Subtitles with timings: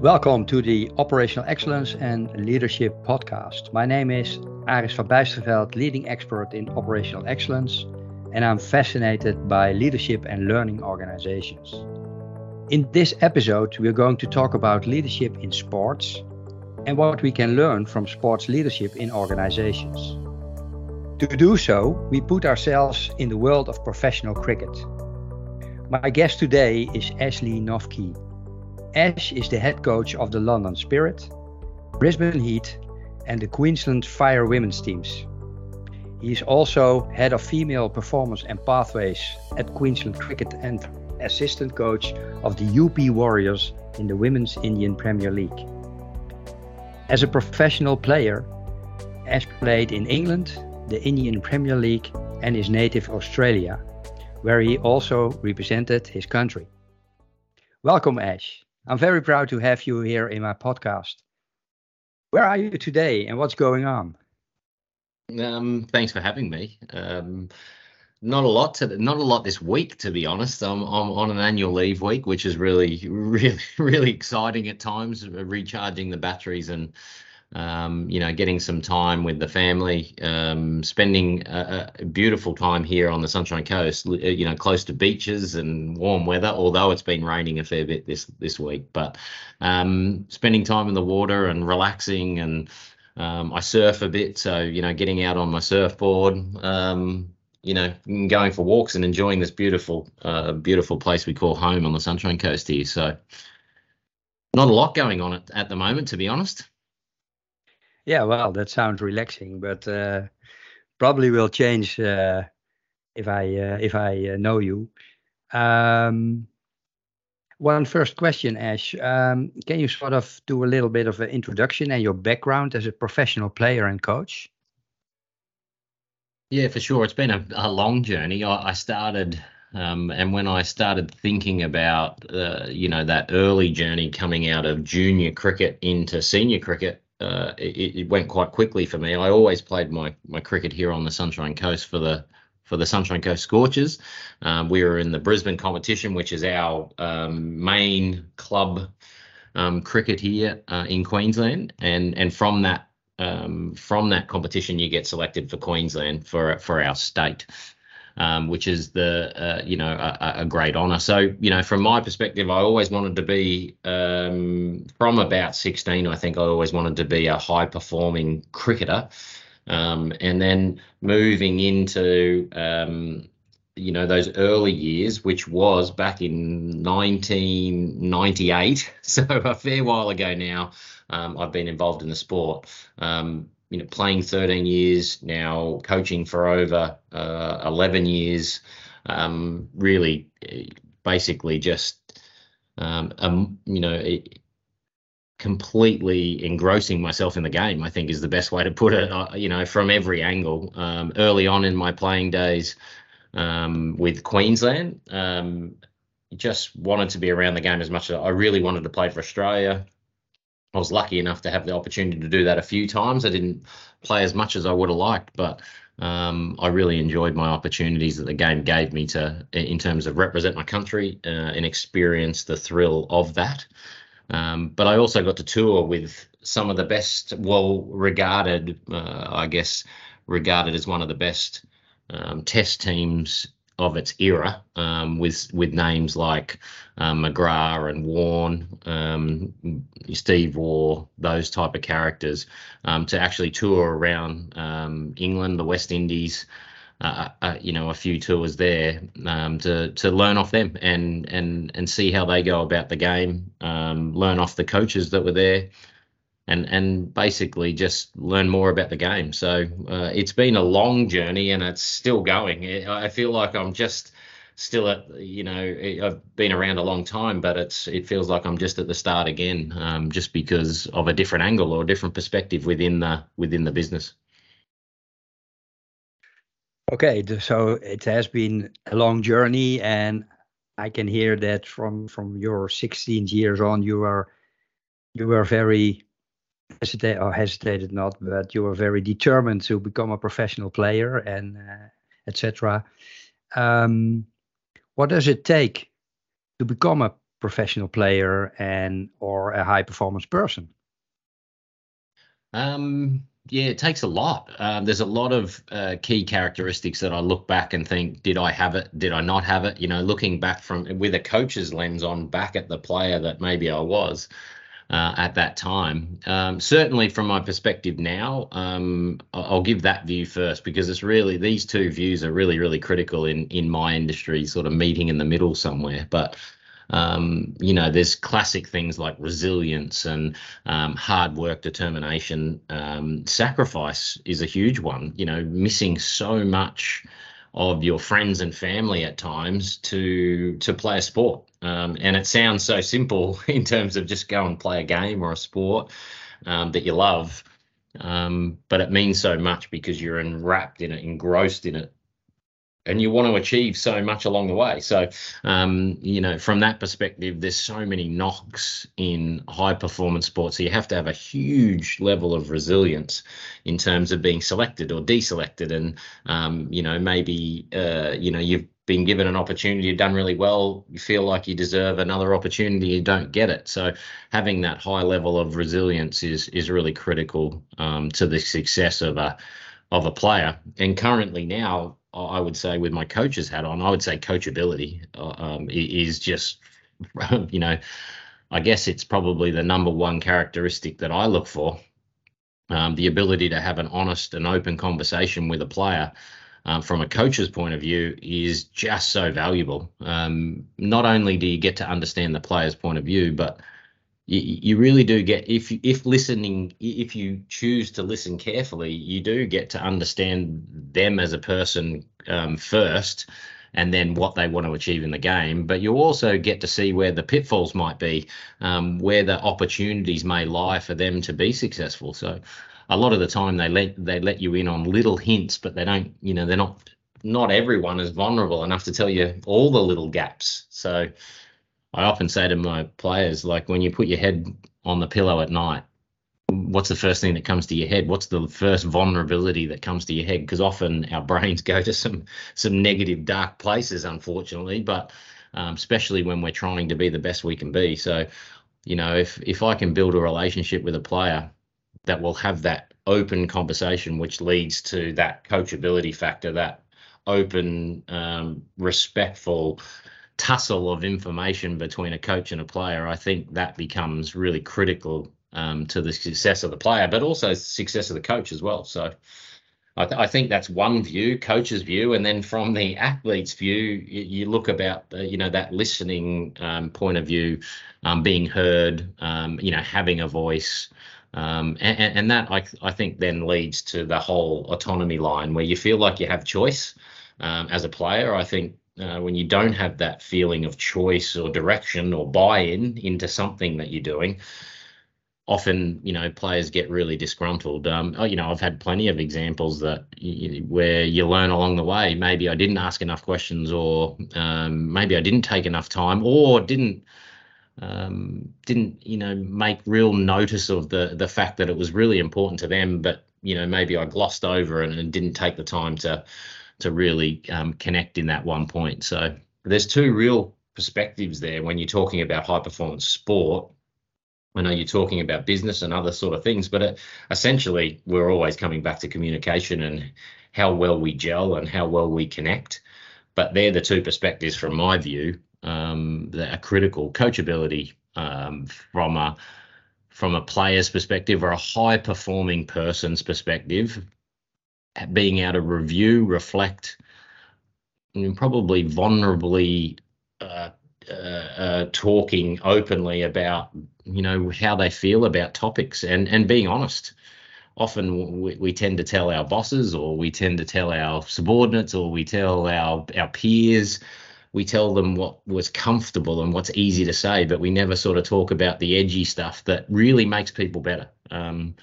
[0.00, 3.70] Welcome to the Operational Excellence and Leadership podcast.
[3.74, 7.84] My name is Aris van Bijsterveld, leading expert in operational excellence,
[8.32, 11.74] and I'm fascinated by leadership and learning organizations.
[12.70, 16.22] In this episode, we're going to talk about leadership in sports
[16.86, 20.16] and what we can learn from sports leadership in organizations.
[21.18, 24.74] To do so, we put ourselves in the world of professional cricket.
[25.90, 28.29] My guest today is Ashley Noffke.
[28.96, 31.30] Ash is the head coach of the London Spirit,
[32.00, 32.76] Brisbane Heat,
[33.26, 35.26] and the Queensland Fire women's teams.
[36.20, 39.20] He is also head of female performance and pathways
[39.56, 40.84] at Queensland Cricket and
[41.20, 45.66] assistant coach of the UP Warriorz in the Women's Indian Premier League.
[47.08, 48.44] As a professional player,
[49.28, 52.10] Ash played in England, the Indian Premier League,
[52.42, 53.76] and his native Australia,
[54.42, 56.66] where he also represented his country.
[57.84, 58.64] Welcome, Ash.
[58.86, 61.16] I'm very proud to have you here in my podcast.
[62.30, 64.16] Where are you today and what's going on?
[65.38, 66.78] Um, thanks for having me.
[66.92, 67.48] Um,
[68.22, 70.62] not a lot to not a lot this week, to be honest.
[70.62, 75.28] I'm, I'm on an annual leave week, which is really, really, really exciting at times.
[75.28, 76.92] Recharging the batteries and
[77.54, 82.84] um, you know, getting some time with the family, um, spending a, a, beautiful time
[82.84, 86.46] here on the Sunshine Coast, you know, close to beaches and warm weather.
[86.46, 89.18] Although it's been raining a fair bit this this week, but
[89.60, 92.70] um, spending time in the water and relaxing, and
[93.16, 97.74] um, I surf a bit, so you know, getting out on my surfboard, um, you
[97.74, 97.92] know,
[98.28, 102.00] going for walks and enjoying this beautiful, uh, beautiful place we call home on the
[102.00, 102.84] Sunshine Coast here.
[102.84, 103.16] So,
[104.54, 106.69] not a lot going on at, at the moment, to be honest.
[108.10, 110.22] Yeah, well, that sounds relaxing, but uh,
[110.98, 112.42] probably will change uh,
[113.14, 114.88] if I uh, if I uh, know you.
[115.52, 116.48] Um,
[117.58, 118.96] one first question, Ash.
[119.00, 122.74] Um, can you sort of do a little bit of an introduction and your background
[122.74, 124.50] as a professional player and coach?
[126.50, 127.04] Yeah, for sure.
[127.04, 128.42] It's been a, a long journey.
[128.42, 129.40] I, I started,
[129.72, 134.66] um, and when I started thinking about, uh, you know, that early journey coming out
[134.66, 139.14] of junior cricket into senior cricket, uh, it, it, went quite quickly for me.
[139.14, 142.24] I always played my my cricket here on the Sunshine Coast for the
[142.64, 143.98] for the Sunshine Coast Scorchers.
[144.42, 148.90] Um, we were in the Brisbane competition, which is our um, main club
[149.54, 152.88] um, cricket here uh, in Queensland, and and from that
[153.18, 157.46] um, from that competition, you get selected for Queensland for for our state
[158.16, 160.98] um, which is the uh, you know a, a great honour.
[160.98, 166.06] So you know from my perspective, I always wanted to be um, from about 16.
[166.06, 169.08] I think I always wanted to be a high performing cricketer,
[169.66, 173.28] um, and then moving into um,
[173.76, 180.34] you know those early years, which was back in 1998, so a fair while ago
[180.34, 180.72] now.
[181.12, 182.68] Um, I've been involved in the sport.
[183.70, 188.60] You know, playing 13 years now, coaching for over uh, 11 years,
[189.06, 190.28] um, really,
[191.04, 192.20] basically just,
[192.78, 194.02] um, um, you know,
[195.40, 197.82] completely engrossing myself in the game.
[197.82, 199.10] I think is the best way to put it.
[199.10, 200.72] Uh, you know, from every angle.
[200.74, 202.76] Um, early on in my playing days
[203.34, 205.76] um, with Queensland, um,
[206.36, 209.08] just wanted to be around the game as much as I really wanted to play
[209.08, 209.86] for Australia.
[210.72, 213.24] I was lucky enough to have the opportunity to do that a few times.
[213.24, 213.64] I didn't
[214.02, 215.60] play as much as I would have liked, but
[215.98, 220.16] um, I really enjoyed my opportunities that the game gave me to, in terms of
[220.16, 223.66] represent my country uh, and experience the thrill of that.
[224.30, 229.26] Um, but I also got to tour with some of the best, well regarded, uh,
[229.28, 229.84] I guess,
[230.26, 231.64] regarded as one of the best
[232.10, 233.48] um, test teams
[233.80, 236.58] of its era, um, with with names like
[236.98, 239.54] um, McGrath and Warne, um,
[240.12, 242.46] Steve Waugh, those type of characters,
[242.84, 246.46] um, to actually tour around um, England, the West Indies.
[247.02, 251.26] Uh, uh, you know, a few tours there um, to to learn off them and
[251.30, 253.50] and and see how they go about the game.
[253.62, 255.70] learn off the coaches that were there
[256.46, 259.32] and and basically just learn more about the game.
[259.32, 262.86] So uh, it's been a long journey and it's still going.
[262.88, 264.12] I feel like I'm just
[264.60, 268.44] still at you know I've been around a long time, but it's it feels like
[268.44, 271.86] I'm just at the start again, um, just because of a different angle or a
[271.86, 274.14] different perspective within the within the business.
[276.92, 280.24] Okay, so it has been a long journey, and
[280.76, 284.28] I can hear that from from your 16 years on, you are
[285.14, 286.02] you were very
[286.80, 291.56] hesitate or hesitated not, but you were very determined to become a professional player and
[291.56, 291.88] uh,
[292.26, 292.84] etc.
[293.54, 294.26] Um,
[294.94, 295.90] what does it take
[296.58, 300.68] to become a professional player and or a high performance person?
[302.52, 304.50] Um, yeah, it takes a lot.
[304.58, 308.36] Um, there's a lot of uh, key characteristics that I look back and think, did
[308.36, 308.88] I have it?
[308.98, 309.80] Did I not have it?
[309.80, 313.40] You know, looking back from with a coach's lens on back at the player that
[313.40, 314.28] maybe I was
[314.90, 316.18] uh, at that time.
[316.26, 321.36] Um, certainly, from my perspective now, um, I'll give that view first because it's really
[321.36, 325.18] these two views are really, really critical in in my industry, sort of meeting in
[325.18, 326.06] the middle somewhere.
[326.10, 326.36] But
[326.90, 332.60] um, you know, there's classic things like resilience and um, hard work, determination.
[332.68, 335.12] Um, sacrifice is a huge one.
[335.16, 337.04] You know, missing so much
[337.52, 341.42] of your friends and family at times to to play a sport.
[341.62, 345.22] Um, and it sounds so simple in terms of just go and play a game
[345.22, 345.90] or a sport
[346.46, 347.44] um, that you love.
[347.98, 351.92] Um, but it means so much because you're enwrapped in it, engrossed in it
[352.86, 354.80] and you want to achieve so much along the way.
[354.80, 355.08] So,
[355.44, 360.56] um, you know, from that perspective, there's so many knocks in high performance sports.
[360.56, 363.22] So you have to have a huge level of resilience
[363.64, 365.72] in terms of being selected or deselected.
[365.72, 370.14] And, um, you know, maybe, uh, you know, you've been given an opportunity, you've done
[370.14, 373.68] really well, you feel like you deserve another opportunity, you don't get it.
[373.68, 373.92] So
[374.32, 379.16] having that high level of resilience is is really critical um, to the success of
[379.16, 379.36] a
[379.92, 380.58] of a player.
[380.78, 385.04] And currently now, I would say with my coach's hat on, I would say coachability
[385.16, 386.58] uh, um, is just,
[387.50, 387.78] you know,
[388.50, 391.78] I guess it's probably the number one characteristic that I look for.
[392.68, 396.12] Um, the ability to have an honest and open conversation with a player
[396.64, 399.90] um, from a coach's point of view is just so valuable.
[400.00, 403.60] Um, not only do you get to understand the player's point of view, but
[404.30, 409.20] you, you really do get if if listening if you choose to listen carefully you
[409.20, 413.28] do get to understand them as a person um, first
[413.74, 415.64] and then what they want to achieve in the game.
[415.64, 418.26] But you also get to see where the pitfalls might be
[418.60, 422.14] um, where the opportunities may lie for them to be successful.
[422.14, 422.40] So
[422.88, 425.74] a lot of the time they let they let you in on little hints but
[425.74, 426.90] they don't you know they're not
[427.22, 430.66] not everyone is vulnerable enough to tell you all the little gaps.
[430.70, 431.08] So
[431.92, 434.46] I often say to my players, like when you put your head
[434.84, 435.82] on the pillow at night,
[436.48, 438.08] what's the first thing that comes to your head?
[438.08, 440.40] What's the first vulnerability that comes to your head?
[440.42, 444.82] Because often our brains go to some some negative, dark places, unfortunately.
[444.82, 445.12] But
[445.54, 447.96] um, especially when we're trying to be the best we can be.
[447.96, 448.26] So,
[448.84, 451.50] you know, if if I can build a relationship with a player
[452.04, 456.84] that will have that open conversation, which leads to that coachability factor, that
[457.26, 459.80] open, um, respectful
[460.40, 465.30] tussle of information between a coach and a player, I think that becomes really critical
[465.52, 468.84] um, to the success of the player, but also success of the coach as well.
[468.84, 469.12] So
[469.98, 473.74] I, th- I, think that's one view, coach's view, and then from the athlete's view,
[473.76, 477.60] you, you look about you know that listening um, point of view,
[478.02, 480.88] um, being heard, um, you know, having a voice.
[481.34, 485.64] Um, and, and, that I, I think then leads to the whole autonomy line where
[485.64, 486.94] you feel like you have choice
[487.38, 488.34] um, as a player.
[488.34, 492.98] I think uh, when you don't have that feeling of choice or direction or buy-in
[492.98, 494.40] into something that you're doing
[495.50, 497.86] often you know players get really disgruntled.
[497.88, 501.76] Um, oh, you know i've had plenty of examples that you, where you learn along
[501.76, 505.88] the way maybe i didn't ask enough questions or um, maybe i didn't take enough
[505.88, 507.02] time or didn't
[507.82, 512.20] um, didn't you know make real notice of the the fact that it was really
[512.20, 515.64] important to them but you know maybe i glossed over and, and didn't take the
[515.64, 516.24] time to
[516.80, 519.04] to really um, connect in that one point.
[519.04, 523.70] So there's two real perspectives there when you're talking about high performance sport.
[524.54, 526.98] I know you're talking about business and other sort of things, but it,
[527.30, 530.12] essentially we're always coming back to communication and
[530.52, 532.80] how well we gel and how well we connect.
[533.34, 537.12] But they're the two perspectives from my view um, that are critical.
[537.12, 539.36] Coachability um, from a
[540.08, 544.04] from a player's perspective or a high performing person's perspective
[545.12, 546.96] being able to review, reflect,
[548.14, 549.98] and probably vulnerably
[550.40, 550.70] uh,
[551.08, 553.70] uh, uh, talking openly about
[554.04, 557.14] you know how they feel about topics and and being honest.
[557.76, 561.94] Often we, we tend to tell our bosses, or we tend to tell our subordinates,
[561.94, 564.00] or we tell our our peers.
[564.52, 568.18] We tell them what was comfortable and what's easy to say, but we never sort
[568.18, 571.08] of talk about the edgy stuff that really makes people better.
[571.30, 571.76] Um,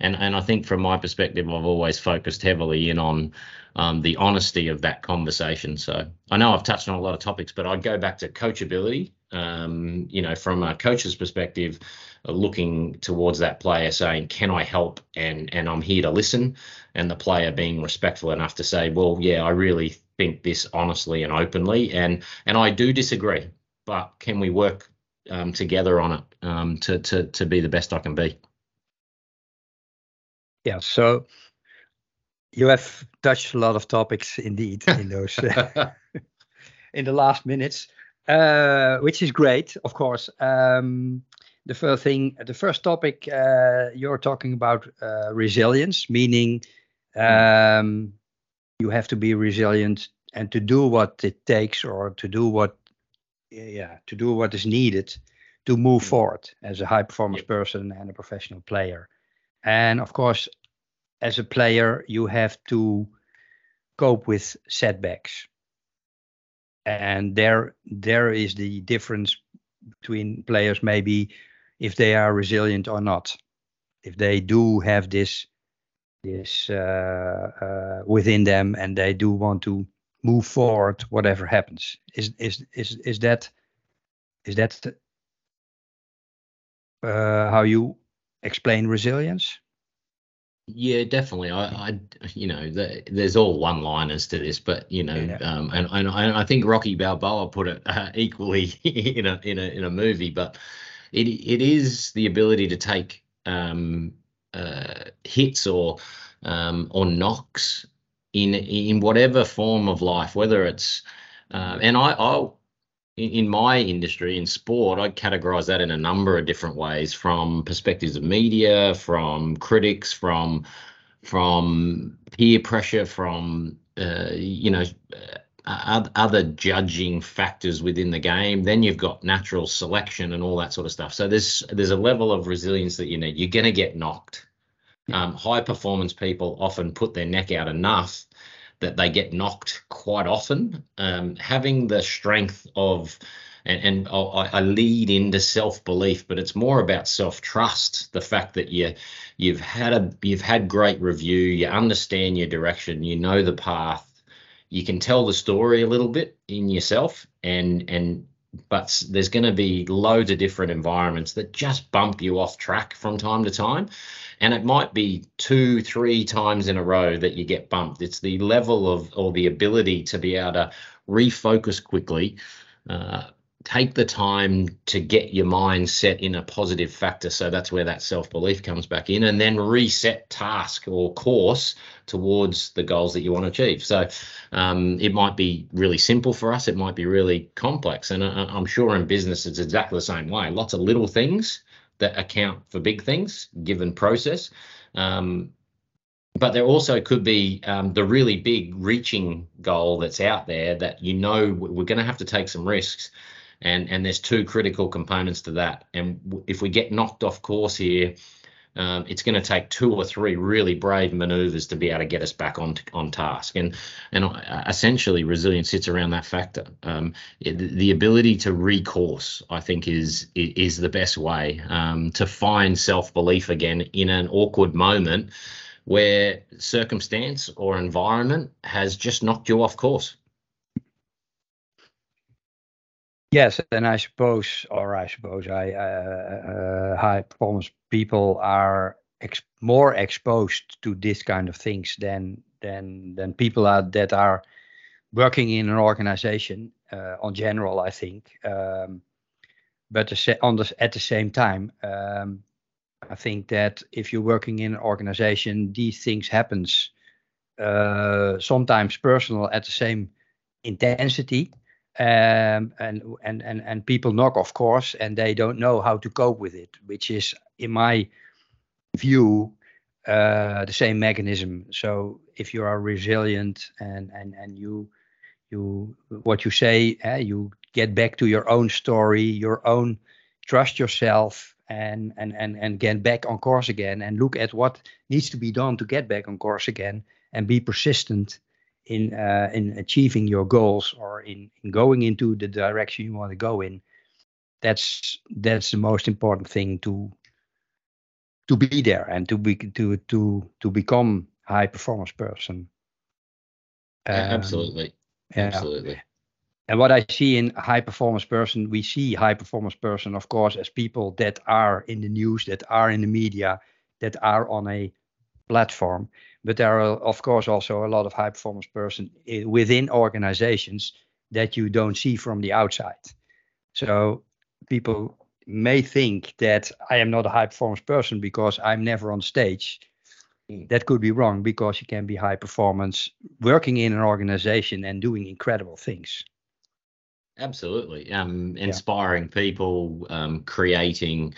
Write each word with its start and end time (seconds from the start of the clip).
and 0.00 0.16
and 0.16 0.36
I 0.36 0.40
think 0.40 0.66
from 0.66 0.80
my 0.80 0.96
perspective, 0.96 1.48
I've 1.48 1.64
always 1.64 1.98
focused 1.98 2.42
heavily 2.42 2.90
in 2.90 2.98
on 2.98 3.32
um, 3.76 4.02
the 4.02 4.16
honesty 4.16 4.68
of 4.68 4.82
that 4.82 5.02
conversation. 5.02 5.76
So 5.76 6.06
I 6.30 6.36
know 6.36 6.52
I've 6.52 6.62
touched 6.62 6.88
on 6.88 6.96
a 6.96 7.00
lot 7.00 7.14
of 7.14 7.20
topics, 7.20 7.52
but 7.52 7.66
I'd 7.66 7.82
go 7.82 7.98
back 7.98 8.18
to 8.18 8.28
coachability. 8.28 9.12
Um, 9.30 10.06
you 10.10 10.22
know, 10.22 10.34
from 10.34 10.62
a 10.62 10.74
coach's 10.74 11.14
perspective, 11.14 11.78
uh, 12.26 12.32
looking 12.32 12.94
towards 13.00 13.38
that 13.40 13.60
player, 13.60 13.90
saying, 13.90 14.28
"Can 14.28 14.50
I 14.50 14.64
help?" 14.64 15.00
and 15.16 15.52
and 15.54 15.68
I'm 15.68 15.82
here 15.82 16.02
to 16.02 16.10
listen, 16.10 16.56
and 16.94 17.10
the 17.10 17.16
player 17.16 17.52
being 17.52 17.82
respectful 17.82 18.30
enough 18.30 18.54
to 18.56 18.64
say, 18.64 18.90
"Well, 18.90 19.18
yeah, 19.20 19.42
I 19.42 19.50
really 19.50 19.96
think 20.16 20.42
this 20.42 20.66
honestly 20.72 21.22
and 21.24 21.32
openly, 21.32 21.92
and 21.92 22.22
and 22.46 22.56
I 22.56 22.70
do 22.70 22.92
disagree." 22.92 23.48
But 23.84 24.12
can 24.18 24.40
we 24.40 24.50
work 24.50 24.90
um, 25.30 25.52
together 25.52 26.00
on 26.00 26.12
it 26.12 26.24
um, 26.42 26.78
to 26.78 26.98
to 26.98 27.24
to 27.24 27.46
be 27.46 27.60
the 27.60 27.68
best 27.68 27.92
I 27.92 27.98
can 27.98 28.14
be. 28.14 28.38
Yeah. 30.68 30.80
So 30.80 31.24
you 32.52 32.66
have 32.68 33.06
touched 33.22 33.54
a 33.54 33.58
lot 33.58 33.74
of 33.74 33.88
topics 33.88 34.38
indeed 34.38 34.84
in 34.86 35.08
those 35.16 35.38
in 36.92 37.04
the 37.04 37.12
last 37.12 37.46
minutes, 37.46 37.88
uh, 38.28 38.98
which 38.98 39.22
is 39.22 39.32
great, 39.32 39.76
of 39.82 39.94
course. 39.94 40.28
Um, 40.38 41.22
the 41.64 41.74
first 41.74 42.02
thing, 42.02 42.36
the 42.46 42.52
first 42.52 42.82
topic, 42.82 43.28
uh, 43.32 43.86
you're 43.94 44.18
talking 44.18 44.52
about 44.52 44.86
uh, 45.00 45.32
resilience, 45.32 46.10
meaning 46.10 46.60
um, 47.16 48.12
you 48.78 48.90
have 48.90 49.08
to 49.08 49.16
be 49.16 49.32
resilient 49.32 50.08
and 50.34 50.52
to 50.52 50.60
do 50.60 50.86
what 50.86 51.24
it 51.24 51.46
takes, 51.46 51.82
or 51.82 52.10
to 52.16 52.28
do 52.28 52.46
what, 52.46 52.76
yeah, 53.50 53.98
to 54.08 54.16
do 54.16 54.34
what 54.34 54.52
is 54.52 54.66
needed 54.66 55.16
to 55.64 55.78
move 55.78 56.02
forward 56.02 56.50
as 56.62 56.82
a 56.82 56.86
high 56.86 57.04
performance 57.04 57.42
person 57.42 57.92
and 57.92 58.10
a 58.10 58.12
professional 58.12 58.60
player. 58.60 59.08
And 59.64 60.00
of 60.00 60.12
course, 60.12 60.48
as 61.20 61.38
a 61.38 61.44
player, 61.44 62.04
you 62.08 62.26
have 62.26 62.58
to 62.68 63.08
cope 63.96 64.26
with 64.26 64.56
setbacks. 64.68 65.48
And 66.86 67.34
there, 67.34 67.74
there 67.84 68.32
is 68.32 68.54
the 68.54 68.80
difference 68.80 69.36
between 70.00 70.42
players, 70.44 70.82
maybe 70.82 71.30
if 71.78 71.96
they 71.96 72.14
are 72.14 72.32
resilient 72.32 72.88
or 72.88 73.00
not. 73.00 73.36
If 74.02 74.16
they 74.16 74.40
do 74.40 74.80
have 74.80 75.10
this, 75.10 75.46
this 76.22 76.70
uh, 76.70 77.50
uh, 77.60 78.02
within 78.06 78.44
them, 78.44 78.74
and 78.78 78.96
they 78.96 79.12
do 79.12 79.30
want 79.30 79.62
to 79.62 79.86
move 80.22 80.46
forward, 80.46 81.02
whatever 81.10 81.46
happens. 81.46 81.96
Is 82.14 82.32
is 82.38 82.64
is 82.72 82.96
is 83.04 83.18
that 83.20 83.50
is 84.44 84.56
that 84.56 84.80
uh, 87.02 87.50
how 87.50 87.62
you 87.62 87.96
explain 88.42 88.86
resilience? 88.86 89.58
Yeah, 90.66 91.04
definitely. 91.04 91.50
I, 91.50 91.64
I 91.64 91.98
you 92.34 92.46
know, 92.46 92.68
the, 92.68 93.02
there's 93.10 93.36
all 93.36 93.58
one-liners 93.58 94.26
to 94.28 94.38
this, 94.38 94.60
but 94.60 94.90
you 94.92 95.02
know, 95.02 95.14
yeah. 95.14 95.38
um, 95.38 95.70
and, 95.72 95.88
and 95.90 96.08
I 96.10 96.44
think 96.44 96.66
Rocky 96.66 96.94
Balboa 96.94 97.48
put 97.48 97.68
it 97.68 97.82
uh, 97.86 98.10
equally 98.14 98.74
in 98.84 99.26
a 99.26 99.40
in 99.44 99.58
a 99.58 99.62
in 99.62 99.84
a 99.84 99.90
movie, 99.90 100.30
but 100.30 100.58
it 101.12 101.26
it 101.26 101.62
is 101.62 102.12
the 102.12 102.26
ability 102.26 102.68
to 102.68 102.76
take 102.76 103.24
um, 103.46 104.12
uh, 104.52 105.04
hits 105.24 105.66
or 105.66 105.96
um, 106.42 106.88
or 106.90 107.06
knocks 107.06 107.86
in 108.34 108.54
in 108.54 109.00
whatever 109.00 109.46
form 109.46 109.88
of 109.88 110.02
life, 110.02 110.36
whether 110.36 110.66
it's 110.66 111.02
uh, 111.50 111.78
and 111.80 111.96
I 111.96 112.12
I 112.12 112.46
in 113.18 113.48
my 113.48 113.78
industry 113.78 114.38
in 114.38 114.46
sport 114.46 114.98
i 114.98 115.08
categorize 115.08 115.66
that 115.66 115.80
in 115.80 115.90
a 115.90 115.96
number 115.96 116.38
of 116.38 116.46
different 116.46 116.76
ways 116.76 117.12
from 117.12 117.62
perspectives 117.64 118.16
of 118.16 118.22
media 118.22 118.94
from 118.94 119.56
critics 119.56 120.12
from 120.12 120.64
from 121.22 122.16
peer 122.32 122.60
pressure 122.60 123.04
from 123.04 123.78
uh, 123.98 124.30
you 124.32 124.70
know 124.70 124.84
uh, 125.12 125.38
other 126.16 126.44
judging 126.44 127.20
factors 127.20 127.82
within 127.82 128.10
the 128.10 128.18
game. 128.18 128.62
Then 128.62 128.82
you've 128.82 128.96
got 128.96 129.22
natural 129.22 129.66
selection 129.66 130.32
and 130.32 130.42
all 130.42 130.56
that 130.56 130.72
sort 130.72 130.86
of 130.86 130.92
stuff. 130.92 131.12
So 131.12 131.28
there's 131.28 131.62
there's 131.70 131.90
a 131.90 131.96
level 131.96 132.32
of 132.32 132.46
resilience 132.46 132.96
that 132.96 133.08
you 133.08 133.18
need 133.18 133.36
you're 133.36 133.50
going 133.50 133.64
to 133.64 133.72
get 133.72 133.96
knocked. 133.96 134.46
Um, 135.12 135.34
high 135.34 135.60
performance 135.60 136.12
people 136.12 136.56
often 136.60 136.92
put 136.92 137.14
their 137.14 137.26
neck 137.26 137.50
out 137.50 137.68
enough 137.68 138.24
that 138.80 138.96
they 138.96 139.10
get 139.10 139.32
knocked 139.32 139.82
quite 139.88 140.26
often. 140.26 140.84
Um, 140.96 141.36
having 141.36 141.86
the 141.86 142.02
strength 142.02 142.66
of 142.76 143.18
and, 143.64 143.82
and 143.84 144.08
I, 144.08 144.60
lead 144.60 145.10
into 145.10 145.40
self 145.40 145.84
belief, 145.84 146.26
but 146.26 146.38
it's 146.38 146.56
more 146.56 146.80
about 146.80 147.08
self 147.08 147.40
trust. 147.40 148.12
The 148.12 148.20
fact 148.20 148.54
that 148.54 148.70
you 148.70 148.94
you've 149.36 149.60
had 149.60 149.92
a 149.92 150.10
you've 150.22 150.40
had 150.40 150.68
great 150.68 151.00
review, 151.00 151.38
you 151.38 151.66
understand 151.66 152.38
your 152.38 152.46
direction, 152.46 153.04
you 153.04 153.16
know 153.16 153.42
the 153.42 153.52
path, 153.52 154.22
you 154.70 154.84
can 154.84 155.00
tell 155.00 155.26
the 155.26 155.32
story 155.32 155.82
a 155.82 155.86
little 155.86 156.08
bit 156.08 156.38
in 156.48 156.68
yourself, 156.68 157.26
and 157.42 157.88
and 157.88 158.27
but 158.68 159.02
there's 159.10 159.28
going 159.28 159.44
to 159.44 159.52
be 159.52 159.86
loads 159.86 160.30
of 160.30 160.38
different 160.38 160.72
environments 160.72 161.34
that 161.34 161.52
just 161.52 161.90
bump 161.90 162.22
you 162.22 162.40
off 162.40 162.56
track 162.56 162.94
from 162.94 163.18
time 163.18 163.44
to 163.44 163.50
time. 163.50 163.88
And 164.40 164.54
it 164.54 164.64
might 164.64 164.94
be 164.94 165.24
two 165.36 165.82
three 165.82 166.24
times 166.24 166.68
in 166.68 166.76
a 166.76 166.82
row 166.82 167.16
that 167.16 167.34
you 167.34 167.44
get 167.44 167.68
bumped. 167.68 168.02
It's 168.02 168.20
the 168.20 168.38
level 168.38 168.90
of 168.90 169.12
or 169.16 169.32
the 169.32 169.46
ability 169.46 170.04
to 170.04 170.18
be 170.18 170.36
able 170.36 170.52
to 170.54 170.70
refocus 171.08 171.82
quickly 171.82 172.36
uh, 172.88 173.24
take 173.64 173.94
the 173.94 174.04
time 174.04 174.68
to 174.86 175.00
get 175.00 175.34
your 175.34 175.44
mind 175.44 175.90
set 175.90 176.20
in 176.20 176.36
a 176.36 176.42
positive 176.42 176.92
factor 176.92 177.28
so 177.28 177.50
that's 177.50 177.72
where 177.72 177.84
that 177.84 178.00
self-belief 178.00 178.62
comes 178.62 178.86
back 178.86 179.10
in 179.10 179.24
and 179.24 179.40
then 179.40 179.58
reset 179.58 180.30
task 180.30 180.86
or 180.86 181.12
course 181.14 181.74
towards 182.06 182.70
the 182.70 182.82
goals 182.82 183.12
that 183.12 183.20
you 183.20 183.32
want 183.32 183.44
to 183.44 183.48
achieve 183.48 183.84
so 183.84 184.08
um, 184.52 184.98
it 185.00 185.12
might 185.12 185.36
be 185.36 185.66
really 185.72 185.98
simple 185.98 186.32
for 186.32 186.52
us 186.52 186.68
it 186.68 186.76
might 186.76 186.94
be 186.94 187.04
really 187.04 187.50
complex 187.56 188.12
and 188.12 188.22
I, 188.22 188.44
i'm 188.44 188.64
sure 188.64 188.94
in 188.94 189.06
business 189.06 189.44
it's 189.44 189.58
exactly 189.58 189.96
the 189.96 190.02
same 190.02 190.28
way 190.28 190.50
lots 190.50 190.72
of 190.72 190.80
little 190.80 191.08
things 191.08 191.64
that 191.98 192.18
account 192.18 192.62
for 192.70 192.80
big 192.80 193.02
things 193.02 193.48
given 193.64 193.92
process. 193.92 194.50
Um, 194.94 195.52
but 196.38 196.52
there 196.52 196.64
also 196.64 197.00
could 197.00 197.24
be 197.24 197.60
um, 197.64 197.92
the 197.92 198.04
really 198.04 198.36
big 198.36 198.74
reaching 198.76 199.48
goal 199.60 199.98
that's 199.98 200.20
out 200.20 200.46
there 200.46 200.76
that 200.76 201.02
you 201.02 201.14
know 201.14 201.52
we're 201.52 201.84
going 201.84 201.98
to 201.98 202.04
have 202.04 202.18
to 202.18 202.24
take 202.24 202.48
some 202.48 202.66
risks 202.66 203.10
and 203.60 203.88
and 203.90 204.04
there's 204.04 204.20
two 204.20 204.44
critical 204.44 204.88
components 204.88 205.42
to 205.42 205.52
that 205.52 205.84
and 205.94 206.42
if 206.46 206.62
we 206.62 206.68
get 206.68 206.92
knocked 206.92 207.24
off 207.24 207.42
course 207.42 207.76
here 207.76 208.14
um, 208.78 209.06
it's 209.08 209.22
going 209.22 209.34
to 209.34 209.40
take 209.40 209.70
two 209.70 209.92
or 209.92 210.04
three 210.04 210.36
really 210.36 210.74
brave 210.74 211.12
maneuvers 211.12 211.66
to 211.68 211.76
be 211.76 211.90
able 211.90 211.98
to 211.98 212.06
get 212.06 212.22
us 212.22 212.32
back 212.32 212.58
on 212.58 212.76
on 212.94 213.10
task. 213.10 213.56
And 213.56 213.74
and 214.12 214.24
uh, 214.24 214.62
essentially, 214.66 215.24
resilience 215.24 215.70
sits 215.70 215.88
around 215.88 216.10
that 216.10 216.24
factor. 216.24 216.64
Um, 216.84 217.14
the 217.40 217.90
ability 217.90 218.36
to 218.38 218.52
recourse, 218.52 219.42
I 219.50 219.60
think, 219.60 219.88
is 219.88 220.28
is 220.34 220.76
the 220.76 220.88
best 220.88 221.18
way 221.18 221.60
um, 221.68 222.12
to 222.12 222.26
find 222.26 222.78
self 222.78 223.12
belief 223.12 223.48
again 223.48 223.80
in 223.80 224.10
an 224.10 224.28
awkward 224.28 224.74
moment 224.74 225.30
where 225.84 226.42
circumstance 226.58 227.48
or 227.56 227.78
environment 227.78 228.52
has 228.62 228.96
just 228.96 229.22
knocked 229.22 229.48
you 229.48 229.62
off 229.62 229.76
course. 229.76 230.16
Yes, 233.30 233.60
and 233.72 233.86
I 233.86 233.96
suppose, 233.98 234.64
or 234.70 234.96
I 234.96 235.06
suppose, 235.06 235.48
I 235.48 235.72
uh, 235.72 236.94
uh, 236.94 236.96
high 236.96 237.22
performance 237.22 237.70
people 237.90 238.38
are 238.40 238.96
ex- 239.20 239.42
more 239.60 239.94
exposed 239.94 240.80
to 240.82 240.94
this 240.94 241.22
kind 241.22 241.48
of 241.48 241.56
things 241.56 241.96
than 242.00 242.42
than 242.60 243.14
than 243.16 243.34
people 243.34 243.66
are 243.66 243.82
that 243.82 244.12
are 244.12 244.42
working 245.12 245.50
in 245.50 245.68
an 245.68 245.76
organization. 245.78 246.72
Uh, 246.92 247.16
on 247.22 247.34
general, 247.34 247.80
I 247.80 247.90
think, 247.90 248.30
um, 248.44 249.02
but 249.90 250.08
the, 250.08 250.38
on 250.42 250.56
the, 250.56 250.72
at 250.78 250.92
the 250.92 251.00
same 251.00 251.30
time, 251.30 251.72
um, 251.82 252.42
I 253.10 253.14
think 253.14 253.48
that 253.48 253.82
if 253.92 254.12
you're 254.12 254.22
working 254.22 254.60
in 254.60 254.74
an 254.74 254.80
organization, 254.80 255.72
these 255.72 256.02
things 256.04 256.28
happens 256.28 256.90
uh, 257.58 258.38
sometimes 258.40 258.96
personal 258.98 259.48
at 259.52 259.64
the 259.64 259.72
same 259.72 260.10
intensity 260.64 261.52
um, 261.98 262.72
and 262.78 263.02
and 263.22 263.42
and 263.42 263.60
and 263.60 263.84
people 263.84 264.12
knock, 264.12 264.36
of 264.36 264.54
course, 264.54 264.94
and 264.94 265.16
they 265.16 265.34
don't 265.34 265.58
know 265.58 265.80
how 265.80 265.98
to 265.98 266.10
cope 266.10 266.38
with 266.38 266.54
it, 266.54 266.76
which 266.86 267.10
is, 267.10 267.34
in 267.58 267.72
my 267.72 268.08
view, 268.96 269.52
uh, 270.06 270.64
the 270.64 270.72
same 270.72 271.00
mechanism. 271.00 271.66
So 271.72 272.20
if 272.36 272.54
you 272.54 272.62
are 272.62 272.80
resilient 272.80 273.72
and 273.80 274.10
and 274.14 274.34
and 274.34 274.56
you 274.56 274.88
you 275.50 275.96
what 276.08 276.44
you 276.44 276.50
say, 276.52 276.98
uh, 277.04 277.16
you 277.16 277.50
get 277.72 277.94
back 277.94 278.16
to 278.18 278.26
your 278.26 278.48
own 278.48 278.68
story, 278.68 279.22
your 279.22 279.66
own 279.66 279.98
trust 280.46 280.78
yourself, 280.78 281.56
and 281.68 282.12
and 282.16 282.32
and 282.36 282.56
and 282.56 282.78
get 282.78 283.02
back 283.02 283.26
on 283.26 283.38
course 283.38 283.68
again, 283.68 284.02
and 284.02 284.18
look 284.18 284.36
at 284.36 284.54
what 284.54 284.80
needs 285.10 285.30
to 285.30 285.36
be 285.36 285.50
done 285.50 285.76
to 285.78 285.84
get 285.84 286.06
back 286.06 286.28
on 286.28 286.38
course 286.38 286.68
again, 286.68 287.02
and 287.32 287.48
be 287.48 287.60
persistent 287.60 288.38
in 288.88 289.14
uh, 289.14 289.50
in 289.52 289.78
achieving 289.78 290.26
your 290.26 290.44
goals 290.44 290.94
or 290.98 291.20
in, 291.20 291.50
in 291.62 291.70
going 291.70 292.02
into 292.02 292.34
the 292.34 292.48
direction 292.48 293.04
you 293.04 293.14
want 293.14 293.30
to 293.30 293.36
go 293.36 293.60
in 293.60 293.80
that's 294.60 295.18
that's 295.36 295.70
the 295.70 295.76
most 295.76 296.08
important 296.08 296.48
thing 296.48 296.78
to 296.80 297.12
to 298.48 298.56
be 298.56 298.82
there 298.82 299.04
and 299.04 299.28
to 299.28 299.38
be 299.38 299.54
to 299.54 299.96
to 299.96 300.50
to 300.60 300.70
become 300.70 301.28
high 301.46 301.66
performance 301.66 302.12
person. 302.12 302.68
Um, 304.06 304.14
absolutely. 304.14 304.92
yeah. 305.36 305.42
absolutely. 305.42 306.02
And 306.68 306.78
what 306.78 306.92
i 306.92 307.04
see 307.08 307.38
in 307.38 307.50
high 307.50 307.80
performance 307.80 308.24
person 308.24 308.70
we 308.70 308.82
see 308.82 309.14
high 309.14 309.34
performance 309.34 309.74
person 309.74 310.14
of 310.14 310.28
course 310.28 310.56
as 310.56 310.68
people 310.68 311.12
that 311.12 311.38
are 311.46 311.84
in 311.88 312.00
the 312.00 312.08
news 312.08 312.44
that 312.46 312.62
are 312.68 312.90
in 312.90 313.00
the 313.00 313.06
media 313.06 313.60
that 314.00 314.16
are 314.22 314.48
on 314.48 314.68
a 314.68 314.92
platform 315.48 316.08
but 316.44 316.56
there 316.56 316.80
are 316.80 316.96
of 316.98 317.22
course 317.22 317.48
also 317.48 317.84
a 317.84 317.88
lot 317.88 318.06
of 318.06 318.12
high 318.12 318.30
performance 318.30 318.66
person 318.66 319.10
within 319.46 319.90
organizations 319.90 320.92
that 321.30 321.56
you 321.56 321.68
don't 321.68 321.96
see 321.96 322.16
from 322.16 322.40
the 322.40 322.52
outside 322.52 322.94
so 323.72 324.22
people 324.68 325.16
may 325.48 325.80
think 325.80 326.34
that 326.38 326.70
I 326.90 326.98
am 326.98 327.10
not 327.10 327.26
a 327.26 327.30
high 327.30 327.46
performance 327.46 327.80
person 327.80 328.20
because 328.20 328.60
I'm 328.62 328.84
never 328.84 329.10
on 329.10 329.22
stage. 329.22 329.80
Mm. 330.50 330.68
That 330.68 330.86
could 330.86 331.00
be 331.00 331.10
wrong 331.10 331.42
because 331.42 331.80
you 331.80 331.86
can 331.86 332.06
be 332.06 332.16
high 332.16 332.36
performance 332.36 333.10
working 333.40 333.78
in 333.78 333.92
an 333.92 334.00
organization 334.00 334.84
and 334.84 335.00
doing 335.00 335.26
incredible 335.26 335.76
things. 335.76 336.22
Absolutely. 337.38 338.12
Um, 338.12 338.56
inspiring 338.56 339.24
yeah. 339.24 339.42
people, 339.42 340.06
um, 340.10 340.42
creating 340.42 341.34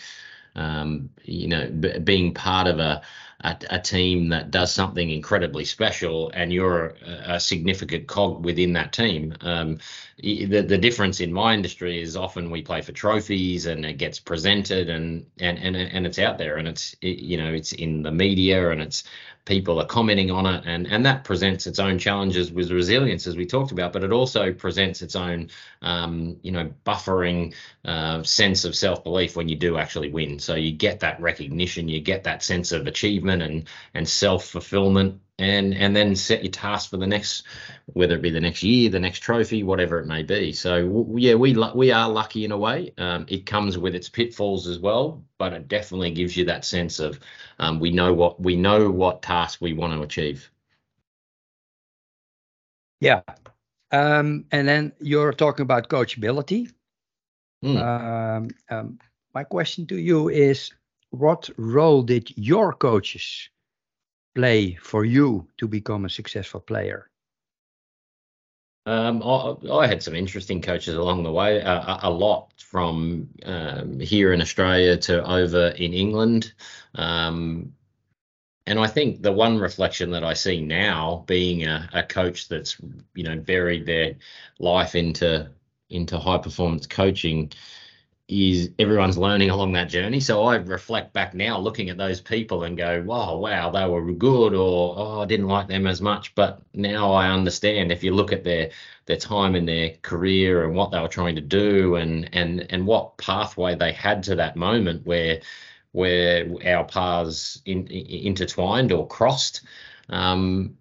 um, 0.55 1.11
you 1.25 1.49
know, 1.49 1.69
b- 1.69 1.99
being 1.99 2.35
part 2.35 2.67
of 2.67 2.79
a, 2.79 3.03
a, 3.43 3.57
a 3.71 3.79
team 3.79 4.29
that 4.29 4.51
does 4.51 4.73
something 4.73 5.11
incredibly 5.11 5.65
special, 5.65 6.31
and 6.35 6.53
you're 6.53 6.97
a, 7.07 7.35
a 7.35 7.41
significant 7.41 8.07
cog 8.07 8.45
within 8.45 8.73
that 8.75 8.93
team. 8.93 9.35
Um, 9.41 9.79
the 10.19 10.45
the 10.61 10.79
difference 10.79 11.21
in 11.21 11.33
my 11.33 11.55
industry 11.55 12.03
is 12.03 12.17
often 12.17 12.51
we 12.51 12.63
play 12.63 12.83
for 12.83 12.93
trophies, 12.93 13.67
and 13.67 13.85
it 13.85 13.99
gets 13.99 14.19
presented, 14.19 14.91
and 14.91 15.27
and 15.39 15.59
and 15.59 15.77
and 15.77 16.07
it's 16.07 16.19
out 16.19 16.39
there, 16.39 16.57
and 16.57 16.69
it's 16.69 16.95
it, 17.01 17.21
you 17.21 17.37
know 17.37 17.53
it's 17.53 17.73
in 17.73 18.03
the 18.03 18.13
media, 18.13 18.71
and 18.71 18.83
it's 18.83 19.05
people 19.45 19.81
are 19.81 19.87
commenting 19.87 20.31
on 20.31 20.47
it 20.47 20.63
and 20.67 20.87
and 20.87 21.05
that 21.07 21.25
presents 21.25 21.67
its 21.67 21.79
own 21.79 21.99
challenges 21.99 22.53
with 22.53 22.71
resilience 22.71 23.27
as 23.27 23.37
we 23.37 23.47
talked 23.47 23.73
about 23.73 23.93
but 23.93 24.05
it 24.05 24.13
also 24.13 24.53
presents 24.53 25.03
its 25.03 25.17
own 25.17 25.49
um, 25.83 26.37
you 26.43 26.53
know 26.53 26.71
buffering 26.87 27.55
uh, 27.85 28.23
sense 28.23 28.65
of 28.65 28.77
self-belief 28.77 29.37
when 29.37 29.49
you 29.49 29.57
do 29.57 29.79
actually 29.79 30.11
win. 30.11 30.39
So 30.39 30.55
you 30.55 30.73
get 30.73 31.01
that 31.01 31.21
recognition 31.21 31.89
you 31.89 32.01
get 32.01 32.25
that 32.25 32.43
sense 32.43 32.73
of 32.73 32.87
achievement 32.87 33.43
and 33.43 33.69
and 33.95 34.09
self-fulfillment 34.09 35.21
and 35.41 35.75
and 35.75 35.97
then 35.97 36.15
set 36.15 36.45
your 36.45 36.53
task 36.53 36.91
for 36.91 36.97
the 36.97 37.07
next 37.07 37.45
whether 37.87 38.15
it 38.15 38.23
be 38.23 38.31
the 38.31 38.41
next 38.41 38.63
year 38.63 38.91
the 38.91 39.01
next 39.01 39.21
trophy 39.21 39.63
whatever 39.63 39.99
it 39.99 40.07
may 40.07 40.23
be. 40.23 40.53
So 40.53 41.07
yeah 41.17 41.35
we 41.35 41.57
we 41.75 41.91
are 41.91 42.09
lucky 42.09 42.45
in 42.45 42.53
a 42.53 42.59
way. 42.59 42.93
Um, 42.99 43.27
it 43.29 43.47
comes 43.47 43.79
with 43.79 43.95
its 43.95 44.09
pitfalls 44.09 44.67
as 44.67 44.79
well 44.79 45.25
but 45.41 45.55
it 45.55 45.69
definitely 45.69 46.11
gives 46.11 46.37
you 46.37 46.45
that 46.45 46.67
sense 46.67 47.01
of 47.01 47.19
um, 47.59 47.81
we 47.81 47.91
know 47.91 48.13
what 48.13 48.39
we 48.41 48.55
know 48.57 48.91
what 48.91 49.23
task 49.23 49.59
we 49.61 49.73
want 49.73 49.95
to 49.95 50.03
achieve. 50.03 50.51
Yeah. 53.01 53.23
Um, 53.91 54.45
and 54.53 54.69
then 54.69 54.93
you're 55.01 55.33
talking 55.33 55.63
about 55.63 55.89
coachability. 55.89 56.71
Mm. 57.65 58.51
my 59.35 59.45
question 59.45 59.87
to 59.87 59.97
you 59.97 60.29
is 60.29 60.73
what 61.11 61.51
role 61.57 62.03
did 62.03 62.33
your 62.37 62.73
coaches 62.73 63.51
play 64.35 64.75
for 64.75 65.05
you 65.05 65.49
to 65.59 65.69
become 65.69 66.05
a 66.05 66.11
successful 66.11 66.61
player? 66.61 67.11
Um, 68.87 69.23
I, 69.23 69.55
I, 69.71 69.87
had 69.87 70.03
some 70.03 70.15
interesting 70.15 70.63
coaches 70.63 70.95
along 70.95 71.23
the 71.23 71.31
way, 71.31 71.63
uh, 71.63 71.99
a, 72.03 72.11
lot 72.11 72.53
from 72.57 73.29
um, 73.45 74.01
here 74.01 74.33
in 74.33 74.41
Australia 74.41 74.97
to 74.97 75.23
over 75.31 75.69
in 75.69 75.93
England. 75.93 76.55
Um, 76.95 77.75
and 78.67 78.79
I 78.79 78.87
think 78.87 79.23
the 79.23 79.33
one 79.33 79.59
reflection 79.59 80.11
that 80.13 80.25
I 80.25 80.33
see 80.33 80.61
now, 80.61 81.25
being 81.27 81.67
a, 81.67 81.89
a 81.93 82.03
coach 82.03 82.49
that's 82.49 82.79
you 83.15 83.25
know 83.25 83.37
buried 83.37 83.85
their 83.85 84.15
life 84.59 84.95
into 84.95 85.51
into 85.91 86.19
high 86.19 86.39
performance 86.39 86.87
coaching, 86.87 87.53
is 88.31 88.71
everyone's 88.79 89.19
learning 89.19 89.51
along 89.51 89.73
that 89.73 89.89
journey. 89.89 90.21
So 90.21 90.45
I 90.45 90.57
reflect 90.57 91.13
back 91.13 91.35
now, 91.35 91.59
looking 91.59 91.91
at 91.91 91.99
those 91.99 92.21
people 92.21 92.65
and 92.65 92.77
go, 92.77 93.03
"Wow, 93.05 93.37
wow, 93.39 93.71
they 93.71 93.87
were 93.87 94.13
good," 94.13 94.55
or 94.55 94.95
"Oh, 94.97 95.21
I 95.21 95.27
didn't 95.27 95.49
like 95.49 95.69
them 95.69 95.87
as 95.87 96.01
much." 96.01 96.35
But 96.35 96.63
now 96.75 97.13
I 97.13 97.29
understand. 97.31 97.93
If 97.93 98.05
you 98.05 98.15
look 98.15 98.33
at 98.33 98.45
their 98.45 98.71
their 99.07 99.17
time 99.17 99.57
in 99.57 99.67
their 99.67 99.91
career 100.03 100.65
and 100.65 100.75
what 100.75 100.93
they 100.93 101.01
were 101.01 101.09
trying 101.09 101.35
to 101.37 101.41
do, 101.43 101.97
and 101.97 102.29
and 102.33 102.67
and 102.71 102.87
what 102.87 103.19
pathway 103.19 103.75
they 103.75 103.93
had 103.93 104.23
to 104.25 104.37
that 104.37 104.57
moment 104.57 105.07
where 105.07 105.41
where 105.93 106.47
our 106.67 106.85
paths 106.85 107.61
in, 107.67 107.87
in, 107.89 108.27
intertwined 108.27 108.93
or 108.93 109.07
crossed. 109.09 109.63
Um, 110.09 110.77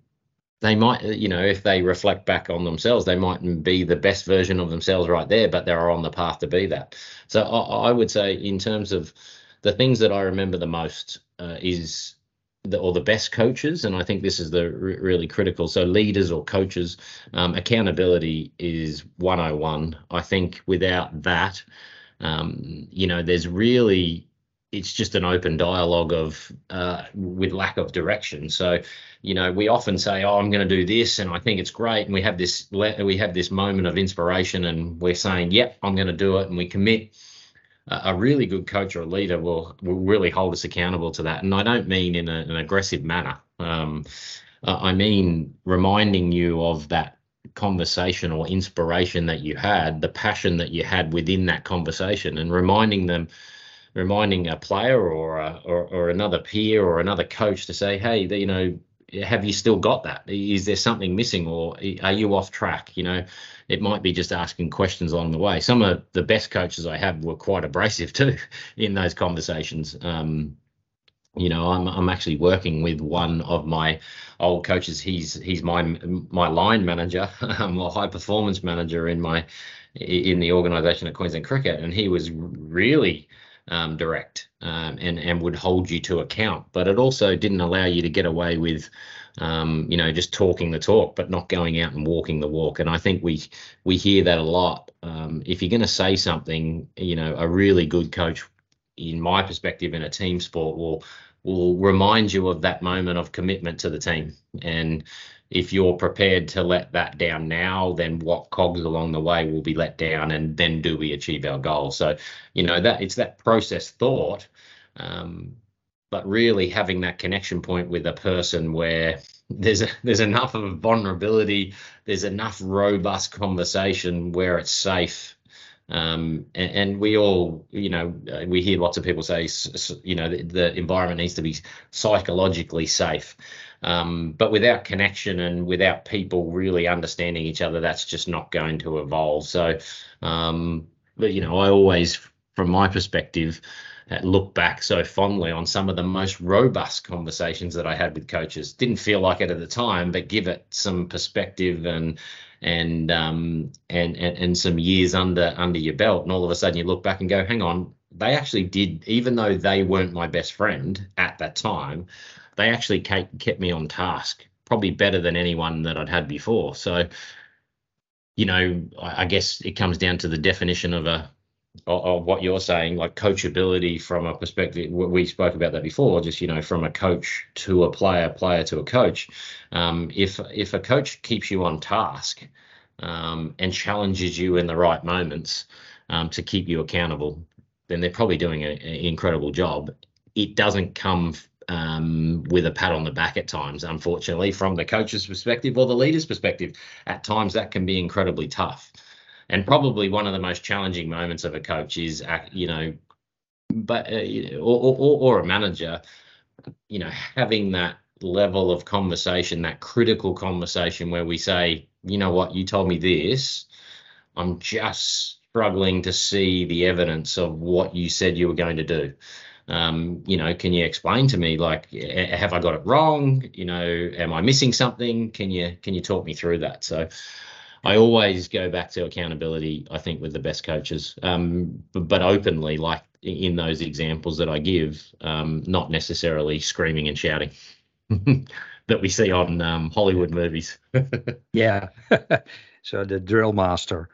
they 0.61 0.75
might, 0.75 1.01
you 1.03 1.29
know, 1.29 1.41
if 1.41 1.63
they 1.63 1.81
reflect 1.81 2.25
back 2.25 2.49
on 2.49 2.65
themselves, 2.65 3.05
they 3.05 3.15
mightn't 3.15 3.63
be 3.63 3.83
the 3.83 3.95
best 3.95 4.25
version 4.25 4.59
of 4.59 4.69
themselves 4.69 5.07
right 5.07 5.27
there, 5.29 5.47
but 5.47 5.65
they're 5.65 5.89
on 5.89 6.01
the 6.01 6.09
path 6.09 6.39
to 6.39 6.47
be 6.47 6.65
that. 6.67 6.95
So 7.27 7.43
I, 7.43 7.89
I 7.89 7.91
would 7.91 8.11
say, 8.11 8.33
in 8.33 8.59
terms 8.59 8.91
of 8.91 9.13
the 9.61 9.71
things 9.71 9.99
that 9.99 10.11
I 10.11 10.21
remember 10.21 10.57
the 10.57 10.67
most, 10.67 11.19
uh, 11.39 11.57
is 11.61 12.15
the, 12.63 12.77
or 12.77 12.91
the 12.91 12.99
best 12.99 13.31
coaches, 13.31 13.85
and 13.85 13.95
I 13.95 14.03
think 14.03 14.21
this 14.21 14.39
is 14.39 14.51
the 14.51 14.69
re- 14.69 14.99
really 14.99 15.27
critical. 15.27 15.67
So 15.67 15.83
leaders 15.83 16.29
or 16.31 16.43
coaches, 16.43 16.97
um, 17.33 17.55
accountability 17.55 18.51
is 18.59 19.05
101. 19.17 19.97
I 20.11 20.21
think 20.21 20.61
without 20.65 21.23
that, 21.23 21.63
um, 22.19 22.87
you 22.91 23.07
know, 23.07 23.23
there's 23.23 23.47
really 23.47 24.27
it's 24.71 24.93
just 24.93 25.15
an 25.15 25.25
open 25.25 25.57
dialogue 25.57 26.13
of 26.13 26.51
uh, 26.69 27.03
with 27.15 27.53
lack 27.53 27.77
of 27.77 27.91
direction. 27.91 28.49
So, 28.49 28.81
you 29.21 29.33
know, 29.33 29.51
we 29.51 29.67
often 29.67 29.97
say, 29.97 30.23
"Oh, 30.23 30.37
I'm 30.37 30.49
going 30.49 30.67
to 30.67 30.75
do 30.75 30.85
this," 30.85 31.19
and 31.19 31.29
I 31.29 31.39
think 31.39 31.59
it's 31.59 31.71
great, 31.71 32.05
and 32.05 32.13
we 32.13 32.21
have 32.21 32.37
this 32.37 32.67
we 32.71 33.17
have 33.17 33.33
this 33.33 33.51
moment 33.51 33.87
of 33.87 33.97
inspiration, 33.97 34.65
and 34.65 34.99
we're 35.01 35.15
saying, 35.15 35.51
"Yep, 35.51 35.77
I'm 35.83 35.95
going 35.95 36.07
to 36.07 36.13
do 36.13 36.37
it," 36.37 36.47
and 36.47 36.57
we 36.57 36.67
commit. 36.67 37.15
A 37.91 38.13
really 38.15 38.45
good 38.45 38.67
coach 38.67 38.95
or 38.95 39.03
leader 39.03 39.39
will 39.39 39.75
will 39.81 39.95
really 39.95 40.29
hold 40.29 40.53
us 40.53 40.63
accountable 40.63 41.11
to 41.11 41.23
that, 41.23 41.43
and 41.43 41.53
I 41.55 41.63
don't 41.63 41.87
mean 41.87 42.15
in 42.15 42.29
a, 42.29 42.41
an 42.41 42.55
aggressive 42.55 43.03
manner. 43.03 43.39
Um, 43.59 44.05
I 44.63 44.93
mean 44.93 45.55
reminding 45.65 46.31
you 46.31 46.63
of 46.63 46.89
that 46.89 47.17
conversation 47.55 48.31
or 48.31 48.47
inspiration 48.47 49.25
that 49.25 49.39
you 49.39 49.55
had, 49.55 50.01
the 50.01 50.09
passion 50.09 50.57
that 50.57 50.69
you 50.71 50.83
had 50.83 51.13
within 51.13 51.47
that 51.47 51.63
conversation, 51.63 52.37
and 52.37 52.51
reminding 52.51 53.07
them 53.07 53.27
reminding 53.93 54.47
a 54.47 54.55
player 54.55 55.01
or, 55.01 55.39
a, 55.39 55.61
or, 55.65 55.85
or 55.87 56.09
another 56.09 56.39
peer 56.39 56.83
or 56.83 56.99
another 56.99 57.23
coach 57.23 57.65
to 57.65 57.73
say, 57.73 57.97
hey, 57.97 58.19
you 58.19 58.45
know, 58.45 58.77
have 59.23 59.45
you 59.45 59.53
still 59.53 59.77
got 59.77 60.03
that? 60.03 60.23
Is 60.27 60.65
there 60.65 60.75
something 60.75 61.15
missing, 61.15 61.47
or 61.47 61.75
are 62.03 62.11
you 62.11 62.35
off 62.35 62.51
track? 62.51 62.95
You 62.95 63.03
know, 63.03 63.25
it 63.67 63.81
might 63.81 64.01
be 64.01 64.11
just 64.11 64.31
asking 64.31 64.69
questions 64.69 65.11
along 65.11 65.31
the 65.31 65.37
way. 65.37 65.59
Some 65.59 65.81
of 65.81 66.03
the 66.13 66.23
best 66.23 66.51
coaches 66.51 66.85
I 66.85 66.97
have 66.97 67.23
were 67.23 67.35
quite 67.35 67.63
abrasive 67.63 68.13
too 68.19 68.37
in 68.77 68.93
those 68.93 69.13
conversations. 69.13 69.95
Um, 70.01 70.57
you 71.35 71.49
know, 71.49 71.71
I'm 71.71 71.87
I'm 71.87 72.09
actually 72.09 72.37
working 72.37 72.81
with 72.81 73.01
one 73.01 73.41
of 73.41 73.65
my 73.65 73.99
old 74.39 74.65
coaches. 74.65 74.99
He's 74.99 75.35
he's 75.35 75.63
my 75.63 75.81
my 75.83 76.47
line 76.47 76.85
manager, 76.85 77.29
my 77.41 77.89
high 77.89 78.07
performance 78.07 78.63
manager 78.63 79.07
in 79.07 79.21
my 79.21 79.45
in 79.95 80.39
the 80.39 80.51
organisation 80.51 81.07
at 81.07 81.13
Queensland 81.13 81.45
Cricket, 81.45 81.79
and 81.79 81.93
he 81.93 82.07
was 82.07 82.31
really 82.31 83.27
um, 83.69 83.97
direct 83.97 84.49
um, 84.61 84.97
and 84.99 85.19
and 85.19 85.41
would 85.41 85.55
hold 85.55 85.89
you 85.89 85.99
to 86.01 86.19
account. 86.19 86.65
But 86.71 86.87
it 86.87 86.97
also 86.97 87.35
didn't 87.35 87.61
allow 87.61 87.85
you 87.85 88.01
to 88.01 88.09
get 88.09 88.25
away 88.25 88.57
with, 88.57 88.89
um, 89.37 89.87
you 89.89 89.97
know, 89.97 90.11
just 90.11 90.33
talking 90.33 90.71
the 90.71 90.79
talk, 90.79 91.15
but 91.15 91.29
not 91.29 91.49
going 91.49 91.79
out 91.81 91.93
and 91.93 92.05
walking 92.05 92.39
the 92.39 92.47
walk. 92.47 92.79
And 92.79 92.89
I 92.89 92.97
think 92.97 93.23
we 93.23 93.43
we 93.83 93.97
hear 93.97 94.23
that 94.23 94.37
a 94.37 94.43
lot. 94.43 94.91
Um, 95.03 95.41
if 95.45 95.61
you're 95.61 95.69
going 95.69 95.81
to 95.81 95.87
say 95.87 96.15
something, 96.15 96.87
you 96.97 97.15
know, 97.15 97.35
a 97.37 97.47
really 97.47 97.85
good 97.85 98.11
coach, 98.11 98.43
in 98.97 99.21
my 99.21 99.41
perspective, 99.43 99.93
in 99.93 100.03
a 100.03 100.09
team 100.09 100.39
sport, 100.39 100.77
will 100.77 101.03
will 101.43 101.77
remind 101.77 102.33
you 102.33 102.49
of 102.49 102.61
that 102.61 102.81
moment 102.81 103.17
of 103.17 103.31
commitment 103.31 103.79
to 103.79 103.89
the 103.89 103.99
team 103.99 104.35
and 104.61 105.03
if 105.49 105.73
you're 105.73 105.93
prepared 105.93 106.47
to 106.49 106.63
let 106.63 106.91
that 106.91 107.17
down 107.17 107.47
now, 107.47 107.93
then 107.93 108.19
what 108.19 108.49
cogs 108.51 108.81
along 108.81 109.11
the 109.11 109.19
way 109.19 109.49
will 109.51 109.61
be 109.61 109.73
let 109.73 109.97
down, 109.97 110.31
and 110.31 110.55
then 110.55 110.81
do 110.81 110.97
we 110.97 111.13
achieve 111.13 111.45
our 111.45 111.57
goal? 111.57 111.91
So, 111.91 112.17
you 112.53 112.63
know 112.63 112.79
that 112.81 113.01
it's 113.01 113.15
that 113.15 113.37
process 113.39 113.89
thought, 113.89 114.47
um, 114.97 115.55
but 116.11 116.27
really 116.27 116.69
having 116.69 117.01
that 117.01 117.19
connection 117.19 117.61
point 117.61 117.89
with 117.89 118.05
a 118.05 118.13
person 118.13 118.73
where 118.73 119.19
there's 119.49 119.83
there's 120.03 120.19
enough 120.19 120.53
of 120.55 120.63
a 120.63 120.75
vulnerability, 120.75 121.73
there's 122.05 122.23
enough 122.23 122.61
robust 122.63 123.31
conversation 123.31 124.31
where 124.31 124.57
it's 124.57 124.71
safe. 124.71 125.35
Um, 125.91 126.45
and, 126.53 126.71
and, 126.71 126.99
we 126.99 127.17
all, 127.17 127.65
you 127.71 127.89
know, 127.89 128.13
we 128.47 128.61
hear 128.61 128.77
lots 128.79 128.97
of 128.97 129.03
people 129.03 129.23
say, 129.23 129.49
you 130.03 130.13
know, 130.13 130.29
the, 130.29 130.43
the 130.43 130.77
environment 130.77 131.17
needs 131.17 131.33
to 131.33 131.41
be 131.41 131.55
psychologically 131.89 132.85
safe. 132.85 133.35
Um, 133.81 134.33
but 134.33 134.51
without 134.51 134.83
connection 134.83 135.39
and 135.39 135.65
without 135.65 136.05
people 136.05 136.51
really 136.51 136.87
understanding 136.87 137.43
each 137.43 137.61
other, 137.61 137.79
that's 137.79 138.05
just 138.05 138.27
not 138.27 138.51
going 138.51 138.79
to 138.79 138.99
evolve. 138.99 139.45
So, 139.45 139.79
um, 140.21 140.87
but 141.17 141.33
you 141.33 141.41
know, 141.41 141.57
I 141.59 141.69
always, 141.69 142.19
from 142.55 142.69
my 142.69 142.87
perspective, 142.87 143.61
uh, 144.11 144.19
look 144.23 144.53
back 144.53 144.81
so 144.81 145.03
fondly 145.03 145.51
on 145.51 145.65
some 145.65 145.87
of 145.87 145.95
the 145.95 146.03
most 146.03 146.41
robust 146.41 147.03
conversations 147.03 147.75
that 147.75 147.85
I 147.85 147.95
had 147.95 148.15
with 148.15 148.27
coaches. 148.27 148.73
Didn't 148.73 148.97
feel 148.97 149.19
like 149.19 149.41
it 149.41 149.51
at 149.51 149.59
the 149.59 149.67
time, 149.67 150.11
but 150.11 150.27
give 150.27 150.47
it 150.47 150.65
some 150.69 151.07
perspective 151.07 151.85
and 151.85 152.19
and 152.61 153.09
um 153.11 153.71
and 153.89 154.17
and, 154.17 154.37
and 154.37 154.57
some 154.57 154.79
years 154.79 155.15
under 155.15 155.53
under 155.55 155.79
your 155.79 155.93
belt, 155.93 156.23
and 156.23 156.31
all 156.31 156.43
of 156.43 156.51
a 156.51 156.55
sudden 156.55 156.77
you 156.77 156.83
look 156.83 157.03
back 157.03 157.21
and 157.21 157.29
go, 157.29 157.45
hang 157.45 157.61
on, 157.61 157.93
they 158.11 158.35
actually 158.35 158.63
did, 158.63 159.07
even 159.07 159.35
though 159.35 159.55
they 159.55 159.83
weren't 159.83 160.13
my 160.13 160.27
best 160.27 160.53
friend 160.53 161.07
at 161.17 161.37
that 161.37 161.55
time, 161.55 162.07
they 162.59 162.69
actually 162.69 162.99
kept 162.99 163.59
me 163.61 163.71
on 163.71 163.87
task, 163.87 164.45
probably 164.65 164.91
better 164.91 165.21
than 165.21 165.37
anyone 165.37 165.81
that 165.83 165.97
I'd 165.97 166.09
had 166.09 166.27
before. 166.27 166.75
So, 166.75 167.07
you 168.35 168.45
know, 168.45 168.83
I 169.01 169.23
guess 169.23 169.61
it 169.61 169.77
comes 169.77 169.97
down 169.97 170.17
to 170.17 170.27
the 170.27 170.37
definition 170.37 170.93
of 170.93 171.07
a 171.07 171.31
of 171.87 172.25
what 172.25 172.43
you're 172.43 172.59
saying, 172.59 172.97
like 172.97 173.15
coachability 173.15 174.01
from 174.01 174.25
a 174.25 174.35
perspective. 174.35 174.91
We 174.91 175.25
spoke 175.25 175.55
about 175.55 175.71
that 175.71 175.83
before, 175.83 176.19
just 176.19 176.41
you 176.41 176.47
know, 176.47 176.61
from 176.61 176.83
a 176.83 176.91
coach 176.91 177.45
to 177.55 177.85
a 177.85 177.91
player, 177.91 178.27
player 178.27 178.65
to 178.65 178.79
a 178.79 178.83
coach. 178.83 179.29
Um, 179.71 180.11
if 180.13 180.41
if 180.53 180.73
a 180.73 180.79
coach 180.79 181.21
keeps 181.21 181.49
you 181.49 181.63
on 181.63 181.79
task 181.79 182.45
um, 182.99 183.55
and 183.57 183.71
challenges 183.71 184.37
you 184.37 184.57
in 184.57 184.67
the 184.67 184.75
right 184.75 185.01
moments 185.01 185.65
um, 186.09 186.29
to 186.31 186.43
keep 186.43 186.67
you 186.67 186.81
accountable, 186.81 187.41
then 187.87 188.01
they're 188.01 188.09
probably 188.09 188.37
doing 188.37 188.65
an 188.65 188.79
incredible 188.81 189.51
job. 189.51 189.91
It 190.35 190.55
doesn't 190.55 190.95
come 190.95 191.33
um, 191.69 192.43
with 192.49 192.65
a 192.65 192.71
pat 192.71 192.91
on 192.91 193.03
the 193.03 193.11
back 193.11 193.37
at 193.37 193.47
times, 193.47 193.83
unfortunately, 193.83 194.51
from 194.51 194.75
the 194.75 194.83
coach's 194.83 195.25
perspective 195.25 195.77
or 195.77 195.85
the 195.85 195.95
leader's 195.95 196.25
perspective. 196.25 196.73
At 197.07 197.23
times, 197.23 197.53
that 197.53 197.71
can 197.71 197.85
be 197.85 197.99
incredibly 197.99 198.47
tough. 198.47 198.91
And 199.49 199.65
probably 199.65 200.09
one 200.09 200.27
of 200.27 200.33
the 200.33 200.39
most 200.39 200.63
challenging 200.63 201.09
moments 201.09 201.43
of 201.43 201.55
a 201.55 201.59
coach 201.59 201.97
is 201.97 202.23
you 202.51 202.67
know 202.67 202.93
but 203.71 204.11
uh, 204.11 204.57
or, 204.57 204.95
or, 204.97 205.19
or 205.21 205.39
a 205.39 205.45
manager 205.45 206.01
you 206.87 206.99
know 206.99 207.09
having 207.35 207.71
that 207.71 207.97
level 208.21 208.71
of 208.71 208.83
conversation 208.83 209.61
that 209.61 209.79
critical 209.79 210.33
conversation 210.33 211.09
where 211.09 211.25
we 211.25 211.37
say 211.37 211.87
you 212.03 212.17
know 212.17 212.31
what? 212.31 212.55
You 212.55 212.65
told 212.65 212.87
me 212.87 212.97
this. 212.97 213.65
I'm 214.35 214.59
just 214.59 215.39
struggling 215.49 216.01
to 216.03 216.13
see 216.13 216.65
the 216.65 216.85
evidence 216.85 217.37
of 217.37 217.59
what 217.59 217.95
you 217.95 218.09
said 218.09 218.37
you 218.37 218.47
were 218.47 218.53
going 218.53 218.77
to 218.77 218.83
do 218.83 219.13
um, 219.69 220.23
you 220.25 220.37
know 220.37 220.53
can 220.53 220.73
you 220.73 220.85
explain 220.85 221.27
to 221.27 221.37
me 221.37 221.57
like 221.57 221.89
have 221.91 222.53
i 222.53 222.59
got 222.59 222.75
it 222.75 222.81
wrong 222.85 223.43
you 223.53 223.65
know 223.65 223.83
am 224.17 224.33
i 224.33 224.41
missing 224.41 224.73
something 224.73 225.31
can 225.31 225.51
you 225.51 225.77
can 225.81 225.93
you 225.93 226.01
talk 226.01 226.25
me 226.25 226.33
through 226.33 226.57
that 226.57 226.83
so 226.83 227.07
I 227.83 227.95
always 227.95 228.47
go 228.47 228.69
back 228.69 228.91
to 228.91 229.05
accountability. 229.05 229.87
I 229.89 229.99
think 229.99 230.21
with 230.21 230.33
the 230.33 230.39
best 230.39 230.63
coaches, 230.63 231.15
um, 231.23 231.83
but, 231.93 232.21
openly, 232.21 232.77
like 232.77 233.03
in 233.21 233.55
those 233.55 233.81
examples 233.81 234.37
that 234.37 234.49
I 234.49 234.59
give, 234.59 235.03
um, 235.21 235.63
not 235.67 235.91
necessarily 235.91 236.59
screaming 236.59 237.07
and 237.07 237.17
shouting 237.17 237.51
that 238.09 239.01
we 239.01 239.09
see 239.09 239.31
on 239.31 239.61
um, 239.61 239.91
Hollywood 239.91 240.31
movies. 240.31 240.77
yeah, 241.53 241.89
so 242.81 243.03
the 243.03 243.19
drill 243.19 243.53
master. 243.53 244.09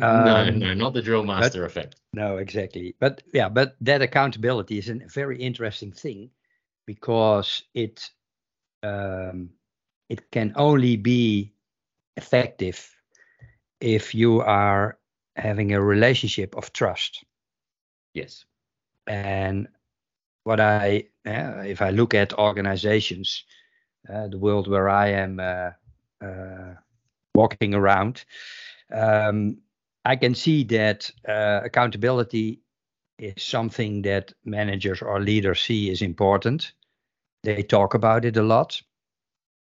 No, 0.00 0.36
um, 0.36 0.58
no, 0.58 0.74
not 0.74 0.94
the 0.94 1.02
drill 1.02 1.24
master 1.24 1.62
but, 1.62 1.66
effect. 1.66 1.96
No, 2.12 2.38
exactly. 2.38 2.94
But 2.98 3.22
yeah, 3.32 3.48
but 3.48 3.76
that 3.80 4.02
accountability 4.02 4.78
is 4.78 4.88
a 4.88 5.00
very 5.12 5.40
interesting 5.40 5.92
thing 5.92 6.30
because 6.86 7.62
it 7.74 8.10
um, 8.82 9.50
it 10.08 10.30
can 10.30 10.52
only 10.56 10.96
be 10.96 11.52
effective 12.16 12.94
if 13.80 14.14
you 14.14 14.40
are 14.40 14.98
having 15.36 15.72
a 15.72 15.80
relationship 15.80 16.56
of 16.56 16.72
trust. 16.72 17.24
Yes. 18.14 18.44
And 19.06 19.68
what 20.44 20.60
I, 20.60 21.04
uh, 21.26 21.62
if 21.64 21.82
I 21.82 21.90
look 21.90 22.14
at 22.14 22.38
organizations, 22.38 23.44
uh, 24.12 24.28
the 24.28 24.38
world 24.38 24.68
where 24.68 24.88
I 24.88 25.08
am 25.08 25.40
uh, 25.40 25.70
uh 26.20 26.74
walking 27.34 27.74
around, 27.74 28.24
um, 28.92 29.58
I 30.08 30.16
can 30.16 30.34
see 30.34 30.64
that 30.64 31.10
uh, 31.28 31.60
accountability 31.64 32.62
is 33.18 33.42
something 33.42 34.00
that 34.02 34.32
managers 34.42 35.02
or 35.02 35.20
leaders 35.20 35.60
see 35.60 35.90
is 35.90 36.00
important. 36.00 36.72
They 37.42 37.62
talk 37.62 37.92
about 37.92 38.24
it 38.24 38.38
a 38.38 38.42
lot. 38.42 38.80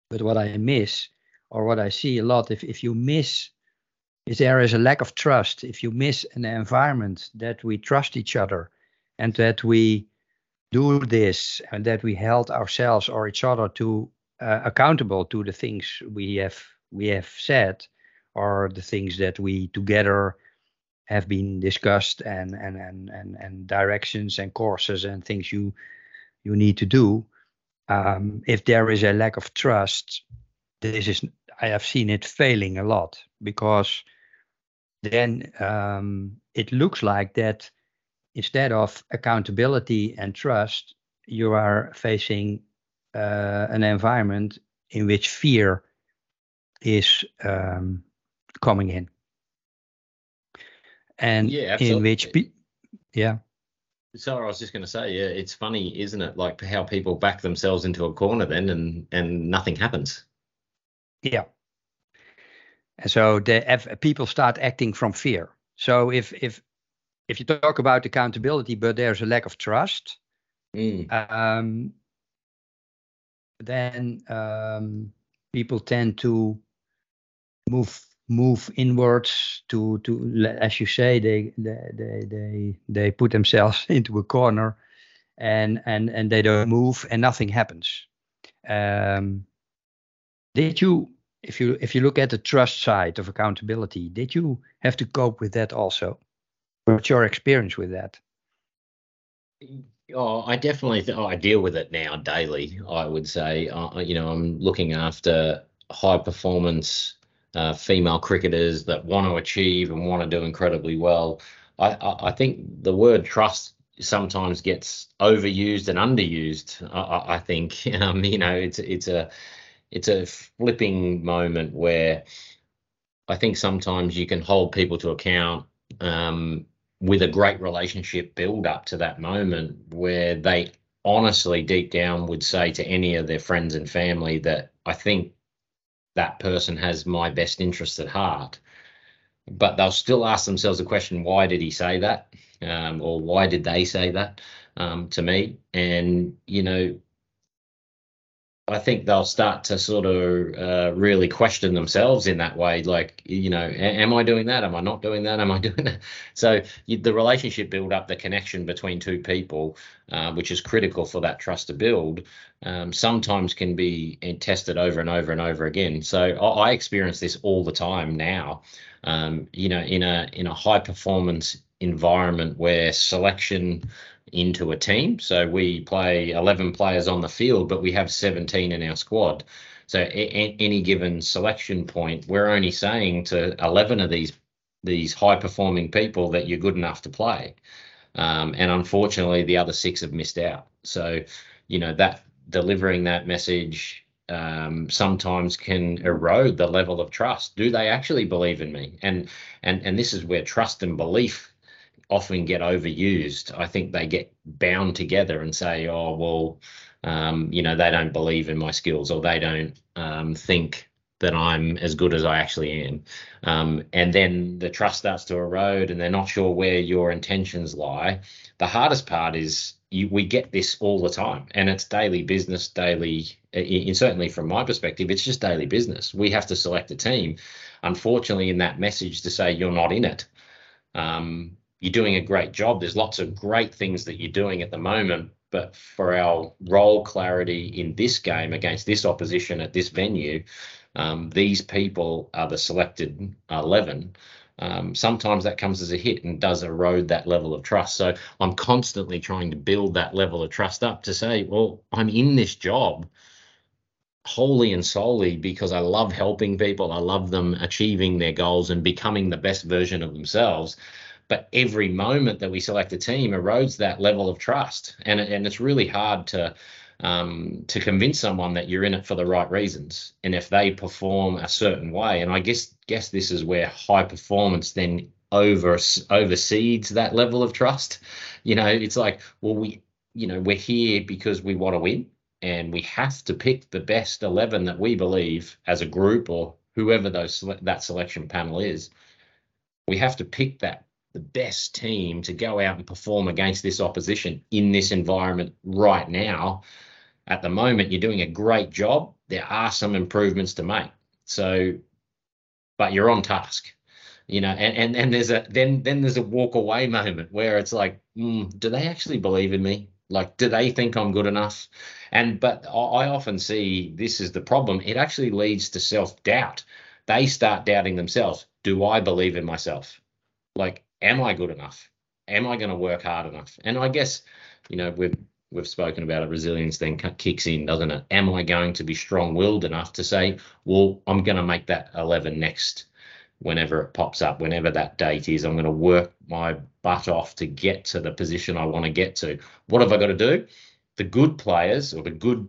But 0.09 0.23
what 0.23 0.37
I 0.37 0.57
miss, 0.57 1.09
or 1.51 1.65
what 1.65 1.77
I 1.77 1.89
see 1.89 2.17
a 2.17 2.23
lot, 2.23 2.49
if, 2.49 2.63
if 2.63 2.83
you 2.83 2.95
miss 2.95 3.51
is 4.25 4.39
there 4.39 4.59
is 4.59 4.73
a 4.73 4.79
lack 4.79 5.01
of 5.01 5.13
trust 5.13 5.63
if 5.63 5.83
you 5.83 5.91
miss 5.91 6.25
an 6.33 6.45
environment 6.45 7.29
that 7.35 7.63
we 7.63 7.77
trust 7.77 8.17
each 8.17 8.35
other 8.35 8.71
and 9.19 9.35
that 9.35 9.63
we 9.63 10.07
do 10.71 11.05
this 11.05 11.61
and 11.71 11.85
that 11.85 12.01
we 12.01 12.15
held 12.15 12.49
ourselves 12.49 13.09
or 13.09 13.27
each 13.27 13.43
other 13.43 13.69
to 13.69 14.09
uh, 14.39 14.61
accountable 14.65 15.23
to 15.25 15.43
the 15.43 15.51
things 15.51 16.01
we 16.11 16.37
have 16.37 16.57
we 16.91 17.07
have 17.07 17.29
said 17.37 17.85
or 18.33 18.69
the 18.73 18.81
things 18.81 19.17
that 19.17 19.39
we 19.39 19.67
together 19.67 20.35
have 21.05 21.27
been 21.27 21.59
discussed 21.59 22.21
and 22.21 22.53
and 22.53 22.77
and 22.77 23.09
and, 23.09 23.35
and 23.35 23.67
directions 23.67 24.39
and 24.39 24.53
courses 24.53 25.05
and 25.05 25.25
things 25.25 25.51
you 25.51 25.73
you 26.43 26.55
need 26.55 26.77
to 26.77 26.85
do. 26.85 27.25
Um, 27.87 28.41
if 28.47 28.63
there 28.65 28.89
is 28.89 29.03
a 29.03 29.11
lack 29.11 29.37
of 29.37 29.53
trust 29.53 30.23
this 30.81 31.07
is 31.07 31.25
i 31.61 31.67
have 31.67 31.83
seen 31.83 32.09
it 32.09 32.25
failing 32.25 32.77
a 32.77 32.83
lot 32.83 33.21
because 33.43 34.03
then 35.03 35.51
um, 35.59 36.37
it 36.53 36.71
looks 36.71 37.01
like 37.01 37.33
that 37.33 37.69
instead 38.35 38.71
of 38.71 39.03
accountability 39.11 40.15
and 40.17 40.35
trust, 40.35 40.95
you 41.25 41.53
are 41.53 41.91
facing 41.95 42.61
uh, 43.15 43.67
an 43.69 43.83
environment 43.83 44.59
in 44.89 45.07
which 45.07 45.29
fear 45.29 45.83
is 46.81 47.25
um, 47.43 48.03
coming 48.61 48.89
in. 48.89 49.09
And 51.17 51.49
yeah, 51.51 51.77
in 51.79 52.01
which, 52.01 52.33
pe- 52.33 52.51
yeah. 53.13 53.37
sorry 54.15 54.43
I 54.43 54.47
was 54.47 54.59
just 54.59 54.73
going 54.73 54.81
to 54.81 54.89
say, 54.89 55.13
yeah, 55.13 55.27
it's 55.27 55.53
funny, 55.53 55.99
isn't 55.99 56.21
it? 56.21 56.35
Like 56.35 56.61
how 56.61 56.83
people 56.83 57.15
back 57.15 57.41
themselves 57.41 57.85
into 57.85 58.05
a 58.05 58.13
corner 58.13 58.45
then, 58.45 58.69
and 58.69 59.07
and 59.11 59.49
nothing 59.49 59.75
happens. 59.75 60.25
Yeah, 61.21 61.43
and 63.01 63.11
so 63.11 63.39
the 63.39 63.97
people 63.99 64.25
start 64.25 64.57
acting 64.59 64.93
from 64.93 65.11
fear. 65.11 65.49
So 65.75 66.11
if 66.11 66.33
if 66.33 66.61
if 67.27 67.39
you 67.39 67.45
talk 67.45 67.79
about 67.79 68.05
accountability, 68.05 68.75
but 68.75 68.95
there's 68.95 69.21
a 69.21 69.25
lack 69.25 69.45
of 69.45 69.57
trust, 69.57 70.17
mm. 70.75 71.11
um, 71.11 71.93
then 73.59 74.21
um, 74.27 75.13
people 75.53 75.79
tend 75.79 76.17
to 76.19 76.59
move 77.69 78.05
move 78.31 78.69
inwards 78.75 79.63
to 79.67 79.99
to 79.99 80.45
as 80.59 80.79
you 80.79 80.85
say 80.85 81.19
they 81.19 81.53
they 81.57 82.25
they 82.27 82.75
they, 82.89 83.11
put 83.11 83.31
themselves 83.31 83.85
into 83.89 84.17
a 84.19 84.23
corner 84.23 84.75
and 85.37 85.81
and 85.85 86.09
and 86.09 86.31
they 86.31 86.41
don't 86.41 86.69
move 86.69 87.05
and 87.11 87.21
nothing 87.21 87.49
happens 87.49 88.07
um, 88.67 89.45
did 90.53 90.81
you 90.81 91.09
if 91.43 91.59
you 91.59 91.77
if 91.81 91.95
you 91.95 92.01
look 92.01 92.19
at 92.19 92.29
the 92.29 92.37
trust 92.37 92.81
side 92.81 93.19
of 93.19 93.27
accountability, 93.27 94.09
did 94.09 94.35
you 94.35 94.59
have 94.79 94.95
to 94.97 95.05
cope 95.05 95.39
with 95.39 95.53
that 95.53 95.73
also? 95.73 96.19
What's 96.85 97.09
your 97.09 97.25
experience 97.25 97.77
with 97.77 97.91
that? 97.91 98.19
Oh, 100.13 100.41
I 100.43 100.55
definitely 100.55 101.03
th- 101.03 101.17
oh, 101.17 101.25
I 101.25 101.35
deal 101.35 101.61
with 101.61 101.75
it 101.75 101.91
now 101.91 102.17
daily. 102.17 102.79
I 102.87 103.05
would 103.05 103.27
say, 103.27 103.69
uh, 103.69 103.99
you 103.99 104.15
know, 104.15 104.29
I'm 104.29 104.59
looking 104.59 104.93
after 104.93 105.63
high 105.91 106.17
performance 106.17 107.15
uh, 107.55 107.73
female 107.73 108.19
cricketers 108.19 108.85
that 108.85 109.03
want 109.05 109.27
to 109.27 109.35
achieve 109.35 109.91
and 109.91 110.05
want 110.05 110.23
to 110.23 110.39
do 110.39 110.43
incredibly 110.43 110.97
well. 110.97 111.41
I, 111.79 111.91
I, 111.93 112.27
I 112.27 112.31
think 112.31 112.83
the 112.83 112.95
word 112.95 113.25
trust 113.25 113.73
sometimes 113.99 114.61
gets 114.61 115.07
overused 115.19 115.87
and 115.87 115.99
underused. 115.99 116.87
I, 116.93 117.35
I 117.35 117.39
think, 117.39 117.87
um, 118.01 118.23
you 118.23 118.37
know, 118.37 118.55
it's 118.55 118.79
it's 118.79 119.07
a 119.07 119.29
it's 119.91 120.07
a 120.07 120.25
flipping 120.25 121.23
moment 121.23 121.73
where 121.73 122.23
I 123.27 123.35
think 123.35 123.57
sometimes 123.57 124.17
you 124.17 124.25
can 124.25 124.41
hold 124.41 124.71
people 124.71 124.97
to 124.99 125.11
account 125.11 125.65
um, 125.99 126.65
with 126.99 127.21
a 127.21 127.27
great 127.27 127.59
relationship 127.61 128.35
build 128.35 128.67
up 128.67 128.85
to 128.85 128.97
that 128.97 129.19
moment 129.19 129.93
where 129.93 130.35
they 130.35 130.71
honestly 131.03 131.63
deep 131.63 131.91
down 131.91 132.27
would 132.27 132.43
say 132.43 132.71
to 132.71 132.83
any 132.85 133.15
of 133.15 133.27
their 133.27 133.39
friends 133.39 133.75
and 133.75 133.89
family 133.89 134.39
that 134.39 134.71
I 134.85 134.93
think 134.93 135.33
that 136.15 136.39
person 136.39 136.77
has 136.77 137.05
my 137.05 137.29
best 137.29 137.61
interest 137.61 137.99
at 137.99 138.07
heart. 138.07 138.59
But 139.49 139.75
they'll 139.75 139.91
still 139.91 140.25
ask 140.25 140.45
themselves 140.45 140.77
the 140.77 140.85
question, 140.85 141.23
why 141.23 141.47
did 141.47 141.61
he 141.61 141.71
say 141.71 141.99
that? 141.99 142.33
Um, 142.61 143.01
or 143.01 143.19
why 143.19 143.47
did 143.47 143.63
they 143.63 143.85
say 143.85 144.11
that 144.11 144.39
um, 144.77 145.09
to 145.09 145.21
me? 145.21 145.57
And, 145.73 146.37
you 146.45 146.63
know, 146.63 146.99
I 148.71 148.79
think 148.79 149.05
they'll 149.05 149.25
start 149.25 149.65
to 149.65 149.77
sort 149.77 150.05
of 150.05 150.53
uh, 150.57 150.93
really 150.95 151.27
question 151.27 151.73
themselves 151.73 152.25
in 152.25 152.37
that 152.37 152.55
way. 152.55 152.81
Like, 152.83 153.21
you 153.25 153.49
know, 153.49 153.67
am 153.67 154.13
I 154.13 154.23
doing 154.23 154.45
that? 154.45 154.63
Am 154.63 154.73
I 154.75 154.79
not 154.79 155.01
doing 155.01 155.23
that? 155.23 155.41
Am 155.41 155.51
I 155.51 155.59
doing 155.67 155.83
that? 155.83 155.99
So 156.35 156.61
you, 156.85 156.97
the 156.97 157.13
relationship 157.13 157.69
build 157.69 157.91
up, 157.91 158.07
the 158.07 158.15
connection 158.15 158.65
between 158.65 159.01
two 159.01 159.19
people, 159.19 159.77
uh, 160.09 160.31
which 160.33 160.51
is 160.51 160.61
critical 160.61 161.03
for 161.03 161.19
that 161.19 161.39
trust 161.39 161.67
to 161.67 161.73
build, 161.73 162.21
um, 162.63 162.93
sometimes 162.93 163.53
can 163.53 163.75
be 163.75 164.15
tested 164.39 164.77
over 164.77 165.01
and 165.01 165.09
over 165.09 165.33
and 165.33 165.41
over 165.41 165.65
again. 165.65 166.01
So 166.01 166.23
I, 166.23 166.69
I 166.69 166.71
experience 166.71 167.19
this 167.19 167.37
all 167.41 167.65
the 167.65 167.73
time 167.73 168.15
now. 168.15 168.61
Um, 169.03 169.47
you 169.51 169.67
know, 169.67 169.81
in 169.81 170.01
a 170.03 170.29
in 170.31 170.47
a 170.47 170.53
high 170.53 170.79
performance 170.79 171.57
environment 171.81 172.57
where 172.57 172.93
selection 172.93 173.83
into 174.31 174.71
a 174.71 174.77
team. 174.77 175.19
So 175.19 175.47
we 175.47 175.81
play 175.81 176.31
11 176.31 176.73
players 176.73 177.07
on 177.07 177.21
the 177.21 177.29
field, 177.29 177.69
but 177.69 177.81
we 177.81 177.91
have 177.91 178.11
17 178.11 178.71
in 178.71 178.89
our 178.89 178.95
squad. 178.95 179.43
So 179.87 179.99
any 179.99 180.81
given 180.81 181.21
selection 181.21 181.85
point, 181.85 182.27
we're 182.27 182.49
only 182.49 182.71
saying 182.71 183.25
to 183.25 183.61
11 183.63 183.99
of 183.99 184.09
these 184.09 184.33
these 184.83 185.13
high 185.13 185.35
performing 185.35 185.91
people 185.91 186.31
that 186.31 186.47
you're 186.47 186.57
good 186.57 186.75
enough 186.75 187.03
to 187.03 187.09
play. 187.09 187.53
Um, 188.15 188.55
and 188.57 188.71
unfortunately, 188.71 189.43
the 189.43 189.57
other 189.57 189.73
six 189.73 190.01
have 190.01 190.11
missed 190.11 190.37
out. 190.37 190.67
So, 190.83 191.19
you 191.67 191.77
know, 191.77 191.93
that 191.95 192.23
delivering 192.49 193.03
that 193.03 193.27
message 193.27 194.05
um, 194.29 194.89
sometimes 194.89 195.57
can 195.57 195.99
erode 195.99 196.57
the 196.57 196.67
level 196.67 197.01
of 197.01 197.11
trust. 197.11 197.55
Do 197.55 197.69
they 197.69 197.89
actually 197.89 198.25
believe 198.25 198.61
in 198.61 198.71
me? 198.71 198.97
And 199.01 199.29
and 199.63 199.85
and 199.85 199.99
this 199.99 200.13
is 200.13 200.25
where 200.25 200.43
trust 200.43 200.83
and 200.83 200.97
belief 200.97 201.50
often 202.11 202.45
get 202.45 202.61
overused. 202.61 203.57
I 203.57 203.65
think 203.65 203.91
they 203.91 204.05
get 204.05 204.31
bound 204.45 204.95
together 204.95 205.41
and 205.41 205.55
say, 205.55 205.87
oh 205.87 206.15
well, 206.15 206.59
um, 207.03 207.51
you 207.51 207.63
know, 207.63 207.75
they 207.75 207.89
don't 207.89 208.13
believe 208.13 208.49
in 208.49 208.57
my 208.57 208.71
skills 208.71 209.09
or 209.09 209.21
they 209.21 209.39
don't 209.39 209.79
um, 209.95 210.35
think 210.35 210.89
that 211.19 211.33
I'm 211.33 211.77
as 211.77 211.95
good 211.95 212.13
as 212.13 212.25
I 212.25 212.39
actually 212.39 212.83
am. 212.83 213.03
Um, 213.43 213.83
and 213.93 214.11
then 214.13 214.59
the 214.59 214.69
trust 214.69 214.99
starts 214.99 215.23
to 215.25 215.37
erode 215.37 215.89
and 215.89 216.01
they're 216.01 216.09
not 216.09 216.27
sure 216.27 216.51
where 216.51 216.79
your 216.79 217.11
intentions 217.11 217.75
lie. 217.75 218.21
The 218.57 218.67
hardest 218.67 219.07
part 219.07 219.35
is 219.35 219.73
you, 219.91 220.09
we 220.09 220.25
get 220.25 220.51
this 220.51 220.77
all 220.79 221.01
the 221.01 221.09
time 221.09 221.45
and 221.51 221.69
it's 221.69 221.85
daily 221.85 222.23
business, 222.23 222.67
daily, 222.67 223.27
in, 223.53 223.93
certainly 223.95 224.29
from 224.29 224.47
my 224.47 224.63
perspective, 224.63 225.09
it's 225.11 225.23
just 225.23 225.41
daily 225.41 225.67
business. 225.67 226.13
We 226.13 226.31
have 226.31 226.47
to 226.47 226.55
select 226.55 226.91
a 226.91 226.95
team. 226.95 227.37
Unfortunately, 227.83 228.49
in 228.49 228.57
that 228.57 228.79
message 228.79 229.21
to 229.21 229.29
say 229.29 229.51
you're 229.51 229.71
not 229.71 229.91
in 229.91 230.05
it, 230.05 230.25
um, 230.95 231.57
you're 231.81 231.91
doing 231.91 232.15
a 232.15 232.21
great 232.21 232.53
job. 232.53 232.79
There's 232.79 232.95
lots 232.95 233.19
of 233.19 233.35
great 233.35 233.73
things 233.75 234.05
that 234.05 234.19
you're 234.19 234.31
doing 234.31 234.61
at 234.61 234.71
the 234.71 234.77
moment, 234.77 235.31
but 235.49 235.75
for 235.75 236.15
our 236.15 236.53
role 236.69 237.03
clarity 237.03 237.65
in 237.67 237.95
this 237.95 238.19
game 238.19 238.53
against 238.53 238.85
this 238.85 239.03
opposition 239.03 239.59
at 239.59 239.73
this 239.73 239.89
venue, 239.89 240.43
um, 240.95 241.29
these 241.31 241.61
people 241.61 242.29
are 242.33 242.47
the 242.47 242.57
selected 242.57 243.35
11. 243.49 244.15
Um, 244.59 244.93
sometimes 244.93 245.43
that 245.43 245.57
comes 245.57 245.81
as 245.81 245.91
a 245.91 245.97
hit 245.97 246.23
and 246.23 246.39
does 246.39 246.61
erode 246.61 247.07
that 247.07 247.25
level 247.25 247.55
of 247.55 247.63
trust. 247.63 247.95
So 247.97 248.13
I'm 248.39 248.53
constantly 248.53 249.19
trying 249.19 249.49
to 249.49 249.57
build 249.57 249.95
that 249.95 250.13
level 250.13 250.43
of 250.43 250.51
trust 250.51 250.83
up 250.83 251.01
to 251.03 251.15
say, 251.15 251.43
well, 251.43 251.81
I'm 251.91 252.09
in 252.09 252.35
this 252.35 252.55
job 252.55 253.07
wholly 254.25 254.71
and 254.73 254.85
solely 254.85 255.35
because 255.35 255.71
I 255.71 255.79
love 255.79 256.11
helping 256.11 256.59
people. 256.59 256.91
I 256.91 256.99
love 256.99 257.31
them 257.31 257.55
achieving 257.55 258.19
their 258.19 258.33
goals 258.33 258.69
and 258.69 258.83
becoming 258.83 259.29
the 259.31 259.37
best 259.37 259.63
version 259.63 260.03
of 260.03 260.13
themselves. 260.13 260.77
But 261.31 261.47
every 261.53 261.87
moment 261.87 262.39
that 262.39 262.51
we 262.51 262.59
select 262.59 262.91
a 262.91 262.97
team 262.97 263.31
erodes 263.31 263.77
that 263.77 264.01
level 264.01 264.27
of 264.27 264.37
trust, 264.37 264.97
and 265.05 265.17
and 265.17 265.47
it's 265.47 265.61
really 265.61 265.87
hard 265.87 266.27
to 266.27 266.53
um, 266.99 267.63
to 267.67 267.79
convince 267.79 268.19
someone 268.19 268.53
that 268.55 268.67
you're 268.67 268.83
in 268.83 268.93
it 268.93 269.05
for 269.05 269.15
the 269.15 269.25
right 269.25 269.49
reasons. 269.49 270.11
And 270.25 270.35
if 270.35 270.49
they 270.49 270.71
perform 270.71 271.37
a 271.37 271.47
certain 271.47 271.93
way, 271.93 272.19
and 272.21 272.33
I 272.33 272.41
guess 272.41 272.75
guess 272.85 273.07
this 273.07 273.31
is 273.31 273.45
where 273.45 273.67
high 273.67 274.03
performance 274.03 274.73
then 274.73 275.13
over 275.31 275.77
overseeds 275.77 276.89
that 276.89 277.15
level 277.15 277.43
of 277.43 277.53
trust. 277.53 277.99
You 278.43 278.55
know, 278.55 278.67
it's 278.67 278.97
like, 278.97 279.21
well, 279.39 279.55
we, 279.55 279.81
you 280.13 280.27
know, 280.27 280.41
we're 280.41 280.57
here 280.57 281.01
because 281.07 281.41
we 281.41 281.55
want 281.55 281.75
to 281.75 281.79
win, 281.79 282.07
and 282.41 282.73
we 282.73 282.81
have 282.81 283.23
to 283.23 283.33
pick 283.33 283.69
the 283.69 283.79
best 283.79 284.23
eleven 284.23 284.65
that 284.65 284.79
we 284.79 284.95
believe 284.95 285.57
as 285.65 285.79
a 285.79 285.85
group 285.85 286.29
or 286.29 286.55
whoever 286.75 287.09
those 287.09 287.41
that 287.61 287.83
selection 287.83 288.27
panel 288.27 288.59
is. 288.59 288.89
We 289.87 289.97
have 289.97 290.17
to 290.17 290.25
pick 290.25 290.59
that 290.59 290.83
the 291.13 291.19
best 291.19 291.75
team 291.75 292.21
to 292.23 292.33
go 292.33 292.59
out 292.59 292.77
and 292.77 292.87
perform 292.87 293.27
against 293.27 293.63
this 293.63 293.81
opposition 293.81 294.41
in 294.51 294.71
this 294.71 294.91
environment 294.91 295.53
right 295.63 296.09
now 296.09 296.63
at 297.27 297.41
the 297.41 297.49
moment 297.49 297.91
you're 297.91 298.01
doing 298.01 298.21
a 298.21 298.27
great 298.27 298.69
job. 298.69 299.13
There 299.27 299.45
are 299.45 299.71
some 299.71 299.95
improvements 299.95 300.53
to 300.55 300.63
make. 300.63 300.91
So, 301.25 301.75
but 302.77 302.93
you're 302.93 303.09
on 303.09 303.21
task, 303.21 303.73
you 304.27 304.41
know. 304.41 304.49
And 304.49 304.77
and 304.77 304.95
and 304.95 305.13
there's 305.13 305.31
a 305.31 305.45
then 305.49 305.83
then 305.83 306.01
there's 306.01 306.17
a 306.17 306.23
walk 306.23 306.55
away 306.55 306.87
moment 306.87 307.31
where 307.31 307.57
it's 307.57 307.73
like, 307.73 308.01
mm, 308.17 308.57
do 308.59 308.69
they 308.69 308.87
actually 308.87 309.17
believe 309.17 309.53
in 309.53 309.63
me? 309.63 309.89
Like, 310.09 310.35
do 310.35 310.49
they 310.49 310.71
think 310.71 310.97
I'm 310.97 311.13
good 311.13 311.25
enough? 311.27 311.69
And 312.11 312.39
but 312.39 312.65
I 312.67 313.07
often 313.07 313.39
see 313.39 313.93
this 313.95 314.19
is 314.19 314.31
the 314.33 314.41
problem. 314.41 314.81
It 314.83 314.97
actually 314.97 315.31
leads 315.31 315.69
to 315.69 315.79
self 315.79 316.21
doubt. 316.23 316.65
They 317.05 317.27
start 317.27 317.65
doubting 317.65 317.95
themselves. 317.95 318.45
Do 318.63 318.83
I 318.85 318.99
believe 318.99 319.35
in 319.37 319.45
myself? 319.45 320.01
Like, 320.55 320.83
am 321.01 321.21
I 321.21 321.33
good 321.33 321.49
enough? 321.49 321.89
Am 322.27 322.47
I 322.47 322.55
going 322.55 322.69
to 322.69 322.75
work 322.75 323.03
hard 323.03 323.27
enough? 323.27 323.57
And 323.63 323.77
I 323.77 323.89
guess, 323.89 324.21
you 324.69 324.77
know, 324.77 324.91
we've 324.91 325.15
we've 325.51 325.67
spoken 325.67 326.03
about 326.03 326.23
it, 326.23 326.29
resilience 326.29 326.77
then 326.77 326.97
kicks 326.97 327.45
in, 327.45 327.65
doesn't 327.65 327.91
it? 327.91 328.05
Am 328.11 328.33
I 328.33 328.43
going 328.43 328.73
to 328.73 328.83
be 328.83 328.95
strong 328.95 329.35
willed 329.35 329.65
enough 329.65 329.91
to 329.93 330.03
say, 330.03 330.37
well, 330.65 331.01
I'm 331.07 331.23
going 331.23 331.35
to 331.35 331.43
make 331.43 331.67
that 331.67 331.91
11 331.95 332.39
next 332.39 332.85
whenever 333.39 333.81
it 333.81 333.93
pops 333.93 334.21
up, 334.21 334.39
whenever 334.39 334.71
that 334.71 334.97
date 334.97 335.27
is? 335.27 335.43
I'm 335.43 335.53
going 335.53 335.65
to 335.65 335.71
work 335.71 336.13
my 336.29 336.55
butt 336.83 337.09
off 337.09 337.35
to 337.35 337.47
get 337.47 337.83
to 337.85 337.99
the 337.99 338.11
position 338.11 338.55
I 338.55 338.65
want 338.65 338.85
to 338.85 338.91
get 338.91 339.15
to. 339.17 339.39
What 339.67 339.81
have 339.81 339.91
I 339.91 339.97
got 339.97 340.07
to 340.07 340.15
do? 340.15 340.47
The 340.95 341.03
good 341.03 341.37
players 341.37 341.93
or 341.93 342.01
the 342.01 342.11
good 342.11 342.47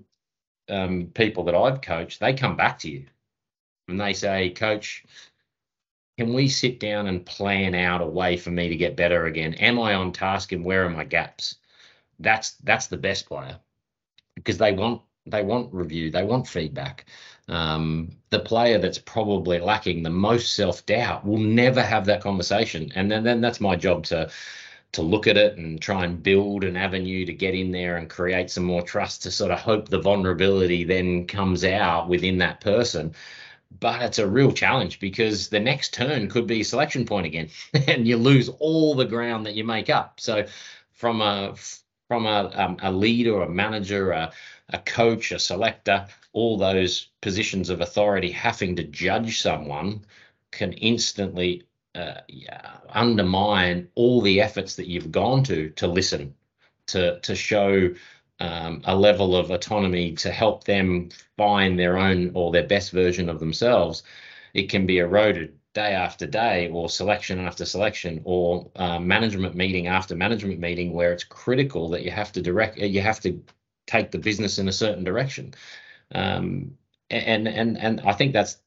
um, 0.68 1.10
people 1.14 1.44
that 1.44 1.56
I've 1.56 1.80
coached, 1.80 2.20
they 2.20 2.34
come 2.34 2.56
back 2.56 2.78
to 2.80 2.90
you 2.90 3.06
and 3.88 4.00
they 4.00 4.12
say, 4.12 4.50
Coach, 4.50 5.04
can 6.18 6.32
we 6.32 6.48
sit 6.48 6.80
down 6.80 7.06
and 7.06 7.24
plan 7.26 7.74
out 7.74 8.00
a 8.00 8.06
way 8.06 8.36
for 8.36 8.50
me 8.50 8.68
to 8.68 8.76
get 8.76 8.96
better 8.96 9.26
again? 9.26 9.54
Am 9.54 9.78
I 9.80 9.94
on 9.94 10.12
task 10.12 10.52
and 10.52 10.64
where 10.64 10.84
are 10.84 10.90
my 10.90 11.04
gaps? 11.04 11.56
that's 12.22 12.52
that's 12.62 12.86
the 12.86 12.96
best 12.96 13.26
player 13.26 13.58
because 14.34 14.58
they 14.58 14.72
want 14.72 15.02
they 15.26 15.42
want 15.42 15.72
review, 15.72 16.10
they 16.10 16.24
want 16.24 16.48
feedback. 16.48 17.04
Um, 17.48 18.10
the 18.30 18.40
player 18.40 18.78
that's 18.78 18.98
probably 18.98 19.60
lacking 19.60 20.02
the 20.02 20.10
most 20.10 20.54
self 20.54 20.84
doubt 20.86 21.24
will 21.24 21.38
never 21.38 21.82
have 21.82 22.06
that 22.06 22.22
conversation, 22.22 22.90
and 22.94 23.10
then 23.10 23.24
then 23.24 23.40
that's 23.40 23.60
my 23.60 23.76
job 23.76 24.04
to 24.06 24.30
to 24.92 25.02
look 25.02 25.26
at 25.26 25.38
it 25.38 25.56
and 25.56 25.80
try 25.80 26.04
and 26.04 26.22
build 26.22 26.64
an 26.64 26.76
avenue 26.76 27.24
to 27.24 27.32
get 27.32 27.54
in 27.54 27.72
there 27.72 27.96
and 27.96 28.10
create 28.10 28.50
some 28.50 28.64
more 28.64 28.82
trust 28.82 29.22
to 29.22 29.30
sort 29.30 29.50
of 29.50 29.58
hope 29.58 29.88
the 29.88 30.00
vulnerability 30.00 30.84
then 30.84 31.26
comes 31.26 31.64
out 31.64 32.08
within 32.08 32.36
that 32.38 32.60
person 32.60 33.14
but 33.80 34.02
it's 34.02 34.18
a 34.18 34.26
real 34.26 34.52
challenge 34.52 35.00
because 35.00 35.48
the 35.48 35.60
next 35.60 35.94
turn 35.94 36.28
could 36.28 36.46
be 36.46 36.62
selection 36.62 37.04
point 37.04 37.26
again 37.26 37.48
and 37.86 38.06
you 38.06 38.16
lose 38.16 38.48
all 38.48 38.94
the 38.94 39.04
ground 39.04 39.46
that 39.46 39.54
you 39.54 39.64
make 39.64 39.90
up. 39.90 40.20
So 40.20 40.46
from 40.92 41.20
a 41.20 41.54
from 42.08 42.26
a, 42.26 42.50
um, 42.54 42.76
a 42.82 42.92
leader, 42.92 43.40
a 43.40 43.48
manager, 43.48 44.10
a, 44.10 44.32
a 44.68 44.78
coach, 44.78 45.32
a 45.32 45.38
selector, 45.38 46.06
all 46.34 46.58
those 46.58 47.08
positions 47.22 47.70
of 47.70 47.80
authority 47.80 48.30
having 48.30 48.76
to 48.76 48.84
judge 48.84 49.40
someone 49.40 50.04
can 50.50 50.74
instantly 50.74 51.64
uh, 51.94 52.20
yeah, 52.28 52.70
undermine 52.88 53.88
all 53.94 54.20
the 54.20 54.40
efforts 54.40 54.76
that 54.76 54.88
you've 54.88 55.12
gone 55.12 55.42
to 55.44 55.70
to 55.70 55.86
listen, 55.86 56.34
to 56.86 57.18
to 57.20 57.34
show 57.34 57.90
um, 58.42 58.82
a 58.84 58.96
level 58.96 59.36
of 59.36 59.52
autonomy 59.52 60.12
to 60.12 60.32
help 60.32 60.64
them 60.64 61.10
find 61.36 61.78
their 61.78 61.96
own 61.96 62.32
or 62.34 62.50
their 62.50 62.66
best 62.66 62.90
version 62.90 63.28
of 63.28 63.38
themselves. 63.38 64.02
It 64.52 64.68
can 64.68 64.84
be 64.84 64.98
eroded 64.98 65.56
day 65.74 65.94
after 65.94 66.26
day 66.26 66.68
or 66.70 66.88
selection 66.90 67.38
after 67.38 67.64
selection 67.64 68.20
or 68.24 68.68
uh, 68.76 68.98
management 68.98 69.54
meeting 69.54 69.86
after 69.86 70.16
management 70.16 70.58
meeting 70.58 70.92
where 70.92 71.12
it's 71.12 71.24
critical 71.24 71.88
that 71.90 72.02
you 72.02 72.10
have 72.10 72.32
to 72.32 72.42
direct 72.42 72.76
you 72.76 73.00
have 73.00 73.20
to 73.20 73.42
take 73.86 74.10
the 74.10 74.18
business 74.18 74.58
in 74.58 74.68
a 74.68 74.72
certain 74.72 75.02
direction 75.02 75.54
um, 76.14 76.76
and 77.08 77.48
and 77.48 77.78
and 77.78 78.00
I 78.02 78.12
think 78.12 78.34
that's 78.34 78.58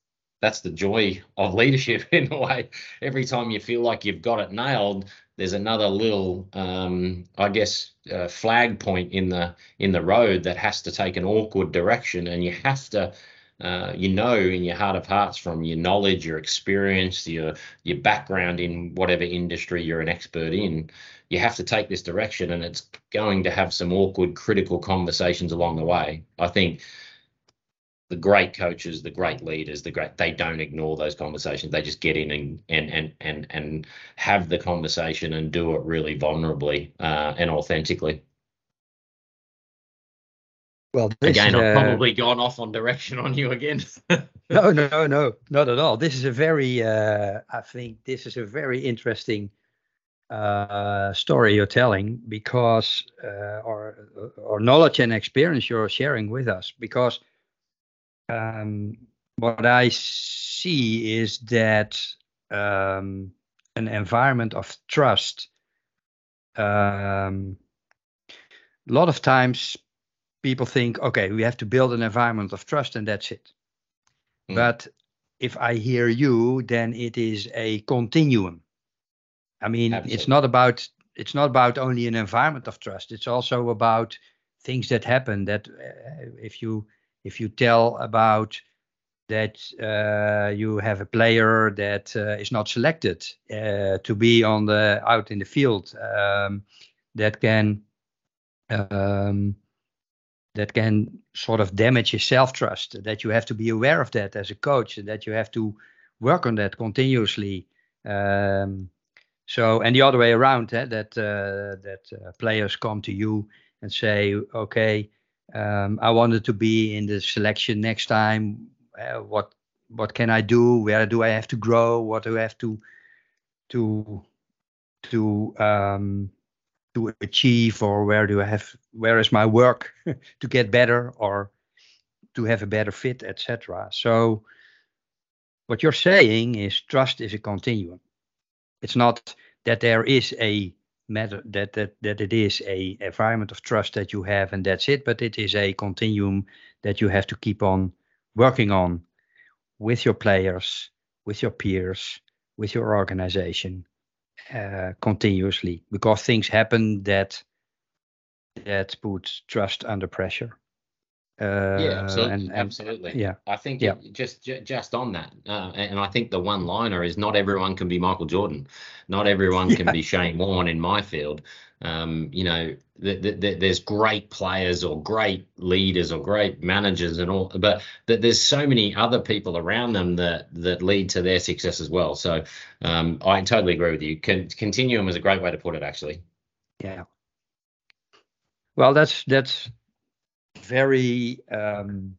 that's 0.42 0.62
the 0.62 0.72
joy 0.72 1.22
of 1.38 1.54
leadership 1.54 2.06
in 2.12 2.32
a 2.34 2.40
way 2.40 2.70
every 3.04 3.26
time 3.26 3.52
you 3.52 3.60
feel 3.60 3.82
like 3.82 4.04
you've 4.04 4.24
got 4.24 4.40
it 4.40 4.52
nailed 4.52 5.06
there's 5.38 5.54
another 5.54 5.88
little 5.88 6.48
um, 6.54 7.26
I 7.38 7.50
guess 7.50 7.91
uh, 8.12 8.28
flag 8.28 8.80
point 8.80 9.12
in 9.12 9.30
the 9.30 9.56
in 9.80 9.91
the 9.91 10.02
road 10.02 10.43
that 10.43 10.58
has 10.58 10.82
to 10.84 10.91
take 10.91 11.17
an 11.17 11.26
awkward 11.26 11.71
direction 11.71 12.28
and 12.28 12.43
you 12.43 12.54
have 12.63 12.89
to 12.91 13.13
uh, 13.62 13.93
you 13.95 14.10
know 14.10 14.36
in 14.36 14.63
your 14.63 14.76
heart 14.76 14.95
of 14.95 15.06
hearts 15.06 15.38
from 15.38 15.63
your 15.63 15.78
knowledge, 15.78 16.26
your 16.26 16.38
experience, 16.38 17.28
your 17.28 17.54
your 17.84 17.98
background 17.98 18.60
in 18.60 18.93
whatever 18.95 19.24
industry 19.24 19.84
you're 19.84 20.02
an 20.02 20.10
expert 20.10 20.54
in, 20.54 20.89
you 21.30 21.39
have 21.39 21.56
to 21.56 21.63
take 21.63 21.89
this 21.89 22.02
direction, 22.02 22.52
and 22.52 22.63
it's 22.63 22.89
going 23.12 23.43
to 23.43 23.52
have 23.52 23.74
some 23.74 23.93
awkward, 23.93 24.36
critical 24.36 24.80
conversations 24.80 25.52
along 25.52 25.78
the 25.78 25.86
way. 25.86 26.24
I 26.38 26.48
think 26.48 26.82
the 28.10 28.15
great 28.15 28.56
coaches, 28.56 29.02
the 29.02 29.10
great 29.10 29.44
leaders, 29.44 29.82
the 29.82 29.91
great 29.91 30.18
they 30.18 30.32
don't 30.32 30.60
ignore 30.60 30.96
those 30.96 31.15
conversations. 31.15 31.72
They 31.72 31.82
just 31.82 32.02
get 32.02 32.18
in 32.18 32.32
and 32.32 32.62
and 32.70 32.91
and 32.91 33.13
and 33.22 33.48
and 33.50 33.88
have 34.15 34.50
the 34.50 34.60
conversation 34.60 35.34
and 35.34 35.52
do 35.52 35.76
it 35.76 35.82
really 35.84 36.18
vulnerably 36.18 36.91
uh, 37.00 37.34
and 37.38 37.50
authentically. 37.50 38.22
Well, 40.94 41.12
again, 41.22 41.56
I've 41.56 41.76
uh, 41.76 41.82
probably 41.82 42.13
gone 42.13 42.39
off 42.39 42.58
on 42.58 42.72
direction 42.72 43.20
on 43.20 43.34
you 43.34 43.52
again. 43.52 43.84
no, 44.50 44.72
no, 44.72 45.06
no, 45.08 45.34
not 45.50 45.68
at 45.68 45.78
all. 45.78 45.98
This 45.98 46.15
is 46.15 46.24
a 46.24 46.32
very, 46.32 46.82
uh, 46.82 47.41
I 47.50 47.60
think, 47.60 48.06
this 48.06 48.26
is 48.26 48.38
a 48.38 48.46
very 48.46 48.80
interesting 48.80 49.50
uh, 50.30 51.12
story 51.12 51.54
you're 51.54 51.65
telling 51.65 52.22
because, 52.30 53.04
uh, 53.22 53.60
or, 53.65 54.34
or 54.38 54.62
knowledge 54.62 55.02
and 55.02 55.12
experience 55.12 55.70
you're 55.70 55.89
sharing 55.89 56.30
with 56.30 56.48
us. 56.48 56.72
Because 56.80 57.20
um, 58.30 58.98
what 59.38 59.66
I 59.66 59.90
see 59.90 61.18
is 61.18 61.40
that 61.40 62.02
um, 62.50 63.32
an 63.76 63.88
environment 63.88 64.54
of 64.54 64.76
trust, 64.88 65.50
um, 66.56 67.58
a 68.90 68.94
lot 68.94 69.10
of 69.10 69.22
times 69.22 69.78
people 70.42 70.66
think, 70.66 71.00
okay, 71.00 71.32
we 71.32 71.44
have 71.44 71.58
to 71.58 71.66
build 71.66 71.94
an 71.94 72.02
environment 72.02 72.54
of 72.54 72.66
trust 72.66 72.96
and 72.96 73.08
that's 73.08 73.32
it. 73.32 73.52
Mm. 74.50 74.56
But 74.56 74.88
if 75.40 75.58
I 75.58 75.76
hear 75.76 76.08
you, 76.08 76.62
then 76.64 76.94
it 76.94 77.18
is 77.18 77.50
a 77.54 77.80
continuum. 77.82 78.62
I 79.62 79.70
mean, 79.70 79.94
Absolutely. 79.94 80.16
it's 80.16 80.28
not 80.28 80.46
about 80.46 80.88
it's 81.16 81.34
not 81.34 81.46
about 81.46 81.78
only 81.78 82.08
an 82.08 82.16
environment 82.16 82.68
of 82.68 82.80
trust. 82.80 83.12
It's 83.12 83.28
also 83.28 83.70
about 83.70 84.18
things 84.64 84.90
that 84.90 85.04
happen. 85.04 85.46
That 85.46 85.68
uh, 85.68 86.32
if 86.42 86.62
you 86.62 86.88
if 87.26 87.40
you 87.40 87.50
tell 87.50 87.98
about 87.98 88.62
that 89.28 89.58
uh, 89.82 90.54
you 90.56 90.78
have 90.78 91.02
a 91.02 91.06
player 91.06 91.72
that 91.72 92.16
uh, 92.16 92.38
is 92.40 92.52
not 92.52 92.70
selected 92.70 93.26
uh, 93.52 93.98
to 94.04 94.16
be 94.16 94.44
on 94.44 94.66
the 94.66 95.02
out 95.06 95.32
in 95.32 95.40
the 95.40 95.46
field 95.46 95.94
um, 96.00 96.64
that 97.16 97.42
can 97.42 97.82
um, 98.70 99.56
that 100.54 100.74
can 100.74 101.20
sort 101.34 101.60
of 101.60 101.76
damage 101.76 102.14
your 102.14 102.20
self 102.20 102.54
trust 102.54 103.04
that 103.04 103.24
you 103.24 103.32
have 103.32 103.46
to 103.46 103.56
be 103.56 103.70
aware 103.70 104.00
of 104.00 104.12
that 104.12 104.36
as 104.36 104.52
a 104.52 104.56
coach 104.56 104.98
and 104.98 105.08
that 105.08 105.26
you 105.26 105.34
have 105.34 105.52
to 105.52 105.76
work 106.20 106.46
on 106.46 106.56
that 106.56 106.78
continuously 106.78 107.68
um, 108.06 108.90
so 109.48 109.82
and 109.82 109.96
the 109.96 110.02
other 110.04 110.20
way 110.20 110.32
around 110.32 110.72
eh, 110.74 110.86
that 110.86 111.18
uh, 111.18 111.82
that 111.82 112.04
uh, 112.14 112.32
players 112.38 112.76
come 112.76 113.02
to 113.02 113.12
you 113.12 113.48
and 113.82 113.92
say 113.92 114.36
okay 114.54 115.10
um, 115.54 116.00
I 116.02 116.12
wanted 116.12 116.46
to 116.46 116.54
be 116.54 116.96
in 116.96 117.06
the 117.06 117.22
selection 117.22 117.82
next 117.82 118.08
time 118.08 118.68
uh, 119.00 119.20
what 119.20 119.54
what 119.90 120.14
can 120.14 120.30
I 120.30 120.42
do? 120.42 120.78
Where 120.78 121.06
do 121.06 121.24
I 121.24 121.30
have 121.30 121.48
to 121.50 121.56
grow? 121.56 122.02
What 122.02 122.24
do 122.24 122.38
I 122.38 122.42
have 122.42 122.58
to 122.60 122.80
to 123.70 124.24
to 125.04 125.56
um, 125.60 126.32
to 126.96 127.14
achieve, 127.22 127.84
or 127.84 128.06
where 128.06 128.28
do 128.28 128.42
I 128.42 128.46
have 128.46 128.76
where 128.92 129.20
is 129.20 129.32
my 129.32 129.46
work 129.46 129.94
to 130.40 130.48
get 130.48 130.72
better, 130.72 131.12
or 131.18 131.52
to 132.36 132.46
have 132.46 132.64
a 132.64 132.68
better 132.68 132.92
fit, 132.92 133.24
etc. 133.24 133.90
So 133.92 134.44
what 135.68 135.84
you're 135.84 135.92
saying 135.92 136.56
is 136.56 136.82
trust 136.82 137.22
is 137.22 137.34
a 137.34 137.40
continuum. 137.40 138.00
It's 138.82 138.96
not 138.96 139.36
that 139.66 139.80
there 139.80 140.04
is 140.04 140.34
a 140.40 140.74
matter 141.08 141.41
that 141.46 141.74
that 141.74 141.96
that 142.02 142.22
it 142.22 142.34
is 142.34 142.62
a 142.65 142.98
environment 143.00 143.52
of 143.52 143.62
trust 143.62 143.94
that 143.94 144.13
you 144.13 144.24
have 144.24 144.54
and 144.54 144.65
that's 144.65 144.89
it, 144.89 145.06
but 145.06 145.22
it 145.22 145.38
is 145.38 145.56
a 145.56 145.74
continuum 145.74 146.46
that 146.84 147.02
you 147.02 147.10
have 147.10 147.28
to 147.28 147.36
keep 147.38 147.62
on 147.63 147.94
working 148.36 148.72
on 148.72 149.02
with 149.80 150.06
your 150.06 150.13
players, 150.13 150.89
with 151.26 151.41
your 151.41 151.52
peers, 151.52 152.20
with 152.58 152.74
your 152.74 152.96
organization 152.96 153.86
uh, 154.54 154.94
continuously 155.02 155.84
because 155.91 156.22
things 156.22 156.48
happen 156.48 157.04
that 157.04 157.44
that 158.63 158.96
put 159.02 159.41
trust 159.48 159.84
under 159.86 160.08
pressure. 160.08 160.58
Uh, 161.39 161.78
yeah, 161.82 162.02
absolutely. 162.04 162.34
And, 162.34 162.43
and, 162.43 162.54
absolutely. 162.54 163.12
Yeah, 163.15 163.34
I 163.45 163.58
think 163.58 163.82
yeah. 163.82 163.95
just 164.13 164.43
just 164.43 164.95
on 164.95 165.12
that, 165.13 165.34
uh, 165.48 165.71
and 165.76 166.00
I 166.00 166.08
think 166.08 166.32
the 166.32 166.39
one 166.39 166.65
liner 166.65 167.04
is 167.04 167.17
not 167.17 167.36
everyone 167.36 167.76
can 167.76 167.89
be 167.89 168.00
Michael 168.00 168.26
Jordan, 168.26 168.67
not 169.10 169.28
everyone 169.28 169.69
yeah. 169.69 169.76
can 169.76 169.91
be 169.91 170.02
Shane 170.13 170.38
Warne 170.38 170.69
in 170.69 170.80
my 170.80 171.02
field. 171.02 171.41
Um, 171.82 172.30
you 172.32 172.45
know, 172.45 172.76
th- 173.02 173.21
th- 173.21 173.41
th- 173.41 173.60
there's 173.60 173.80
great 173.82 174.30
players 174.30 174.86
or 174.86 175.04
great 175.04 175.45
leaders 175.58 176.13
or 176.13 176.24
great 176.24 176.63
managers 176.63 177.17
and 177.17 177.30
all, 177.30 177.52
but 177.54 177.84
th- 178.08 178.21
there's 178.21 178.41
so 178.41 178.65
many 178.65 178.95
other 178.95 179.19
people 179.19 179.58
around 179.58 179.91
them 179.91 180.15
that 180.15 180.48
that 180.54 180.82
lead 180.82 181.10
to 181.12 181.21
their 181.21 181.39
success 181.39 181.82
as 181.82 181.89
well. 181.89 182.15
So 182.15 182.45
um, 182.82 183.19
I 183.26 183.41
totally 183.41 183.74
agree 183.74 183.91
with 183.91 184.04
you. 184.04 184.21
Con- 184.21 184.48
continuum 184.56 185.10
is 185.10 185.17
a 185.17 185.19
great 185.19 185.41
way 185.41 185.52
to 185.52 185.58
put 185.58 185.76
it, 185.76 185.84
actually. 185.84 186.21
Yeah. 186.82 187.04
Well, 188.78 188.93
that's 188.93 189.26
that's 189.26 189.69
very 190.65 191.39
um, 191.51 192.17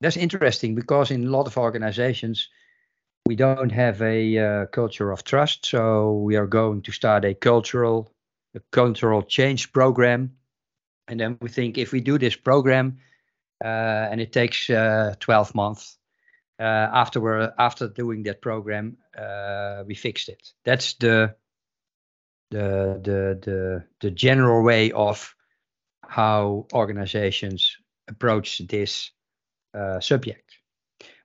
that's 0.00 0.16
interesting 0.16 0.74
because 0.74 1.10
in 1.10 1.26
a 1.26 1.30
lot 1.30 1.46
of 1.46 1.56
organizations 1.56 2.48
we 3.26 3.36
don't 3.36 3.70
have 3.70 4.02
a 4.02 4.38
uh, 4.38 4.66
culture 4.66 5.12
of 5.12 5.24
trust. 5.24 5.66
So 5.66 6.14
we 6.14 6.36
are 6.36 6.46
going 6.46 6.82
to 6.82 6.92
start 6.92 7.24
a 7.24 7.34
cultural 7.34 8.12
a 8.54 8.60
cultural 8.72 9.22
change 9.22 9.72
program. 9.72 10.32
And 11.06 11.20
then 11.20 11.38
we 11.40 11.48
think 11.48 11.78
if 11.78 11.92
we 11.92 12.00
do 12.00 12.18
this 12.18 12.36
program 12.36 12.98
uh, 13.64 14.08
and 14.10 14.20
it 14.20 14.32
takes 14.32 14.68
uh, 14.68 15.14
12 15.20 15.54
months, 15.54 15.98
uh, 16.58 16.62
after 16.92 17.20
we're, 17.20 17.52
after 17.58 17.88
doing 17.88 18.24
that 18.24 18.42
program, 18.42 18.96
uh, 19.16 19.84
we 19.86 19.94
fixed 19.94 20.28
it. 20.28 20.52
That's 20.64 20.94
the 20.94 21.36
the 22.50 23.00
the 23.02 23.38
the 23.42 23.84
the 24.00 24.10
general 24.10 24.64
way 24.64 24.90
of 24.90 25.34
how 26.10 26.66
organizations 26.72 27.76
approach 28.08 28.58
this 28.66 29.12
uh, 29.74 30.00
subject. 30.00 30.58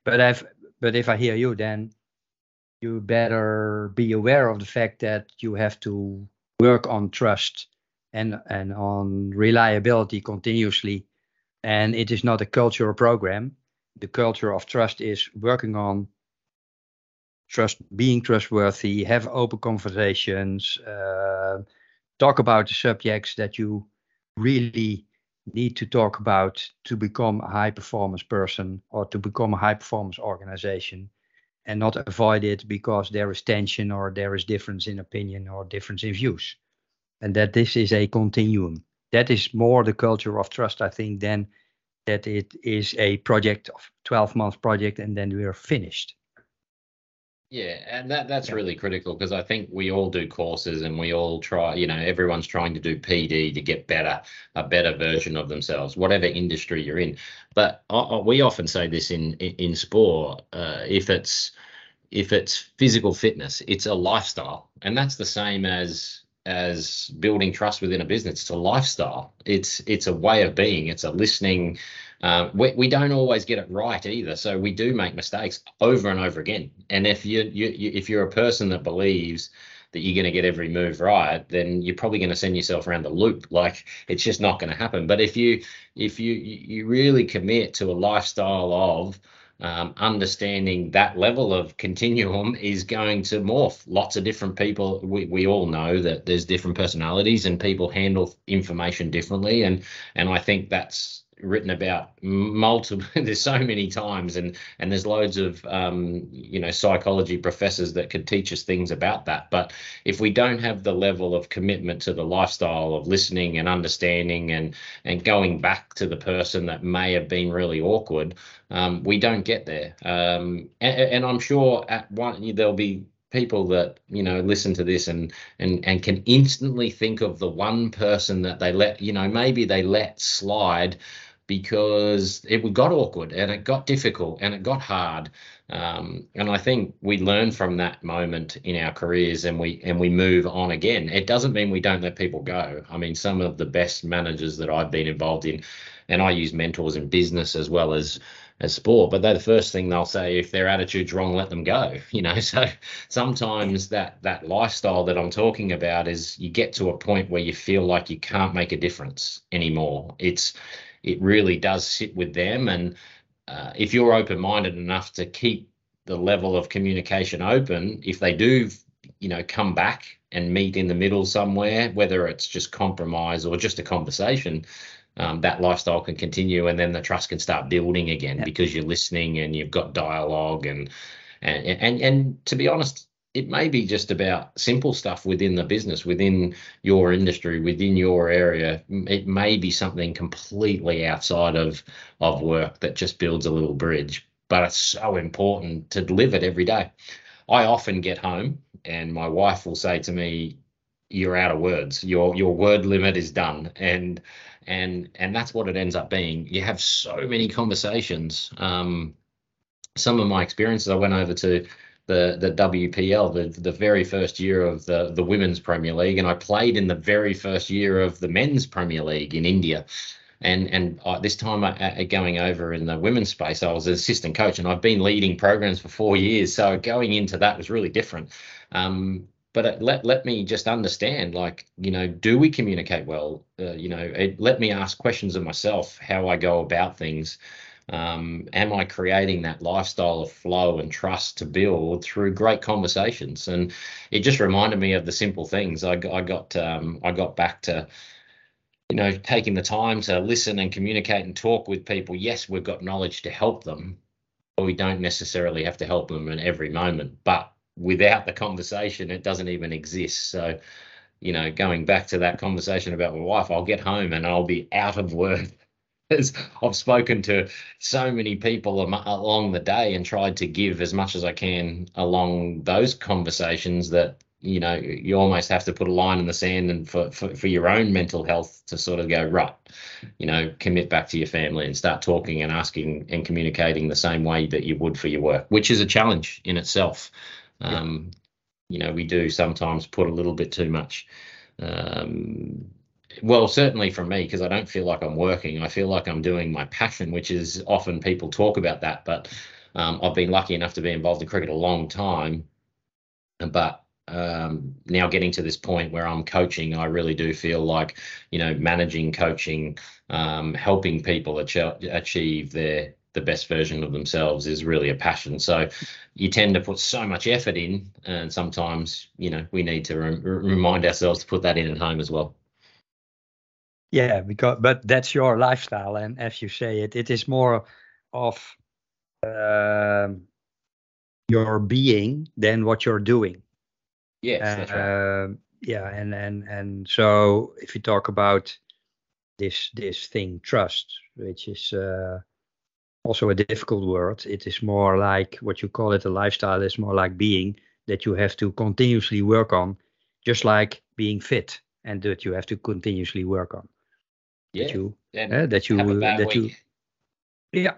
But 0.03 0.21
I've 0.21 0.45
but 0.79 0.95
if 0.95 1.09
I 1.09 1.17
hear 1.17 1.35
you, 1.35 1.55
then 1.55 1.91
you 2.81 3.01
better 3.01 3.91
be 3.95 4.11
aware 4.11 4.47
of 4.49 4.59
the 4.59 4.65
fact 4.65 4.99
that 4.99 5.25
you 5.39 5.55
have 5.55 5.79
to 5.79 6.27
work 6.59 6.87
on 6.87 7.09
trust 7.09 7.67
and 8.13 8.39
and 8.47 8.73
on 8.73 9.31
reliability 9.31 10.21
continuously 10.21 11.07
and 11.63 11.95
it 11.95 12.11
is 12.11 12.23
not 12.23 12.41
a 12.41 12.45
cultural 12.45 12.93
program 12.93 13.57
the 13.99 14.07
culture 14.07 14.53
of 14.53 14.65
trust 14.65 15.01
is 15.01 15.29
working 15.35 15.75
on 15.75 16.07
trust 17.49 17.77
being 17.95 18.21
trustworthy 18.21 19.03
have 19.03 19.27
open 19.27 19.59
conversations 19.59 20.77
uh, 20.87 21.57
talk 22.19 22.39
about 22.39 22.67
the 22.67 22.73
subjects 22.73 23.35
that 23.35 23.57
you 23.57 23.85
really 24.37 25.05
need 25.53 25.75
to 25.77 25.85
talk 25.85 26.19
about 26.19 26.67
to 26.83 26.97
become 26.97 27.41
a 27.41 27.47
high 27.47 27.71
performance 27.71 28.23
person 28.23 28.81
or 28.89 29.05
to 29.05 29.19
become 29.19 29.53
a 29.53 29.57
high 29.57 29.73
performance 29.75 30.17
organization 30.19 31.09
and 31.65 31.79
not 31.79 31.95
avoid 32.07 32.43
it 32.43 32.67
because 32.67 33.09
there 33.09 33.31
is 33.31 33.41
tension 33.41 33.91
or 33.91 34.11
there 34.11 34.35
is 34.35 34.43
difference 34.43 34.87
in 34.87 34.99
opinion 34.99 35.47
or 35.47 35.65
difference 35.65 36.03
in 36.03 36.13
views. 36.13 36.55
And 37.21 37.35
that 37.35 37.53
this 37.53 37.75
is 37.75 37.93
a 37.93 38.07
continuum. 38.07 38.83
That 39.11 39.29
is 39.29 39.53
more 39.53 39.83
the 39.83 39.93
culture 39.93 40.39
of 40.39 40.49
trust, 40.49 40.81
I 40.81 40.89
think, 40.89 41.21
than 41.21 41.47
that 42.05 42.27
it 42.27 42.53
is 42.63 42.93
a 42.97 43.17
project 43.17 43.69
of 43.69 43.89
12 44.03 44.35
month 44.35 44.61
project 44.61 44.99
and 44.99 45.17
then 45.17 45.29
we 45.35 45.43
are 45.43 45.53
finished. 45.53 46.15
Yeah, 47.55 47.77
and 47.87 48.11
that 48.11 48.27
that's 48.27 48.49
yeah. 48.49 48.55
really 48.55 48.75
critical 48.75 49.13
because 49.15 49.31
I 49.31 49.41
think 49.41 49.69
we 49.71 49.89
all 49.89 50.09
do 50.09 50.27
courses 50.27 50.81
and 50.81 50.99
we 50.99 51.13
all 51.13 51.39
try, 51.39 51.73
you 51.75 51.87
know, 51.87 51.95
everyone's 51.95 52.47
trying 52.47 52.73
to 52.73 52.81
do 52.81 52.99
PD 52.99 53.53
to 53.53 53.61
get 53.61 53.87
better, 53.87 54.21
a 54.55 54.63
better 54.63 54.97
version 54.97 55.37
of 55.37 55.47
themselves, 55.47 55.95
whatever 55.95 56.25
industry 56.25 56.83
you're 56.83 56.99
in. 56.99 57.15
But 57.53 57.85
uh, 57.89 58.21
we 58.25 58.41
often 58.41 58.67
say 58.67 58.87
this 58.87 59.09
in 59.09 59.35
in 59.35 59.73
sport, 59.73 60.41
uh, 60.51 60.81
if 60.85 61.09
it's 61.09 61.51
if 62.11 62.33
it's 62.33 62.57
physical 62.77 63.13
fitness, 63.13 63.61
it's 63.69 63.85
a 63.85 63.93
lifestyle, 63.93 64.69
and 64.81 64.97
that's 64.97 65.15
the 65.15 65.23
same 65.23 65.65
as 65.65 66.23
as 66.45 67.09
building 67.21 67.53
trust 67.53 67.81
within 67.81 68.01
a 68.01 68.05
business. 68.05 68.41
It's 68.41 68.49
a 68.49 68.57
lifestyle. 68.57 69.33
It's 69.45 69.79
it's 69.87 70.07
a 70.07 70.13
way 70.13 70.43
of 70.43 70.55
being. 70.55 70.87
It's 70.87 71.05
a 71.05 71.11
listening 71.11 71.79
uh, 72.23 72.49
we, 72.53 72.73
we 72.73 72.87
don't 72.87 73.11
always 73.11 73.45
get 73.45 73.59
it 73.59 73.69
right 73.69 74.05
either, 74.05 74.35
so 74.35 74.57
we 74.57 74.71
do 74.71 74.93
make 74.93 75.15
mistakes 75.15 75.61
over 75.81 76.09
and 76.09 76.19
over 76.19 76.39
again. 76.39 76.71
And 76.89 77.05
if 77.05 77.25
you, 77.25 77.43
you, 77.43 77.67
you 77.67 77.91
if 77.93 78.09
you're 78.09 78.23
a 78.27 78.31
person 78.31 78.69
that 78.69 78.83
believes 78.83 79.49
that 79.91 80.01
you're 80.01 80.15
going 80.15 80.31
to 80.31 80.31
get 80.31 80.45
every 80.45 80.67
move 80.67 80.99
right, 80.99 81.47
then 81.47 81.81
you're 81.81 81.95
probably 81.95 82.19
going 82.19 82.29
to 82.29 82.35
send 82.35 82.55
yourself 82.55 82.85
around 82.87 83.03
the 83.03 83.09
loop. 83.09 83.47
Like 83.49 83.85
it's 84.07 84.23
just 84.23 84.41
not 84.41 84.59
going 84.59 84.69
to 84.69 84.75
happen. 84.75 85.07
But 85.07 85.21
if 85.21 85.37
you 85.37 85.63
if 85.95 86.19
you 86.19 86.33
you 86.33 86.85
really 86.85 87.25
commit 87.25 87.75
to 87.75 87.91
a 87.91 87.93
lifestyle 87.93 88.73
of 88.73 89.19
um, 89.61 89.93
understanding 89.97 90.91
that 90.91 91.17
level 91.17 91.53
of 91.53 91.77
continuum 91.77 92.55
is 92.55 92.83
going 92.83 93.23
to 93.23 93.39
morph. 93.39 93.83
Lots 93.87 94.17
of 94.17 94.23
different 94.23 94.57
people. 94.57 94.99
We, 95.01 95.25
we 95.25 95.47
all 95.47 95.65
know 95.65 96.01
that 96.01 96.25
there's 96.25 96.45
different 96.45 96.75
personalities 96.77 97.45
and 97.45 97.59
people 97.59 97.89
handle 97.89 98.35
information 98.47 99.11
differently, 99.11 99.63
and 99.63 99.83
and 100.15 100.29
I 100.29 100.39
think 100.39 100.69
that's 100.69 101.23
written 101.41 101.69
about 101.69 102.11
multiple 102.21 103.05
there's 103.15 103.41
so 103.41 103.59
many 103.59 103.87
times 103.87 104.37
and 104.37 104.57
and 104.79 104.91
there's 104.91 105.05
loads 105.05 105.37
of 105.37 105.63
um, 105.65 106.27
you 106.31 106.59
know 106.59 106.71
psychology 106.71 107.37
professors 107.37 107.93
that 107.93 108.09
could 108.09 108.27
teach 108.27 108.53
us 108.53 108.63
things 108.63 108.91
about 108.91 109.25
that. 109.25 109.49
But 109.51 109.73
if 110.05 110.19
we 110.19 110.29
don't 110.31 110.59
have 110.59 110.83
the 110.83 110.93
level 110.93 111.35
of 111.35 111.49
commitment 111.49 112.01
to 112.03 112.13
the 112.13 112.25
lifestyle 112.25 112.95
of 112.95 113.07
listening 113.07 113.57
and 113.57 113.67
understanding 113.67 114.51
and 114.51 114.75
and 115.03 115.23
going 115.23 115.59
back 115.61 115.93
to 115.95 116.07
the 116.07 116.17
person 116.17 116.65
that 116.67 116.83
may 116.83 117.13
have 117.13 117.27
been 117.27 117.51
really 117.51 117.81
awkward 117.81 118.35
um, 118.71 119.03
we 119.03 119.19
don't 119.19 119.45
get 119.45 119.65
there. 119.65 119.95
Um, 120.03 120.69
and, 120.81 120.99
and 120.99 121.25
i'm 121.25 121.39
sure 121.39 121.85
at 121.87 122.11
one 122.11 122.55
there'll 122.55 122.73
be 122.73 123.05
people 123.31 123.67
that 123.67 123.99
you 124.07 124.23
know 124.23 124.39
listen 124.39 124.73
to 124.73 124.83
this 124.83 125.09
and 125.09 125.33
and 125.59 125.85
and 125.85 126.01
can 126.01 126.23
instantly 126.25 126.89
think 126.89 127.19
of 127.19 127.37
the 127.37 127.49
one 127.49 127.91
person 127.91 128.41
that 128.43 128.59
they 128.59 128.71
let 128.71 129.01
you 129.01 129.11
know 129.11 129.27
maybe 129.27 129.65
they 129.65 129.83
let 129.83 130.21
slide 130.21 130.95
because 131.47 132.43
it 132.49 132.73
got 132.73 132.91
awkward 132.91 133.31
and 133.33 133.51
it 133.51 133.63
got 133.63 133.85
difficult 133.85 134.39
and 134.41 134.53
it 134.53 134.63
got 134.63 134.81
hard 134.81 135.29
Um, 135.69 136.27
and 136.35 136.49
I 136.49 136.57
think 136.59 136.95
we 137.01 137.17
learn 137.17 137.51
from 137.51 137.77
that 137.77 138.03
moment 138.03 138.57
in 138.63 138.75
our 138.83 138.91
careers 138.93 139.45
and 139.45 139.59
we 139.59 139.81
and 139.83 139.99
we 139.99 140.09
move 140.09 140.45
on 140.45 140.71
again. 140.71 141.09
It 141.09 141.25
doesn't 141.27 141.53
mean 141.53 141.71
we 141.71 141.79
don't 141.79 142.01
let 142.01 142.15
people 142.15 142.41
go. 142.43 142.83
I 142.89 142.97
mean, 142.97 143.15
some 143.15 143.41
of 143.41 143.57
the 143.57 143.65
best 143.65 144.03
managers 144.03 144.57
that 144.57 144.69
I've 144.69 144.91
been 144.91 145.07
involved 145.07 145.45
in, 145.45 145.63
and 146.09 146.21
I 146.21 146.31
use 146.31 146.53
mentors 146.53 146.95
in 146.95 147.07
business 147.09 147.55
as 147.55 147.69
well 147.69 147.93
as 147.93 148.19
as 148.61 148.73
sport, 148.73 149.11
but 149.11 149.21
they're 149.21 149.33
the 149.33 149.39
first 149.39 149.73
thing 149.73 149.89
they'll 149.89 150.05
say 150.05 150.37
if 150.37 150.49
their 150.51 150.67
attitude's 150.67 151.11
wrong, 151.13 151.33
let 151.35 151.49
them 151.49 151.63
go. 151.63 151.97
You 152.11 152.21
know, 152.21 152.39
so 152.39 152.65
sometimes 153.09 153.89
that 153.89 154.21
that 154.21 154.47
lifestyle 154.47 155.03
that 155.05 155.17
I'm 155.17 155.29
talking 155.29 155.71
about 155.73 156.07
is 156.07 156.37
you 156.39 156.49
get 156.49 156.73
to 156.73 156.89
a 156.89 156.97
point 156.97 157.29
where 157.29 157.41
you 157.41 157.53
feel 157.53 157.83
like 157.85 158.09
you 158.09 158.19
can't 158.19 158.53
make 158.53 158.71
a 158.71 158.77
difference 158.77 159.41
anymore. 159.51 160.15
It's 160.19 160.53
it 161.05 161.21
really 161.21 161.57
does 161.57 161.87
sit 161.87 162.15
with 162.15 162.33
them, 162.33 162.67
and 162.67 162.95
uh, 163.47 163.71
if 163.75 163.93
you're 163.93 164.13
open-minded 164.13 164.75
enough 164.75 165.13
to 165.13 165.25
keep 165.25 165.69
the 166.05 166.17
level 166.17 166.55
of 166.57 166.69
communication 166.69 167.41
open, 167.41 168.01
if 168.03 168.19
they 168.19 168.33
do, 168.33 168.69
you 169.19 169.29
know, 169.29 169.43
come 169.47 169.73
back 169.73 170.19
and 170.31 170.53
meet 170.53 170.75
in 170.77 170.87
the 170.87 170.95
middle 170.95 171.25
somewhere, 171.25 171.91
whether 171.91 172.27
it's 172.27 172.47
just 172.47 172.71
compromise 172.71 173.45
or 173.45 173.55
just 173.55 173.79
a 173.79 173.83
conversation, 173.83 174.65
um, 175.17 175.41
that 175.41 175.61
lifestyle 175.61 176.01
can 176.01 176.15
continue 176.15 176.67
and 176.67 176.77
then 176.77 176.91
the 176.91 177.01
trust 177.01 177.29
can 177.29 177.39
start 177.39 177.69
building 177.69 178.09
again 178.09 178.39
yeah. 178.39 178.43
because 178.43 178.73
you're 178.73 178.83
listening 178.83 179.39
and 179.39 179.55
you've 179.55 179.71
got 179.71 179.93
dialogue 179.93 180.65
and 180.65 180.89
and 181.41 181.65
and 181.65 182.01
and 182.01 182.45
to 182.45 182.55
be 182.55 182.67
honest 182.67 183.07
it 183.35 183.49
may 183.49 183.69
be 183.69 183.85
just 183.85 184.11
about 184.11 184.57
simple 184.57 184.93
stuff 184.93 185.25
within 185.25 185.55
the 185.55 185.63
business 185.63 186.05
within 186.05 186.55
your 186.81 187.13
industry 187.13 187.59
within 187.59 187.95
your 187.97 188.29
area 188.29 188.81
it 188.89 189.27
may 189.27 189.57
be 189.57 189.71
something 189.71 190.13
completely 190.13 191.05
outside 191.05 191.55
of 191.55 191.83
of 192.21 192.41
work 192.41 192.79
that 192.79 192.95
just 192.95 193.19
builds 193.19 193.45
a 193.45 193.51
little 193.51 193.73
bridge 193.73 194.27
but 194.47 194.63
it's 194.63 194.77
so 194.77 195.17
important 195.17 195.89
to 195.89 196.01
live 196.13 196.33
it 196.33 196.43
every 196.43 196.65
day 196.65 196.91
i 197.49 197.65
often 197.65 198.01
get 198.01 198.17
home 198.17 198.57
and 198.85 199.13
my 199.13 199.27
wife 199.27 199.65
will 199.65 199.75
say 199.75 199.99
to 199.99 200.11
me 200.11 200.57
you're 201.09 201.35
out 201.35 201.51
of 201.51 201.59
words 201.59 202.03
your 202.03 202.35
your 202.35 202.55
word 202.55 202.85
limit 202.85 203.15
is 203.17 203.31
done 203.31 203.71
and 203.75 204.21
and 204.67 205.09
and 205.15 205.35
that's 205.35 205.53
what 205.53 205.67
it 205.67 205.75
ends 205.75 205.95
up 205.95 206.09
being. 206.09 206.47
You 206.47 206.61
have 206.61 206.81
so 206.81 207.27
many 207.27 207.47
conversations. 207.47 208.51
Um, 208.57 209.15
some 209.95 210.19
of 210.19 210.27
my 210.27 210.41
experiences, 210.41 210.89
I 210.89 210.95
went 210.95 211.13
over 211.13 211.33
to 211.35 211.65
the 212.07 212.37
the 212.39 212.51
WPL, 212.51 213.33
the 213.33 213.61
the 213.61 213.71
very 213.71 214.03
first 214.03 214.39
year 214.39 214.61
of 214.61 214.85
the 214.85 215.11
the 215.11 215.23
women's 215.23 215.59
Premier 215.59 215.93
League, 215.93 216.17
and 216.17 216.27
I 216.27 216.33
played 216.33 216.77
in 216.77 216.87
the 216.87 216.95
very 216.95 217.33
first 217.33 217.69
year 217.69 218.01
of 218.01 218.19
the 218.19 218.27
men's 218.27 218.65
Premier 218.65 219.03
League 219.03 219.35
in 219.35 219.45
India. 219.45 219.85
And 220.41 220.69
and 220.69 220.99
uh, 221.05 221.19
this 221.19 221.35
time 221.35 221.63
uh, 221.63 222.03
going 222.09 222.39
over 222.39 222.73
in 222.73 222.85
the 222.85 222.99
women's 222.99 223.29
space, 223.29 223.63
I 223.63 223.71
was 223.71 223.87
an 223.87 223.93
assistant 223.93 224.35
coach, 224.35 224.59
and 224.59 224.67
I've 224.67 224.81
been 224.81 225.01
leading 225.01 225.37
programs 225.37 225.79
for 225.79 225.87
four 225.87 226.17
years. 226.17 226.53
So 226.53 226.77
going 226.77 227.13
into 227.13 227.37
that 227.37 227.57
was 227.57 227.69
really 227.69 227.89
different. 227.89 228.29
Um, 228.71 229.27
but 229.55 229.81
let 229.81 230.03
let 230.05 230.25
me 230.25 230.43
just 230.43 230.67
understand 230.67 231.33
like 231.33 231.65
you 231.77 231.89
know 231.89 232.07
do 232.07 232.37
we 232.37 232.49
communicate 232.49 233.05
well 233.05 233.45
uh, 233.59 233.71
you 233.71 233.87
know 233.87 233.97
it, 233.97 234.39
let 234.39 234.59
me 234.59 234.69
ask 234.69 234.97
questions 234.97 235.35
of 235.35 235.43
myself 235.43 235.97
how 235.99 236.27
i 236.27 236.35
go 236.35 236.59
about 236.59 236.97
things 236.97 237.37
um, 237.89 238.47
am 238.53 238.73
i 238.73 238.83
creating 238.83 239.41
that 239.41 239.61
lifestyle 239.61 240.21
of 240.21 240.31
flow 240.31 240.79
and 240.79 240.91
trust 240.91 241.37
to 241.37 241.45
build 241.45 242.03
through 242.03 242.33
great 242.33 242.61
conversations 242.61 243.47
and 243.47 243.73
it 244.11 244.19
just 244.19 244.39
reminded 244.39 244.79
me 244.79 244.93
of 244.93 245.05
the 245.05 245.11
simple 245.11 245.45
things 245.45 245.83
i, 245.83 245.93
I 245.93 246.21
got 246.21 246.55
um, 246.55 246.99
i 247.03 247.11
got 247.11 247.35
back 247.35 247.61
to 247.63 247.87
you 248.89 248.95
know 248.95 249.11
taking 249.11 249.53
the 249.53 249.61
time 249.61 250.01
to 250.01 250.19
listen 250.19 250.59
and 250.59 250.71
communicate 250.71 251.25
and 251.25 251.35
talk 251.35 251.67
with 251.67 251.85
people 251.85 252.15
yes 252.15 252.49
we've 252.49 252.63
got 252.63 252.81
knowledge 252.81 253.21
to 253.23 253.29
help 253.29 253.63
them 253.63 253.97
but 254.57 254.65
we 254.65 254.73
don't 254.73 255.01
necessarily 255.01 255.63
have 255.63 255.77
to 255.77 255.85
help 255.85 256.07
them 256.07 256.29
in 256.29 256.39
every 256.39 256.69
moment 256.69 257.17
but 257.23 257.51
without 257.77 258.25
the 258.25 258.33
conversation, 258.33 259.11
it 259.11 259.23
doesn't 259.23 259.49
even 259.49 259.73
exist. 259.73 260.29
So, 260.29 260.59
you 261.19 261.33
know, 261.33 261.51
going 261.51 261.85
back 261.85 262.07
to 262.07 262.19
that 262.19 262.39
conversation 262.39 262.93
about 262.93 263.13
my 263.13 263.21
wife, 263.21 263.51
I'll 263.51 263.65
get 263.65 263.79
home 263.79 264.13
and 264.13 264.25
I'll 264.25 264.45
be 264.45 264.67
out 264.71 264.97
of 264.97 265.13
words. 265.13 265.51
As 266.09 266.33
I've 266.61 266.75
spoken 266.75 267.21
to 267.23 267.49
so 267.79 268.11
many 268.11 268.35
people 268.35 268.81
along 268.81 269.51
the 269.51 269.59
day 269.59 269.95
and 269.95 270.05
tried 270.05 270.37
to 270.37 270.47
give 270.47 270.81
as 270.81 270.93
much 270.93 271.15
as 271.15 271.23
I 271.23 271.31
can 271.33 271.87
along 271.95 272.63
those 272.63 272.93
conversations 272.93 273.89
that 273.89 274.23
you 274.41 274.59
know 274.59 274.75
you 274.75 275.15
almost 275.15 275.49
have 275.49 275.63
to 275.65 275.73
put 275.73 275.87
a 275.87 275.93
line 275.93 276.19
in 276.19 276.27
the 276.27 276.33
sand 276.33 276.69
and 276.69 276.87
for, 276.87 277.09
for, 277.11 277.35
for 277.35 277.47
your 277.47 277.67
own 277.67 277.91
mental 277.91 278.23
health 278.23 278.61
to 278.67 278.77
sort 278.77 278.99
of 278.99 279.09
go 279.09 279.23
right 279.23 279.55
you 280.19 280.27
know 280.27 280.53
commit 280.59 280.89
back 280.89 281.07
to 281.09 281.17
your 281.17 281.27
family 281.27 281.65
and 281.65 281.75
start 281.75 282.03
talking 282.03 282.43
and 282.43 282.51
asking 282.51 283.07
and 283.09 283.25
communicating 283.25 283.87
the 283.87 283.95
same 283.95 284.23
way 284.23 284.45
that 284.45 284.63
you 284.63 284.75
would 284.75 284.99
for 284.99 285.07
your 285.07 285.21
work 285.21 285.47
which 285.49 285.71
is 285.71 285.81
a 285.81 285.85
challenge 285.85 286.41
in 286.43 286.57
itself 286.57 287.11
um. 287.61 288.11
You 288.69 288.79
know, 288.79 288.91
we 288.91 289.03
do 289.03 289.29
sometimes 289.29 289.85
put 289.85 290.07
a 290.07 290.13
little 290.13 290.33
bit 290.33 290.51
too 290.51 290.69
much. 290.69 291.07
Um, 291.61 292.71
well, 293.23 293.47
certainly 293.47 293.89
for 293.89 294.05
me, 294.05 294.23
because 294.23 294.41
I 294.41 294.47
don't 294.47 294.69
feel 294.69 294.85
like 294.85 295.03
I'm 295.03 295.15
working. 295.15 295.61
I 295.61 295.67
feel 295.67 295.87
like 295.87 296.07
I'm 296.07 296.21
doing 296.21 296.51
my 296.51 296.65
passion, 296.65 297.11
which 297.11 297.31
is 297.31 297.63
often 297.67 297.99
people 297.99 298.29
talk 298.29 298.57
about 298.57 298.81
that. 298.81 299.05
But 299.05 299.27
um, 299.75 299.99
I've 300.01 300.15
been 300.15 300.31
lucky 300.31 300.55
enough 300.55 300.73
to 300.75 300.81
be 300.81 300.91
involved 300.91 301.21
in 301.21 301.27
cricket 301.27 301.49
a 301.49 301.53
long 301.53 301.87
time. 301.87 302.47
But 303.39 303.83
um, 304.07 304.75
now 304.85 305.07
getting 305.07 305.31
to 305.31 305.41
this 305.41 305.57
point 305.57 305.91
where 305.91 306.07
I'm 306.07 306.23
coaching, 306.23 306.75
I 306.75 306.85
really 306.85 307.13
do 307.13 307.33
feel 307.33 307.63
like, 307.63 307.97
you 308.31 308.39
know, 308.39 308.53
managing, 308.55 309.11
coaching, 309.11 309.77
um, 310.09 310.53
helping 310.53 311.03
people 311.03 311.39
achieve, 311.39 311.73
achieve 311.83 312.51
their 312.51 312.95
the 313.15 313.21
best 313.21 313.47
version 313.47 313.83
of 313.83 313.91
themselves 313.91 314.45
is 314.45 314.63
really 314.63 314.89
a 314.89 314.95
passion. 314.95 315.39
So 315.39 315.69
you 316.13 316.29
tend 316.29 316.53
to 316.53 316.61
put 316.61 316.77
so 316.77 317.07
much 317.07 317.25
effort 317.25 317.57
in, 317.57 317.89
and 318.05 318.31
sometimes 318.31 319.07
you 319.17 319.31
know 319.31 319.47
we 319.51 319.63
need 319.63 319.85
to 319.85 319.97
re- 319.97 320.19
remind 320.19 320.85
ourselves 320.85 321.21
to 321.21 321.25
put 321.25 321.41
that 321.41 321.57
in 321.57 321.71
at 321.71 321.77
home 321.79 321.99
as 321.99 322.11
well. 322.11 322.35
Yeah, 323.91 324.21
because 324.21 324.57
but 324.59 324.85
that's 324.87 325.15
your 325.15 325.37
lifestyle, 325.37 325.95
and 325.95 326.19
as 326.19 326.41
you 326.41 326.49
say, 326.49 326.81
it 326.81 326.95
it 326.95 327.09
is 327.09 327.27
more 327.27 327.65
of 328.11 328.55
uh, 329.25 330.09
your 331.29 331.59
being 331.59 332.27
than 332.37 332.65
what 332.65 332.85
you're 332.85 332.99
doing. 332.99 333.41
Yes, 334.21 334.55
that's 334.55 334.71
right. 334.71 334.81
Uh, 334.81 335.27
yeah, 335.61 335.87
and 335.89 336.13
and 336.13 336.43
and 336.49 336.87
so 336.87 337.53
if 337.61 337.75
you 337.75 337.81
talk 337.81 338.07
about 338.07 338.57
this 339.37 339.69
this 339.73 340.07
thing 340.07 340.39
trust, 340.43 340.93
which 341.15 341.47
is 341.47 341.73
uh, 341.73 342.19
also 343.05 343.29
a 343.29 343.35
difficult 343.35 343.85
word. 343.85 344.25
It 344.25 344.47
is 344.47 344.61
more 344.61 344.97
like 344.97 345.37
what 345.41 345.61
you 345.61 345.69
call 345.69 345.93
it 345.93 346.05
a 346.05 346.09
lifestyle 346.09 346.61
is 346.61 346.77
more 346.77 346.93
like 346.93 347.17
being 347.17 347.59
that 347.87 348.05
you 348.05 348.15
have 348.15 348.35
to 348.37 348.51
continuously 348.51 349.21
work 349.21 349.53
on, 349.53 349.77
just 350.25 350.43
like 350.43 350.81
being 350.95 351.19
fit 351.21 351.61
and 351.83 352.01
that 352.01 352.25
you 352.25 352.33
have 352.33 352.47
to 352.47 352.57
continuously 352.57 353.23
work 353.23 353.53
on. 353.53 353.67
Yeah. 354.55 354.63
That 354.63 354.73
you, 354.73 354.95
uh, 355.17 355.45
that 355.47 355.69
you, 355.69 355.99
that 355.99 356.27
week. 356.27 356.35
you, 357.51 357.61
yeah. 357.61 357.73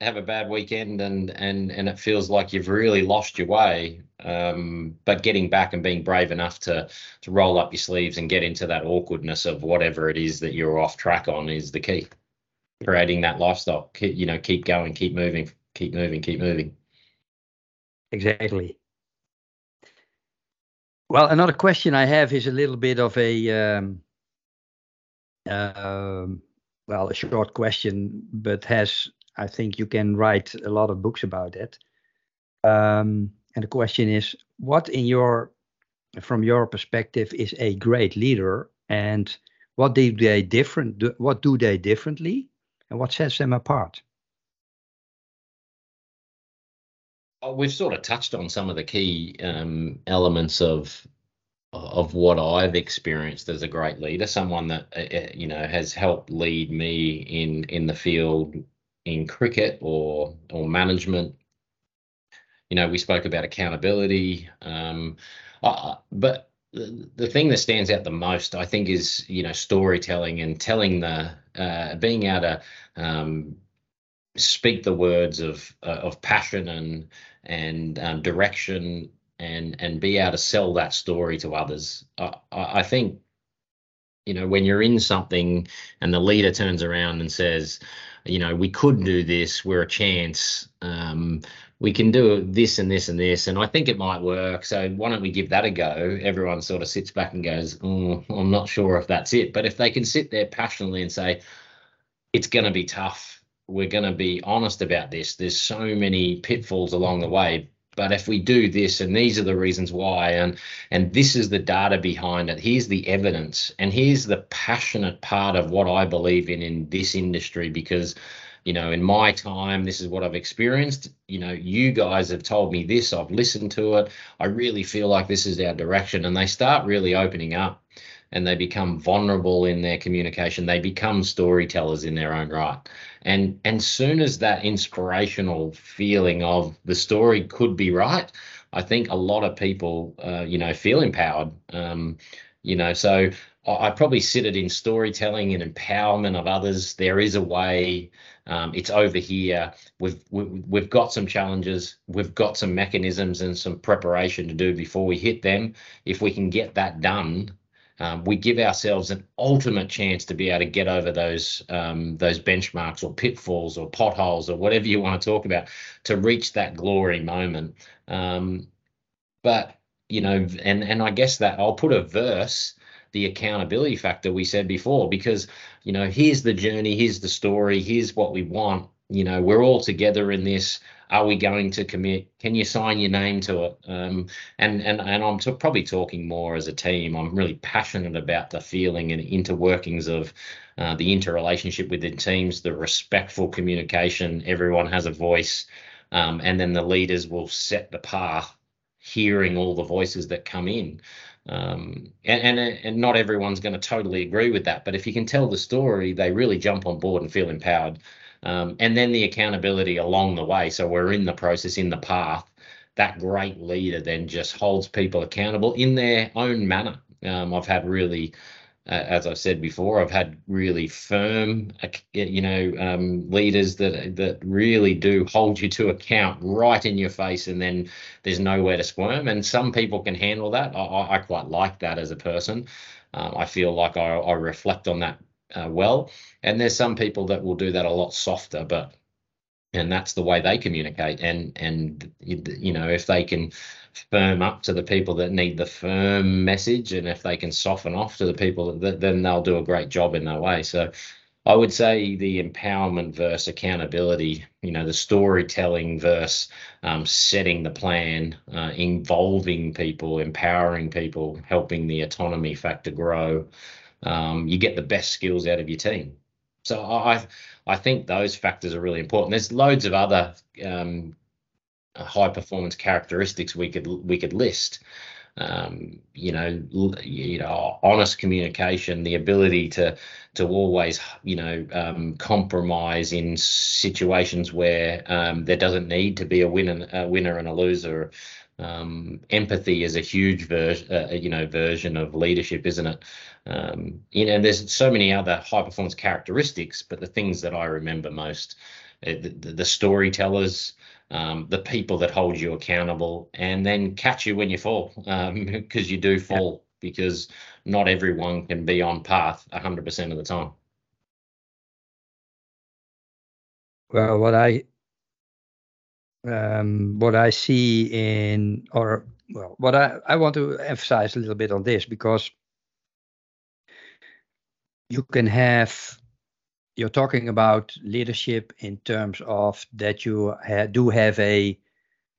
Have 0.00 0.16
a 0.16 0.22
bad 0.22 0.48
weekend 0.48 1.00
and 1.00 1.30
and 1.30 1.70
and 1.70 1.88
it 1.88 1.98
feels 1.98 2.28
like 2.28 2.52
you've 2.52 2.68
really 2.68 3.02
lost 3.02 3.38
your 3.38 3.46
way. 3.46 4.00
Um, 4.24 4.96
but 5.04 5.22
getting 5.22 5.48
back 5.48 5.72
and 5.72 5.82
being 5.82 6.02
brave 6.02 6.32
enough 6.32 6.58
to 6.60 6.88
to 7.20 7.30
roll 7.30 7.58
up 7.58 7.72
your 7.72 7.78
sleeves 7.78 8.18
and 8.18 8.28
get 8.28 8.42
into 8.42 8.66
that 8.66 8.84
awkwardness 8.84 9.46
of 9.46 9.62
whatever 9.62 10.10
it 10.10 10.16
is 10.16 10.40
that 10.40 10.54
you're 10.54 10.78
off 10.78 10.96
track 10.96 11.28
on 11.28 11.48
is 11.48 11.70
the 11.70 11.80
key 11.80 12.08
creating 12.84 13.20
that 13.22 13.38
lifestyle. 13.38 13.90
Keep, 13.94 14.16
you 14.16 14.26
know, 14.26 14.38
keep 14.38 14.64
going, 14.64 14.94
keep 14.94 15.14
moving, 15.14 15.50
keep 15.74 15.94
moving, 15.94 16.20
keep 16.20 16.40
moving. 16.40 16.76
Exactly. 18.10 18.78
Well, 21.08 21.28
another 21.28 21.52
question 21.52 21.94
I 21.94 22.06
have 22.06 22.32
is 22.32 22.46
a 22.46 22.52
little 22.52 22.76
bit 22.76 22.98
of 22.98 23.16
a 23.18 23.76
um, 23.76 24.00
uh, 25.48 26.26
well, 26.86 27.08
a 27.08 27.14
short 27.14 27.54
question, 27.54 28.26
but 28.32 28.64
has 28.64 29.08
I 29.36 29.46
think 29.46 29.78
you 29.78 29.86
can 29.86 30.16
write 30.16 30.54
a 30.54 30.68
lot 30.68 30.90
of 30.90 31.02
books 31.02 31.22
about 31.22 31.56
it. 31.56 31.78
Um, 32.64 33.32
and 33.54 33.62
the 33.62 33.68
question 33.68 34.08
is, 34.08 34.36
what 34.58 34.88
in 34.88 35.06
your 35.06 35.52
from 36.20 36.42
your 36.42 36.66
perspective 36.66 37.32
is 37.32 37.54
a 37.58 37.74
great 37.76 38.16
leader, 38.16 38.70
and 38.88 39.34
what 39.76 39.94
do 39.94 40.12
they 40.12 40.42
different? 40.42 41.02
What 41.18 41.42
do 41.42 41.56
they 41.56 41.78
differently, 41.78 42.48
and 42.90 42.98
what 42.98 43.12
sets 43.12 43.38
them 43.38 43.52
apart? 43.52 44.02
Oh, 47.44 47.54
we've 47.54 47.72
sort 47.72 47.94
of 47.94 48.02
touched 48.02 48.34
on 48.34 48.48
some 48.48 48.70
of 48.70 48.76
the 48.76 48.84
key 48.84 49.34
um, 49.42 49.98
elements 50.06 50.60
of 50.60 51.04
of 51.90 52.14
what 52.14 52.38
I've 52.38 52.74
experienced 52.74 53.48
as 53.48 53.62
a 53.62 53.68
great 53.68 54.00
leader, 54.00 54.26
someone 54.26 54.68
that 54.68 54.86
uh, 54.96 55.16
uh, 55.16 55.30
you 55.34 55.46
know 55.46 55.66
has 55.66 55.92
helped 55.92 56.30
lead 56.30 56.70
me 56.70 57.12
in 57.12 57.64
in 57.64 57.86
the 57.86 57.94
field 57.94 58.54
in 59.04 59.26
cricket 59.26 59.78
or 59.80 60.34
or 60.52 60.68
management. 60.68 61.34
You 62.70 62.76
know, 62.76 62.88
we 62.88 62.98
spoke 62.98 63.26
about 63.26 63.44
accountability, 63.44 64.48
um, 64.62 65.16
uh, 65.62 65.96
but 66.10 66.50
the, 66.72 67.06
the 67.16 67.26
thing 67.26 67.48
that 67.48 67.58
stands 67.58 67.90
out 67.90 68.02
the 68.02 68.10
most, 68.10 68.54
I 68.54 68.64
think, 68.64 68.88
is 68.88 69.28
you 69.28 69.42
know 69.42 69.52
storytelling 69.52 70.40
and 70.40 70.60
telling 70.60 71.00
the 71.00 71.32
uh, 71.56 71.96
being 71.96 72.24
able 72.24 72.40
to 72.40 72.62
um, 72.96 73.56
speak 74.36 74.82
the 74.82 74.94
words 74.94 75.40
of 75.40 75.74
uh, 75.82 76.00
of 76.02 76.22
passion 76.22 76.68
and 76.68 77.08
and 77.44 77.98
um, 77.98 78.22
direction 78.22 79.10
and 79.42 79.76
and 79.80 80.00
be 80.00 80.18
able 80.18 80.32
to 80.32 80.38
sell 80.38 80.72
that 80.74 80.94
story 80.94 81.36
to 81.38 81.54
others. 81.54 82.04
I, 82.16 82.34
I 82.52 82.82
think 82.82 83.18
you 84.24 84.34
know 84.34 84.46
when 84.46 84.64
you're 84.64 84.82
in 84.82 85.00
something 85.00 85.66
and 86.00 86.14
the 86.14 86.20
leader 86.20 86.52
turns 86.52 86.82
around 86.82 87.20
and 87.20 87.30
says 87.30 87.80
you 88.24 88.38
know 88.38 88.54
we 88.54 88.70
could 88.70 89.04
do 89.04 89.24
this 89.24 89.64
we're 89.64 89.82
a 89.82 89.86
chance 89.86 90.68
um, 90.80 91.40
we 91.80 91.92
can 91.92 92.12
do 92.12 92.44
this 92.44 92.78
and 92.78 92.88
this 92.88 93.08
and 93.08 93.18
this 93.18 93.48
and 93.48 93.58
i 93.58 93.66
think 93.66 93.88
it 93.88 93.98
might 93.98 94.22
work 94.22 94.64
so 94.64 94.88
why 94.90 95.10
don't 95.10 95.22
we 95.22 95.32
give 95.32 95.48
that 95.48 95.64
a 95.64 95.70
go 95.70 96.16
everyone 96.22 96.62
sort 96.62 96.82
of 96.82 96.86
sits 96.88 97.10
back 97.10 97.32
and 97.32 97.42
goes 97.42 97.80
oh, 97.82 98.24
i'm 98.30 98.50
not 98.50 98.68
sure 98.68 98.96
if 98.96 99.08
that's 99.08 99.32
it 99.32 99.52
but 99.52 99.66
if 99.66 99.76
they 99.76 99.90
can 99.90 100.04
sit 100.04 100.30
there 100.30 100.46
passionately 100.46 101.02
and 101.02 101.10
say 101.10 101.40
it's 102.32 102.46
going 102.46 102.64
to 102.64 102.70
be 102.70 102.84
tough 102.84 103.42
we're 103.66 103.88
going 103.88 104.04
to 104.04 104.12
be 104.12 104.40
honest 104.44 104.82
about 104.82 105.10
this 105.10 105.34
there's 105.34 105.60
so 105.60 105.80
many 105.80 106.36
pitfalls 106.36 106.92
along 106.92 107.18
the 107.18 107.28
way 107.28 107.68
but 107.96 108.12
if 108.12 108.26
we 108.26 108.38
do 108.38 108.70
this 108.70 109.00
and 109.00 109.14
these 109.14 109.38
are 109.38 109.44
the 109.44 109.56
reasons 109.56 109.92
why 109.92 110.30
and 110.30 110.58
and 110.90 111.12
this 111.12 111.36
is 111.36 111.48
the 111.48 111.58
data 111.58 111.98
behind 111.98 112.48
it 112.50 112.58
here's 112.58 112.88
the 112.88 113.06
evidence 113.06 113.72
and 113.78 113.92
here's 113.92 114.26
the 114.26 114.38
passionate 114.50 115.20
part 115.20 115.56
of 115.56 115.70
what 115.70 115.88
i 115.88 116.04
believe 116.04 116.48
in 116.48 116.62
in 116.62 116.88
this 116.88 117.14
industry 117.14 117.68
because 117.68 118.14
you 118.64 118.72
know 118.72 118.92
in 118.92 119.02
my 119.02 119.32
time 119.32 119.84
this 119.84 120.00
is 120.00 120.08
what 120.08 120.22
i've 120.22 120.34
experienced. 120.34 121.10
You 121.28 121.38
know 121.40 121.52
you 121.52 121.92
guys 121.92 122.28
have 122.30 122.42
told 122.42 122.72
me 122.72 122.84
this 122.84 123.12
i've 123.12 123.30
listened 123.30 123.72
to 123.72 123.96
it. 123.96 124.10
I 124.38 124.46
really 124.46 124.82
feel 124.82 125.08
like 125.08 125.28
this 125.28 125.46
is 125.46 125.60
our 125.60 125.74
direction 125.74 126.24
and 126.24 126.36
they 126.36 126.46
start 126.46 126.86
really 126.86 127.14
opening 127.14 127.54
up 127.54 127.82
and 128.32 128.46
they 128.46 128.54
become 128.54 128.98
vulnerable 128.98 129.66
in 129.66 129.82
their 129.82 129.98
communication. 129.98 130.64
They 130.64 130.80
become 130.80 131.22
storytellers 131.22 132.04
in 132.04 132.14
their 132.14 132.32
own 132.32 132.48
right 132.48 132.78
and 133.24 133.58
and 133.64 133.82
soon 133.82 134.20
as 134.20 134.38
that 134.38 134.64
inspirational 134.64 135.72
feeling 135.72 136.42
of 136.42 136.76
the 136.84 136.94
story 136.94 137.44
could 137.44 137.76
be 137.76 137.90
right 137.90 138.32
i 138.72 138.82
think 138.82 139.08
a 139.10 139.14
lot 139.14 139.44
of 139.44 139.56
people 139.56 140.14
uh, 140.24 140.42
you 140.42 140.58
know 140.58 140.72
feel 140.72 141.00
empowered. 141.00 141.50
Um, 141.72 142.16
you 142.62 142.76
know 142.76 142.92
so 142.92 143.30
I, 143.66 143.88
I 143.88 143.90
probably 143.90 144.20
sit 144.20 144.46
it 144.46 144.56
in 144.56 144.68
storytelling 144.68 145.54
and 145.54 145.74
empowerment 145.74 146.38
of 146.38 146.46
others. 146.46 146.94
There 146.94 147.20
is 147.20 147.34
a 147.34 147.42
way 147.42 148.10
um, 148.46 148.72
it's 148.74 148.90
over 148.90 149.18
here. 149.18 149.72
We've, 150.00 150.22
we've 150.30 150.64
we've 150.66 150.90
got 150.90 151.12
some 151.12 151.26
challenges. 151.26 151.96
We've 152.08 152.34
got 152.34 152.56
some 152.56 152.74
mechanisms 152.74 153.40
and 153.40 153.56
some 153.56 153.78
preparation 153.78 154.48
to 154.48 154.54
do 154.54 154.74
before 154.74 155.06
we 155.06 155.16
hit 155.16 155.42
them. 155.42 155.74
If 156.04 156.20
we 156.20 156.32
can 156.32 156.50
get 156.50 156.74
that 156.74 157.00
done 157.00 157.52
um, 158.02 158.24
we 158.24 158.34
give 158.34 158.58
ourselves 158.58 159.12
an 159.12 159.24
ultimate 159.38 159.88
chance 159.88 160.24
to 160.24 160.34
be 160.34 160.50
able 160.50 160.64
to 160.64 160.70
get 160.70 160.88
over 160.88 161.12
those 161.12 161.62
um, 161.68 162.16
those 162.16 162.40
benchmarks 162.40 163.04
or 163.04 163.14
pitfalls 163.14 163.78
or 163.78 163.88
potholes 163.88 164.50
or 164.50 164.56
whatever 164.56 164.86
you 164.86 165.00
want 165.00 165.22
to 165.22 165.30
talk 165.30 165.44
about 165.44 165.68
to 166.04 166.16
reach 166.16 166.52
that 166.54 166.76
glory 166.76 167.20
moment. 167.20 167.76
Um, 168.08 168.66
but 169.44 169.78
you 170.08 170.20
know, 170.20 170.46
and 170.64 170.82
and 170.82 171.00
I 171.00 171.10
guess 171.10 171.38
that 171.38 171.60
I'll 171.60 171.74
put 171.74 171.92
a 171.92 172.02
verse 172.02 172.74
the 173.12 173.26
accountability 173.26 173.96
factor 173.96 174.32
we 174.32 174.44
said 174.44 174.66
before 174.66 175.08
because 175.08 175.46
you 175.82 175.92
know 175.92 176.08
here's 176.08 176.42
the 176.42 176.54
journey 176.54 176.96
here's 176.96 177.20
the 177.20 177.28
story 177.28 177.80
here's 177.80 178.16
what 178.16 178.32
we 178.32 178.42
want 178.42 178.88
you 179.14 179.24
know 179.24 179.42
we're 179.42 179.62
all 179.62 179.80
together 179.80 180.32
in 180.32 180.44
this. 180.44 180.80
Are 181.10 181.26
we 181.26 181.36
going 181.36 181.70
to 181.72 181.84
commit? 181.84 182.38
Can 182.38 182.54
you 182.54 182.64
sign 182.64 182.98
your 182.98 183.10
name 183.10 183.40
to 183.42 183.64
it? 183.64 183.78
Um, 183.86 184.28
and 184.58 184.80
and 184.82 185.00
and 185.00 185.22
i'm 185.22 185.38
t- 185.38 185.52
probably 185.52 185.82
talking 185.82 186.26
more 186.26 186.54
as 186.56 186.68
a 186.68 186.72
team. 186.72 187.16
I'm 187.16 187.34
really 187.34 187.54
passionate 187.56 188.16
about 188.16 188.50
the 188.50 188.60
feeling 188.60 189.12
and 189.12 189.22
interworkings 189.22 190.08
of 190.08 190.32
uh, 190.78 190.94
the 190.94 191.12
interrelationship 191.12 191.88
within 191.90 192.16
teams 192.16 192.62
the 192.62 192.74
respectful 192.74 193.48
communication 193.48 194.42
everyone 194.46 194.86
has 194.86 195.06
a 195.06 195.10
voice 195.10 195.66
um, 196.12 196.40
and 196.42 196.58
then 196.58 196.72
the 196.72 196.82
leaders 196.82 197.28
will 197.28 197.48
set 197.48 197.90
the 197.90 197.98
path 197.98 198.54
hearing 198.98 199.56
all 199.56 199.74
the 199.74 199.82
voices 199.82 200.28
that 200.28 200.44
come 200.44 200.68
in. 200.68 201.00
Um, 201.48 202.12
and, 202.24 202.58
and 202.58 202.58
and 202.58 202.96
not 202.98 203.16
everyone's 203.16 203.60
going 203.60 203.72
to 203.72 203.78
totally 203.80 204.22
agree 204.22 204.52
with 204.52 204.64
that 204.66 204.84
but 204.84 204.94
if 204.94 205.08
you 205.08 205.12
can 205.12 205.26
tell 205.26 205.48
the 205.48 205.58
story 205.58 206.12
they 206.12 206.30
really 206.30 206.56
jump 206.56 206.86
on 206.86 207.00
board 207.00 207.20
and 207.22 207.32
feel 207.32 207.50
empowered 207.50 207.98
um, 208.42 208.76
and 208.80 208.96
then 208.96 209.12
the 209.12 209.24
accountability 209.24 209.98
along 209.98 210.34
the 210.34 210.44
way. 210.44 210.70
So 210.70 210.86
we're 210.86 211.12
in 211.12 211.24
the 211.24 211.32
process, 211.32 211.78
in 211.78 211.90
the 211.90 211.96
path. 211.96 212.48
That 212.96 213.18
great 213.18 213.60
leader 213.60 214.00
then 214.00 214.28
just 214.28 214.56
holds 214.56 214.86
people 214.88 215.22
accountable 215.22 215.72
in 215.74 215.94
their 215.94 216.30
own 216.36 216.68
manner. 216.68 216.98
Um, 217.24 217.54
I've 217.54 217.66
had 217.66 217.88
really, 217.88 218.34
uh, 218.86 218.94
as 218.94 219.26
I've 219.26 219.38
said 219.38 219.62
before, 219.62 220.00
I've 220.00 220.10
had 220.10 220.36
really 220.46 220.88
firm, 220.88 221.72
you 222.12 222.42
know, 222.42 222.72
um, 222.78 223.30
leaders 223.30 223.76
that 223.76 224.16
that 224.16 224.40
really 224.44 224.94
do 224.94 225.24
hold 225.24 225.60
you 225.60 225.68
to 225.70 225.88
account 225.88 226.38
right 226.42 226.84
in 226.84 226.98
your 226.98 227.10
face, 227.10 227.48
and 227.48 227.62
then 227.62 227.88
there's 228.24 228.40
nowhere 228.40 228.76
to 228.76 228.84
squirm. 228.84 229.28
And 229.28 229.46
some 229.46 229.72
people 229.72 230.00
can 230.00 230.14
handle 230.14 230.50
that. 230.50 230.76
I, 230.76 231.16
I 231.16 231.18
quite 231.18 231.48
like 231.48 231.78
that 231.78 231.98
as 231.98 232.10
a 232.10 232.16
person. 232.16 232.66
Um, 233.14 233.34
I 233.36 233.46
feel 233.46 233.72
like 233.74 233.96
I, 233.96 234.16
I 234.18 234.32
reflect 234.32 234.88
on 234.88 235.00
that 235.00 235.18
uh, 235.54 235.68
well. 235.70 236.10
And 236.42 236.60
there's 236.60 236.76
some 236.76 236.96
people 236.96 237.26
that 237.26 237.42
will 237.42 237.54
do 237.54 237.72
that 237.72 237.86
a 237.86 237.90
lot 237.90 238.14
softer, 238.14 238.64
but 238.64 238.94
and 239.74 239.90
that's 239.90 240.12
the 240.12 240.22
way 240.22 240.40
they 240.40 240.58
communicate. 240.58 241.20
And 241.20 241.52
and 241.56 242.12
you 242.20 242.72
know 242.72 242.88
if 242.88 243.06
they 243.06 243.24
can 243.24 243.52
firm 244.10 244.42
up 244.42 244.62
to 244.62 244.72
the 244.72 244.82
people 244.82 245.14
that 245.16 245.32
need 245.32 245.56
the 245.56 245.66
firm 245.66 246.44
message, 246.44 246.92
and 246.92 247.08
if 247.08 247.22
they 247.22 247.36
can 247.36 247.52
soften 247.52 247.94
off 247.94 248.16
to 248.18 248.26
the 248.26 248.34
people 248.34 248.78
that 248.78 249.00
then 249.00 249.22
they'll 249.22 249.42
do 249.42 249.58
a 249.58 249.62
great 249.62 249.88
job 249.88 250.14
in 250.14 250.24
that 250.24 250.40
way. 250.40 250.62
So. 250.62 250.92
I 251.44 251.56
would 251.56 251.72
say 251.72 252.14
the 252.14 252.40
empowerment 252.40 253.14
versus 253.16 253.48
accountability, 253.48 254.44
you 254.62 254.70
know, 254.70 254.86
the 254.86 254.92
storytelling 254.92 255.98
versus 255.98 256.48
um, 256.84 257.04
setting 257.04 257.64
the 257.64 257.70
plan, 257.70 258.36
uh, 258.54 258.70
involving 258.76 259.74
people, 259.74 260.20
empowering 260.20 260.88
people, 260.90 261.40
helping 261.44 261.88
the 261.88 262.02
autonomy 262.02 262.54
factor 262.54 262.92
grow 262.92 263.48
um, 264.02 264.48
you 264.48 264.58
get 264.58 264.76
the 264.76 264.82
best 264.82 265.12
skills 265.12 265.46
out 265.46 265.60
of 265.60 265.68
your 265.68 265.78
team. 265.78 266.16
So 266.64 266.84
I 266.84 267.26
I 267.66 267.76
think 267.76 268.06
those 268.06 268.36
factors 268.36 268.74
are 268.74 268.80
really 268.80 269.00
important. 269.00 269.30
There's 269.30 269.52
loads 269.52 269.84
of 269.84 269.94
other 269.94 270.34
um, 270.64 271.16
high 271.96 272.28
performance 272.28 272.76
characteristics 272.76 273.56
we 273.56 273.70
could 273.70 273.86
we 273.86 274.18
could 274.18 274.32
list. 274.32 274.80
Um, 275.38 276.00
you 276.12 276.30
know, 276.30 276.62
you 277.02 277.38
know, 277.38 277.78
honest 277.82 278.18
communication, 278.18 279.02
the 279.02 279.14
ability 279.14 279.68
to 279.70 279.96
to 280.34 280.46
always, 280.46 281.00
you 281.22 281.36
know, 281.36 281.66
um, 281.72 282.16
compromise 282.16 283.12
in 283.12 283.36
situations 283.36 284.52
where 284.52 285.02
um, 285.06 285.44
there 285.44 285.56
doesn't 285.56 285.88
need 285.88 286.16
to 286.18 286.24
be 286.26 286.42
a 286.42 286.48
winner, 286.48 286.86
a 286.92 287.08
winner 287.08 287.38
and 287.38 287.48
a 287.48 287.52
loser. 287.52 288.10
Um, 288.58 289.20
empathy 289.30 289.82
is 289.84 289.96
a 289.96 290.00
huge 290.00 290.46
version, 290.46 290.92
uh, 290.92 291.08
you 291.12 291.28
know, 291.30 291.46
version 291.46 291.96
of 291.96 292.14
leadership, 292.14 292.66
isn't 292.66 292.86
it? 292.86 293.02
Um, 293.46 294.02
you 294.12 294.26
know, 294.26 294.40
there's 294.40 294.72
so 294.72 294.90
many 294.90 295.12
other 295.12 295.36
high 295.44 295.62
performance 295.62 295.94
characteristics, 295.94 296.82
but 296.82 297.00
the 297.00 297.06
things 297.06 297.40
that 297.40 297.54
I 297.54 297.64
remember 297.64 298.10
most, 298.10 298.56
uh, 299.06 299.12
the, 299.20 299.30
the 299.30 299.64
storytellers, 299.64 300.74
um, 301.12 301.46
the 301.48 301.58
people 301.58 301.98
that 301.98 302.10
hold 302.10 302.38
you 302.38 302.54
accountable, 302.54 303.30
and 303.34 303.64
then 303.64 303.94
catch 303.94 304.26
you 304.26 304.34
when 304.34 304.50
you 304.50 304.58
fall, 304.58 304.92
because 304.96 305.28
um, 305.28 305.36
you 305.72 305.98
do 305.98 306.18
fall, 306.18 306.64
yeah. 306.64 306.88
because 306.88 307.28
not 307.64 307.88
everyone 307.88 308.46
can 308.46 308.64
be 308.64 308.82
on 308.82 309.02
path 309.02 309.46
100% 309.52 310.10
of 310.10 310.16
the 310.16 310.24
time. 310.24 310.50
Well, 313.92 314.18
what 314.18 314.34
I 314.34 314.64
um, 316.26 316.98
what 316.98 317.14
I 317.14 317.30
see 317.30 317.86
in, 317.86 318.66
or 318.72 319.04
well, 319.34 319.54
what 319.58 319.74
I, 319.74 319.98
I 320.06 320.16
want 320.16 320.34
to 320.34 320.58
emphasize 320.58 321.16
a 321.16 321.18
little 321.18 321.34
bit 321.34 321.52
on 321.52 321.62
this 321.62 321.84
because 321.84 322.30
you 324.88 325.02
can 325.02 325.26
have, 325.26 325.98
you're 326.76 326.88
talking 326.88 327.28
about 327.28 327.76
leadership 327.82 328.52
in 328.58 328.78
terms 328.78 329.20
of 329.26 329.64
that 329.74 330.04
you 330.04 330.34
ha- 330.46 330.66
do 330.66 330.88
have 330.88 331.18
a, 331.18 331.58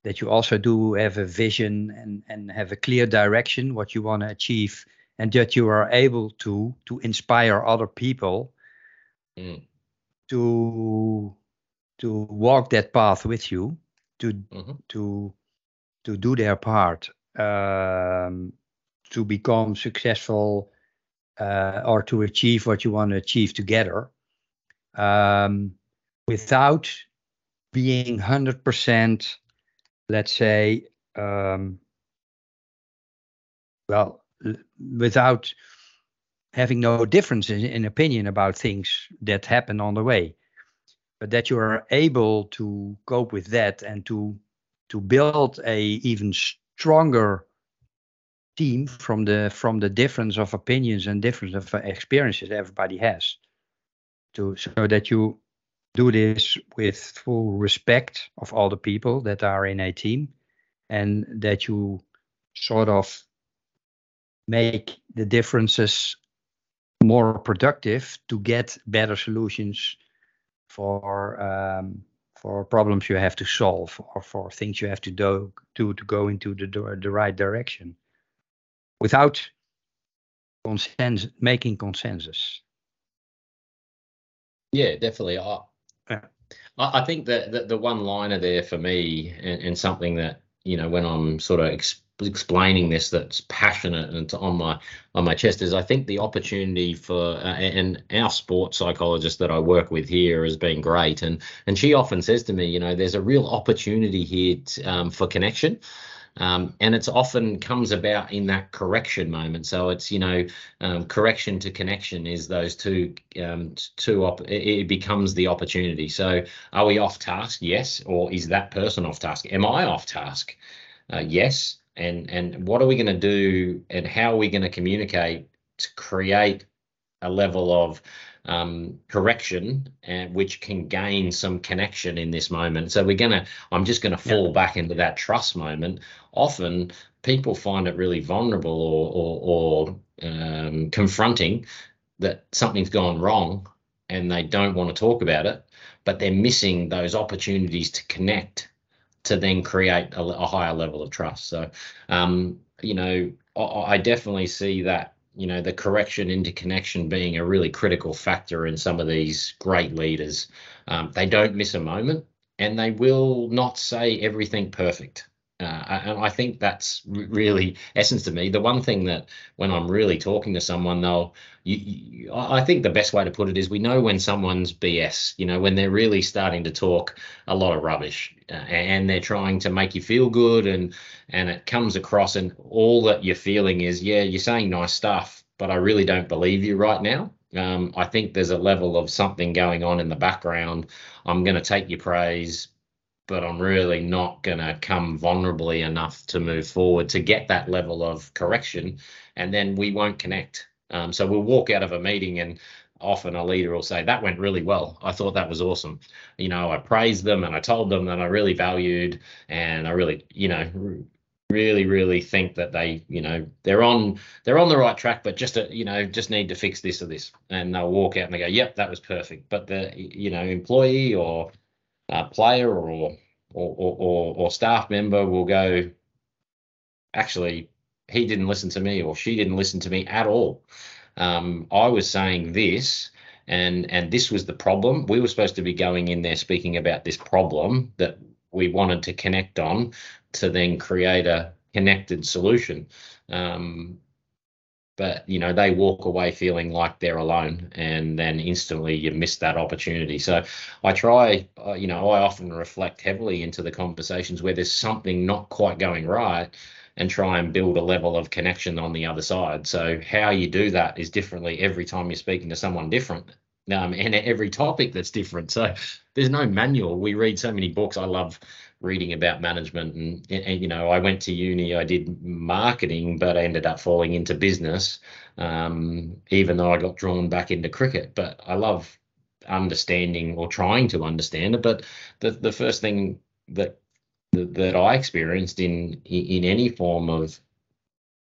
that 0.03 0.21
you 0.21 0.29
also 0.29 0.57
do 0.57 0.93
have 0.93 1.17
a 1.17 1.25
vision 1.25 1.91
and, 1.97 2.23
and 2.27 2.51
have 2.51 2.71
a 2.71 2.75
clear 2.75 3.05
direction, 3.05 3.73
what 3.73 3.95
you 3.95 4.01
want 4.01 4.21
to 4.21 4.29
achieve, 4.29 4.85
and 5.17 5.31
that 5.31 5.55
you 5.55 5.67
are 5.67 5.89
able 5.91 6.29
to 6.31 6.75
to 6.85 6.99
inspire 6.99 7.65
other 7.65 7.87
people 7.87 8.53
mm. 9.37 9.61
to 10.29 11.35
to 11.99 12.13
walk 12.29 12.69
that 12.71 12.93
path 12.93 13.25
with 13.25 13.51
you 13.51 13.77
to 14.19 14.33
mm-hmm. 14.33 14.73
to 14.89 15.33
to 16.03 16.17
do 16.17 16.35
their 16.35 16.55
part 16.55 17.09
um, 17.37 18.53
to 19.09 19.23
become 19.23 19.75
successful 19.75 20.71
uh, 21.39 21.81
or 21.85 22.03
to 22.03 22.21
achieve 22.23 22.67
what 22.67 22.83
you 22.83 22.91
want 22.91 23.11
to 23.11 23.17
achieve 23.17 23.53
together 23.53 24.09
um, 24.95 25.73
without 26.27 26.91
being 27.71 28.19
100% 28.19 29.35
let's 30.09 30.31
say 30.31 30.85
um, 31.15 31.79
well 33.89 34.23
without 34.97 35.53
having 36.53 36.79
no 36.79 37.05
difference 37.05 37.49
in, 37.49 37.61
in 37.61 37.85
opinion 37.85 38.27
about 38.27 38.55
things 38.55 39.07
that 39.21 39.45
happen 39.45 39.81
on 39.81 39.93
the 39.95 40.03
way. 40.03 40.35
But 41.19 41.31
that 41.31 41.49
you 41.49 41.57
are 41.57 41.85
able 41.89 42.45
to 42.45 42.97
cope 43.05 43.31
with 43.31 43.47
that 43.47 43.81
and 43.81 44.05
to 44.07 44.37
to 44.89 45.01
build 45.01 45.59
a 45.65 45.81
even 45.81 46.33
stronger 46.33 47.47
team 48.57 48.87
from 48.87 49.25
the 49.25 49.49
from 49.53 49.79
the 49.79 49.89
difference 49.89 50.37
of 50.37 50.53
opinions 50.53 51.07
and 51.07 51.21
difference 51.21 51.55
of 51.55 51.73
experiences 51.73 52.51
everybody 52.51 52.97
has 52.97 53.37
to 54.33 54.55
so 54.55 54.87
that 54.87 55.09
you 55.09 55.39
do 55.93 56.11
this 56.11 56.57
with 56.75 56.97
full 56.97 57.53
respect 57.53 58.29
of 58.37 58.53
all 58.53 58.69
the 58.69 58.77
people 58.77 59.21
that 59.21 59.43
are 59.43 59.65
in 59.65 59.79
a 59.79 59.91
team 59.91 60.29
and 60.89 61.25
that 61.41 61.67
you 61.67 61.99
sort 62.55 62.89
of 62.89 63.23
make 64.47 64.97
the 65.15 65.25
differences 65.25 66.17
more 67.03 67.39
productive 67.39 68.17
to 68.27 68.39
get 68.39 68.77
better 68.87 69.15
solutions 69.15 69.97
for 70.67 71.39
um, 71.41 72.03
for 72.35 72.65
problems 72.65 73.07
you 73.07 73.15
have 73.15 73.35
to 73.35 73.45
solve 73.45 74.01
or 74.15 74.21
for 74.21 74.51
things 74.51 74.81
you 74.81 74.87
have 74.89 74.99
to 74.99 75.11
do, 75.11 75.53
do 75.75 75.93
to 75.93 76.03
go 76.03 76.27
into 76.27 76.53
the 76.55 76.67
the 77.01 77.11
right 77.11 77.35
direction 77.35 77.95
without 78.99 79.49
consensus 80.65 81.31
making 81.39 81.77
consensus 81.77 82.62
yeah 84.73 84.95
definitely. 84.95 85.39
I 85.39 85.59
yeah. 86.09 86.21
I 86.77 87.05
think 87.05 87.25
that 87.27 87.51
the, 87.51 87.65
the 87.65 87.77
one 87.77 88.01
liner 88.01 88.39
there 88.39 88.63
for 88.63 88.77
me 88.77 89.33
and, 89.41 89.61
and, 89.61 89.77
something 89.77 90.15
that 90.15 90.41
you 90.63 90.75
know 90.75 90.89
when 90.89 91.05
i'm 91.05 91.39
sort 91.39 91.59
of 91.59 91.67
explaining 92.21 92.89
this 92.89 93.09
that's 93.09 93.41
passionate 93.49 94.09
and 94.11 94.33
on 94.35 94.57
my 94.57 94.79
on 95.15 95.23
my 95.23 95.33
chest 95.33 95.61
is 95.61 95.73
I 95.73 95.81
think 95.81 96.05
the 96.05 96.19
opportunity 96.19 96.93
for 96.93 97.35
uh, 97.37 97.55
and 97.55 98.03
our 98.11 98.29
sports 98.29 98.77
psychologist 98.77 99.39
that 99.39 99.51
I 99.51 99.59
work 99.59 99.91
with 99.91 100.07
here 100.07 100.43
has 100.43 100.57
been 100.57 100.81
great. 100.81 101.21
And 101.21 101.41
and 101.67 101.77
she 101.77 101.93
often 101.93 102.21
says 102.21 102.43
to 102.43 102.53
me 102.53 102.65
you 102.65 102.79
know 102.79 102.95
there's 102.95 103.15
a 103.15 103.21
real 103.21 103.47
opportunity 103.47 104.23
here 104.23 104.57
to, 104.65 104.83
um, 104.83 105.09
for 105.09 105.27
connection 105.27 105.79
um, 106.37 106.73
and 106.79 106.95
it's 106.95 107.07
often 107.07 107.59
comes 107.59 107.91
about 107.91 108.31
in 108.31 108.47
that 108.47 108.71
correction 108.71 109.29
moment. 109.29 109.65
So 109.67 109.89
it's 109.89 110.11
you 110.11 110.19
know 110.19 110.45
um, 110.81 111.05
correction 111.05 111.59
to 111.59 111.71
connection 111.71 112.25
is 112.25 112.47
those 112.47 112.75
two 112.75 113.13
um, 113.41 113.75
two 113.97 114.25
op- 114.25 114.49
it 114.49 114.87
becomes 114.87 115.33
the 115.33 115.47
opportunity. 115.47 116.09
So 116.09 116.43
are 116.71 116.85
we 116.85 116.97
off 116.97 117.19
task? 117.19 117.59
Yes. 117.61 118.01
Or 118.05 118.31
is 118.31 118.47
that 118.47 118.71
person 118.71 119.05
off 119.05 119.19
task? 119.19 119.45
Am 119.51 119.65
i 119.65 119.85
off 119.85 120.05
task? 120.05 120.57
Uh, 121.11 121.23
yes. 121.25 121.77
And 121.95 122.29
and 122.31 122.67
what 122.67 122.81
are 122.81 122.87
we 122.87 122.95
going 122.95 123.05
to 123.05 123.13
do 123.13 123.83
and 123.89 124.07
how 124.07 124.33
are 124.33 124.37
we 124.37 124.49
going 124.49 124.63
to 124.63 124.69
communicate 124.69 125.47
to 125.77 125.95
create 125.95 126.65
a 127.21 127.29
level 127.29 127.71
of 127.71 128.01
um, 128.45 128.99
correction 129.07 129.87
and 130.01 130.33
which 130.33 130.59
can 130.59 130.87
gain 130.87 131.31
some 131.31 131.59
connection 131.59 132.17
in 132.17 132.31
this 132.31 132.49
moment? 132.49 132.91
So 132.91 133.03
we're 133.03 133.15
going 133.15 133.31
to 133.31 133.45
i'm 133.71 133.85
just 133.85 134.01
going 134.01 134.11
to 134.11 134.17
fall 134.17 134.47
yeah. 134.47 134.53
back 134.53 134.75
into 134.75 134.95
that 134.95 135.15
trust 135.15 135.55
moment 135.55 135.99
often 136.33 136.91
people 137.21 137.55
find 137.55 137.87
it 137.87 137.95
really 137.95 138.19
vulnerable 138.19 138.71
or 138.71 139.11
or, 139.13 139.39
or 139.43 140.29
um, 140.29 140.89
confronting 140.89 141.65
that 142.19 142.45
something's 142.51 142.89
gone 142.89 143.19
wrong 143.19 143.67
and 144.09 144.31
they 144.31 144.43
don't 144.43 144.75
want 144.75 144.89
to 144.89 144.99
talk 144.99 145.21
about 145.21 145.45
it 145.45 145.63
but 146.05 146.19
they're 146.19 146.31
missing 146.31 146.89
those 146.89 147.15
opportunities 147.15 147.91
to 147.91 148.05
connect 148.07 148.69
to 149.23 149.37
then 149.37 149.63
create 149.63 150.13
a, 150.13 150.21
a 150.21 150.45
higher 150.45 150.73
level 150.73 151.01
of 151.01 151.09
trust. 151.09 151.47
So, 151.47 151.69
um, 152.09 152.59
you 152.81 152.93
know, 152.93 153.31
I, 153.55 153.61
I 153.61 153.97
definitely 153.97 154.47
see 154.47 154.81
that 154.83 155.15
you 155.35 155.47
know 155.47 155.61
the 155.61 155.73
correction 155.73 156.29
into 156.29 156.51
connection 156.51 157.09
being 157.09 157.37
a 157.37 157.45
really 157.45 157.69
critical 157.69 158.13
factor 158.13 158.67
in 158.67 158.77
some 158.77 158.99
of 158.99 159.07
these 159.07 159.55
great 159.57 159.95
leaders 159.95 160.47
um, 160.87 161.11
they 161.15 161.25
don't 161.25 161.55
miss 161.55 161.73
a 161.73 161.79
moment 161.79 162.23
and 162.59 162.77
they 162.77 162.91
will 162.91 163.47
not 163.47 163.79
say 163.79 164.19
everything 164.19 164.69
perfect 164.69 165.27
uh, 165.63 166.01
and 166.05 166.19
I 166.19 166.29
think 166.29 166.59
that's 166.59 167.01
really 167.07 167.77
essence 167.95 168.23
to 168.23 168.31
me. 168.31 168.49
The 168.49 168.61
one 168.61 168.81
thing 168.81 169.05
that 169.05 169.29
when 169.55 169.71
I'm 169.71 169.89
really 169.89 170.17
talking 170.17 170.53
to 170.53 170.61
someone, 170.61 171.01
though, 171.01 171.33
you, 171.63 171.77
you, 171.77 172.33
I 172.33 172.63
think 172.63 172.83
the 172.83 172.89
best 172.89 173.13
way 173.13 173.23
to 173.23 173.31
put 173.31 173.49
it 173.49 173.57
is 173.57 173.69
we 173.69 173.79
know 173.79 174.01
when 174.01 174.19
someone's 174.19 174.73
BS. 174.73 175.33
You 175.37 175.45
know, 175.45 175.59
when 175.59 175.75
they're 175.75 175.89
really 175.89 176.21
starting 176.21 176.63
to 176.65 176.71
talk 176.71 177.17
a 177.47 177.55
lot 177.55 177.75
of 177.75 177.83
rubbish, 177.83 178.35
uh, 178.49 178.53
and 178.53 179.09
they're 179.09 179.19
trying 179.19 179.59
to 179.59 179.69
make 179.69 179.95
you 179.95 180.01
feel 180.01 180.29
good, 180.29 180.67
and 180.67 180.93
and 181.29 181.49
it 181.49 181.65
comes 181.65 181.95
across, 181.95 182.35
and 182.35 182.53
all 182.69 183.03
that 183.03 183.23
you're 183.23 183.35
feeling 183.35 183.81
is, 183.81 184.03
yeah, 184.03 184.21
you're 184.21 184.39
saying 184.39 184.69
nice 184.69 184.93
stuff, 184.93 185.43
but 185.57 185.71
I 185.71 185.75
really 185.75 186.05
don't 186.05 186.27
believe 186.27 186.63
you 186.63 186.77
right 186.77 187.01
now. 187.01 187.31
Um, 187.55 187.93
I 187.95 188.05
think 188.05 188.33
there's 188.33 188.49
a 188.49 188.57
level 188.57 188.97
of 188.97 189.09
something 189.09 189.53
going 189.53 189.83
on 189.83 189.99
in 189.99 190.09
the 190.09 190.15
background. 190.15 190.87
I'm 191.25 191.43
going 191.43 191.55
to 191.55 191.61
take 191.61 191.89
your 191.89 191.99
praise, 191.99 192.67
but 193.27 193.43
I'm 193.43 193.59
really 193.59 194.01
not 194.01 194.43
going 194.43 194.57
to 194.57 194.77
come 194.81 195.17
vulnerably 195.17 195.85
enough 195.85 196.25
to 196.27 196.39
move 196.39 196.67
forward 196.67 197.09
to 197.09 197.19
get 197.19 197.47
that 197.47 197.69
level 197.69 198.03
of 198.03 198.33
correction. 198.33 198.97
And 199.35 199.53
then 199.53 199.75
we 199.75 199.91
won't 199.91 200.19
connect. 200.19 200.67
Um, 200.91 201.13
so 201.13 201.25
we'll 201.25 201.41
walk 201.41 201.69
out 201.69 201.83
of 201.83 201.93
a 201.93 201.99
meeting 201.99 202.39
and 202.39 202.59
often 202.99 203.35
a 203.35 203.45
leader 203.45 203.73
will 203.73 203.81
say, 203.81 204.03
That 204.03 204.23
went 204.23 204.39
really 204.39 204.61
well. 204.61 204.97
I 205.01 205.11
thought 205.11 205.33
that 205.35 205.49
was 205.49 205.61
awesome. 205.61 205.99
You 206.37 206.49
know, 206.49 206.71
I 206.71 206.77
praised 206.77 207.23
them 207.23 207.43
and 207.43 207.55
I 207.55 207.59
told 207.59 207.89
them 207.89 208.05
that 208.05 208.19
I 208.19 208.25
really 208.25 208.53
valued 208.53 209.19
and 209.49 209.87
I 209.87 209.91
really, 209.91 210.25
you 210.33 210.47
know, 210.49 210.69
really 211.49 211.85
really 211.85 212.19
think 212.19 212.55
that 212.55 212.71
they 212.71 213.03
you 213.07 213.21
know 213.21 213.45
they're 213.61 213.83
on 213.83 214.19
they're 214.43 214.57
on 214.57 214.69
the 214.69 214.77
right 214.77 214.97
track 214.97 215.23
but 215.23 215.37
just 215.37 215.55
a, 215.55 215.67
you 215.69 215.85
know 215.85 216.03
just 216.03 216.31
need 216.31 216.49
to 216.49 216.55
fix 216.55 216.81
this 216.81 216.99
or 217.01 217.05
this 217.05 217.31
and 217.51 217.75
they'll 217.75 217.91
walk 217.91 218.17
out 218.17 218.23
and 218.23 218.33
they 218.33 218.39
go 218.39 218.47
yep 218.47 218.75
that 218.75 218.89
was 218.89 218.99
perfect 218.99 219.47
but 219.49 219.67
the 219.67 219.93
you 219.95 220.31
know 220.31 220.41
employee 220.41 221.13
or 221.13 221.51
uh, 222.09 222.25
player 222.25 222.69
or, 222.69 222.89
or 222.89 223.17
or, 223.53 224.35
or 224.35 224.51
staff 224.51 224.89
member 224.89 225.25
will 225.25 225.45
go, 225.45 225.89
actually, 227.13 227.69
he 228.07 228.25
didn't 228.25 228.47
listen 228.47 228.69
to 228.71 228.79
me 228.79 229.01
or 229.01 229.15
she 229.15 229.35
didn't 229.35 229.55
listen 229.55 229.79
to 229.81 229.89
me 229.89 230.05
at 230.07 230.27
all. 230.27 230.63
Um, 231.17 231.67
I 231.71 231.87
was 231.87 232.09
saying 232.09 232.53
this, 232.53 233.11
and 233.47 233.89
and 233.91 234.09
this 234.11 234.31
was 234.31 234.45
the 234.45 234.53
problem. 234.53 235.05
We 235.05 235.19
were 235.19 235.27
supposed 235.27 235.55
to 235.55 235.61
be 235.61 235.73
going 235.73 236.07
in 236.07 236.21
there 236.21 236.35
speaking 236.35 236.77
about 236.77 237.03
this 237.03 237.17
problem 237.17 237.93
that 237.97 238.17
we 238.51 238.69
wanted 238.69 239.03
to 239.03 239.13
connect 239.13 239.59
on 239.59 239.93
to 240.33 240.49
then 240.49 240.79
create 240.79 241.27
a 241.27 241.53
connected 241.73 242.25
solution. 242.25 242.87
Um, 243.29 243.99
but 244.95 245.27
you 245.27 245.39
know 245.39 245.53
they 245.53 245.71
walk 245.71 246.05
away 246.05 246.31
feeling 246.31 246.71
like 246.71 246.99
they're 246.99 247.17
alone 247.17 247.69
and 247.75 248.17
then 248.17 248.39
instantly 248.39 248.95
you 248.95 249.11
miss 249.11 249.37
that 249.37 249.57
opportunity. 249.57 250.19
So 250.19 250.43
i 250.83 250.93
try 250.93 251.47
uh, 251.65 251.73
you 251.73 251.87
know 251.87 252.09
i 252.11 252.19
often 252.21 252.51
reflect 252.53 253.01
heavily 253.01 253.43
into 253.43 253.61
the 253.63 253.71
conversations 253.71 254.41
where 254.43 254.53
there's 254.53 254.73
something 254.73 255.25
not 255.25 255.49
quite 255.49 255.79
going 255.79 256.05
right 256.07 256.49
and 256.97 257.09
try 257.09 257.39
and 257.39 257.53
build 257.53 257.77
a 257.77 257.81
level 257.81 258.15
of 258.17 258.29
connection 258.29 258.77
on 258.77 258.93
the 258.93 259.05
other 259.05 259.21
side. 259.21 259.65
So 259.67 259.99
how 260.01 260.29
you 260.29 260.47
do 260.47 260.69
that 260.71 260.99
is 260.99 261.09
differently 261.09 261.59
every 261.59 261.85
time 261.85 262.07
you're 262.09 262.15
speaking 262.15 262.49
to 262.49 262.55
someone 262.55 262.89
different 262.89 263.25
um, 263.71 263.93
and 263.93 264.13
every 264.13 264.49
topic 264.49 264.93
that's 264.93 265.11
different. 265.11 265.51
So 265.51 265.73
there's 266.13 266.29
no 266.29 266.45
manual. 266.45 266.99
We 266.99 267.13
read 267.13 267.39
so 267.39 267.51
many 267.51 267.69
books. 267.69 267.97
I 267.97 268.05
love 268.05 268.39
reading 268.83 269.13
about 269.13 269.41
management 269.41 269.95
and, 269.95 270.29
and, 270.29 270.61
you 270.61 270.67
know 270.67 270.89
i 270.89 270.99
went 270.99 271.21
to 271.21 271.33
uni 271.33 271.73
i 271.73 271.83
did 271.83 272.21
marketing 272.23 273.17
but 273.17 273.37
i 273.37 273.43
ended 273.43 273.65
up 273.65 273.79
falling 273.79 274.13
into 274.13 274.33
business 274.33 274.99
um, 275.37 276.15
even 276.29 276.57
though 276.57 276.73
i 276.73 276.77
got 276.77 276.97
drawn 276.97 277.29
back 277.29 277.49
into 277.49 277.69
cricket 277.69 278.13
but 278.13 278.39
i 278.45 278.53
love 278.53 278.99
understanding 279.47 280.37
or 280.37 280.47
trying 280.47 280.87
to 280.87 281.03
understand 281.03 281.55
it 281.55 281.61
but 281.61 281.83
the, 282.19 282.31
the 282.31 282.51
first 282.51 282.81
thing 282.81 283.19
that 283.47 283.79
that 284.33 284.75
i 284.75 284.95
experienced 284.95 285.59
in 285.59 286.01
in 286.05 286.43
any 286.43 286.69
form 286.69 287.09
of 287.09 287.39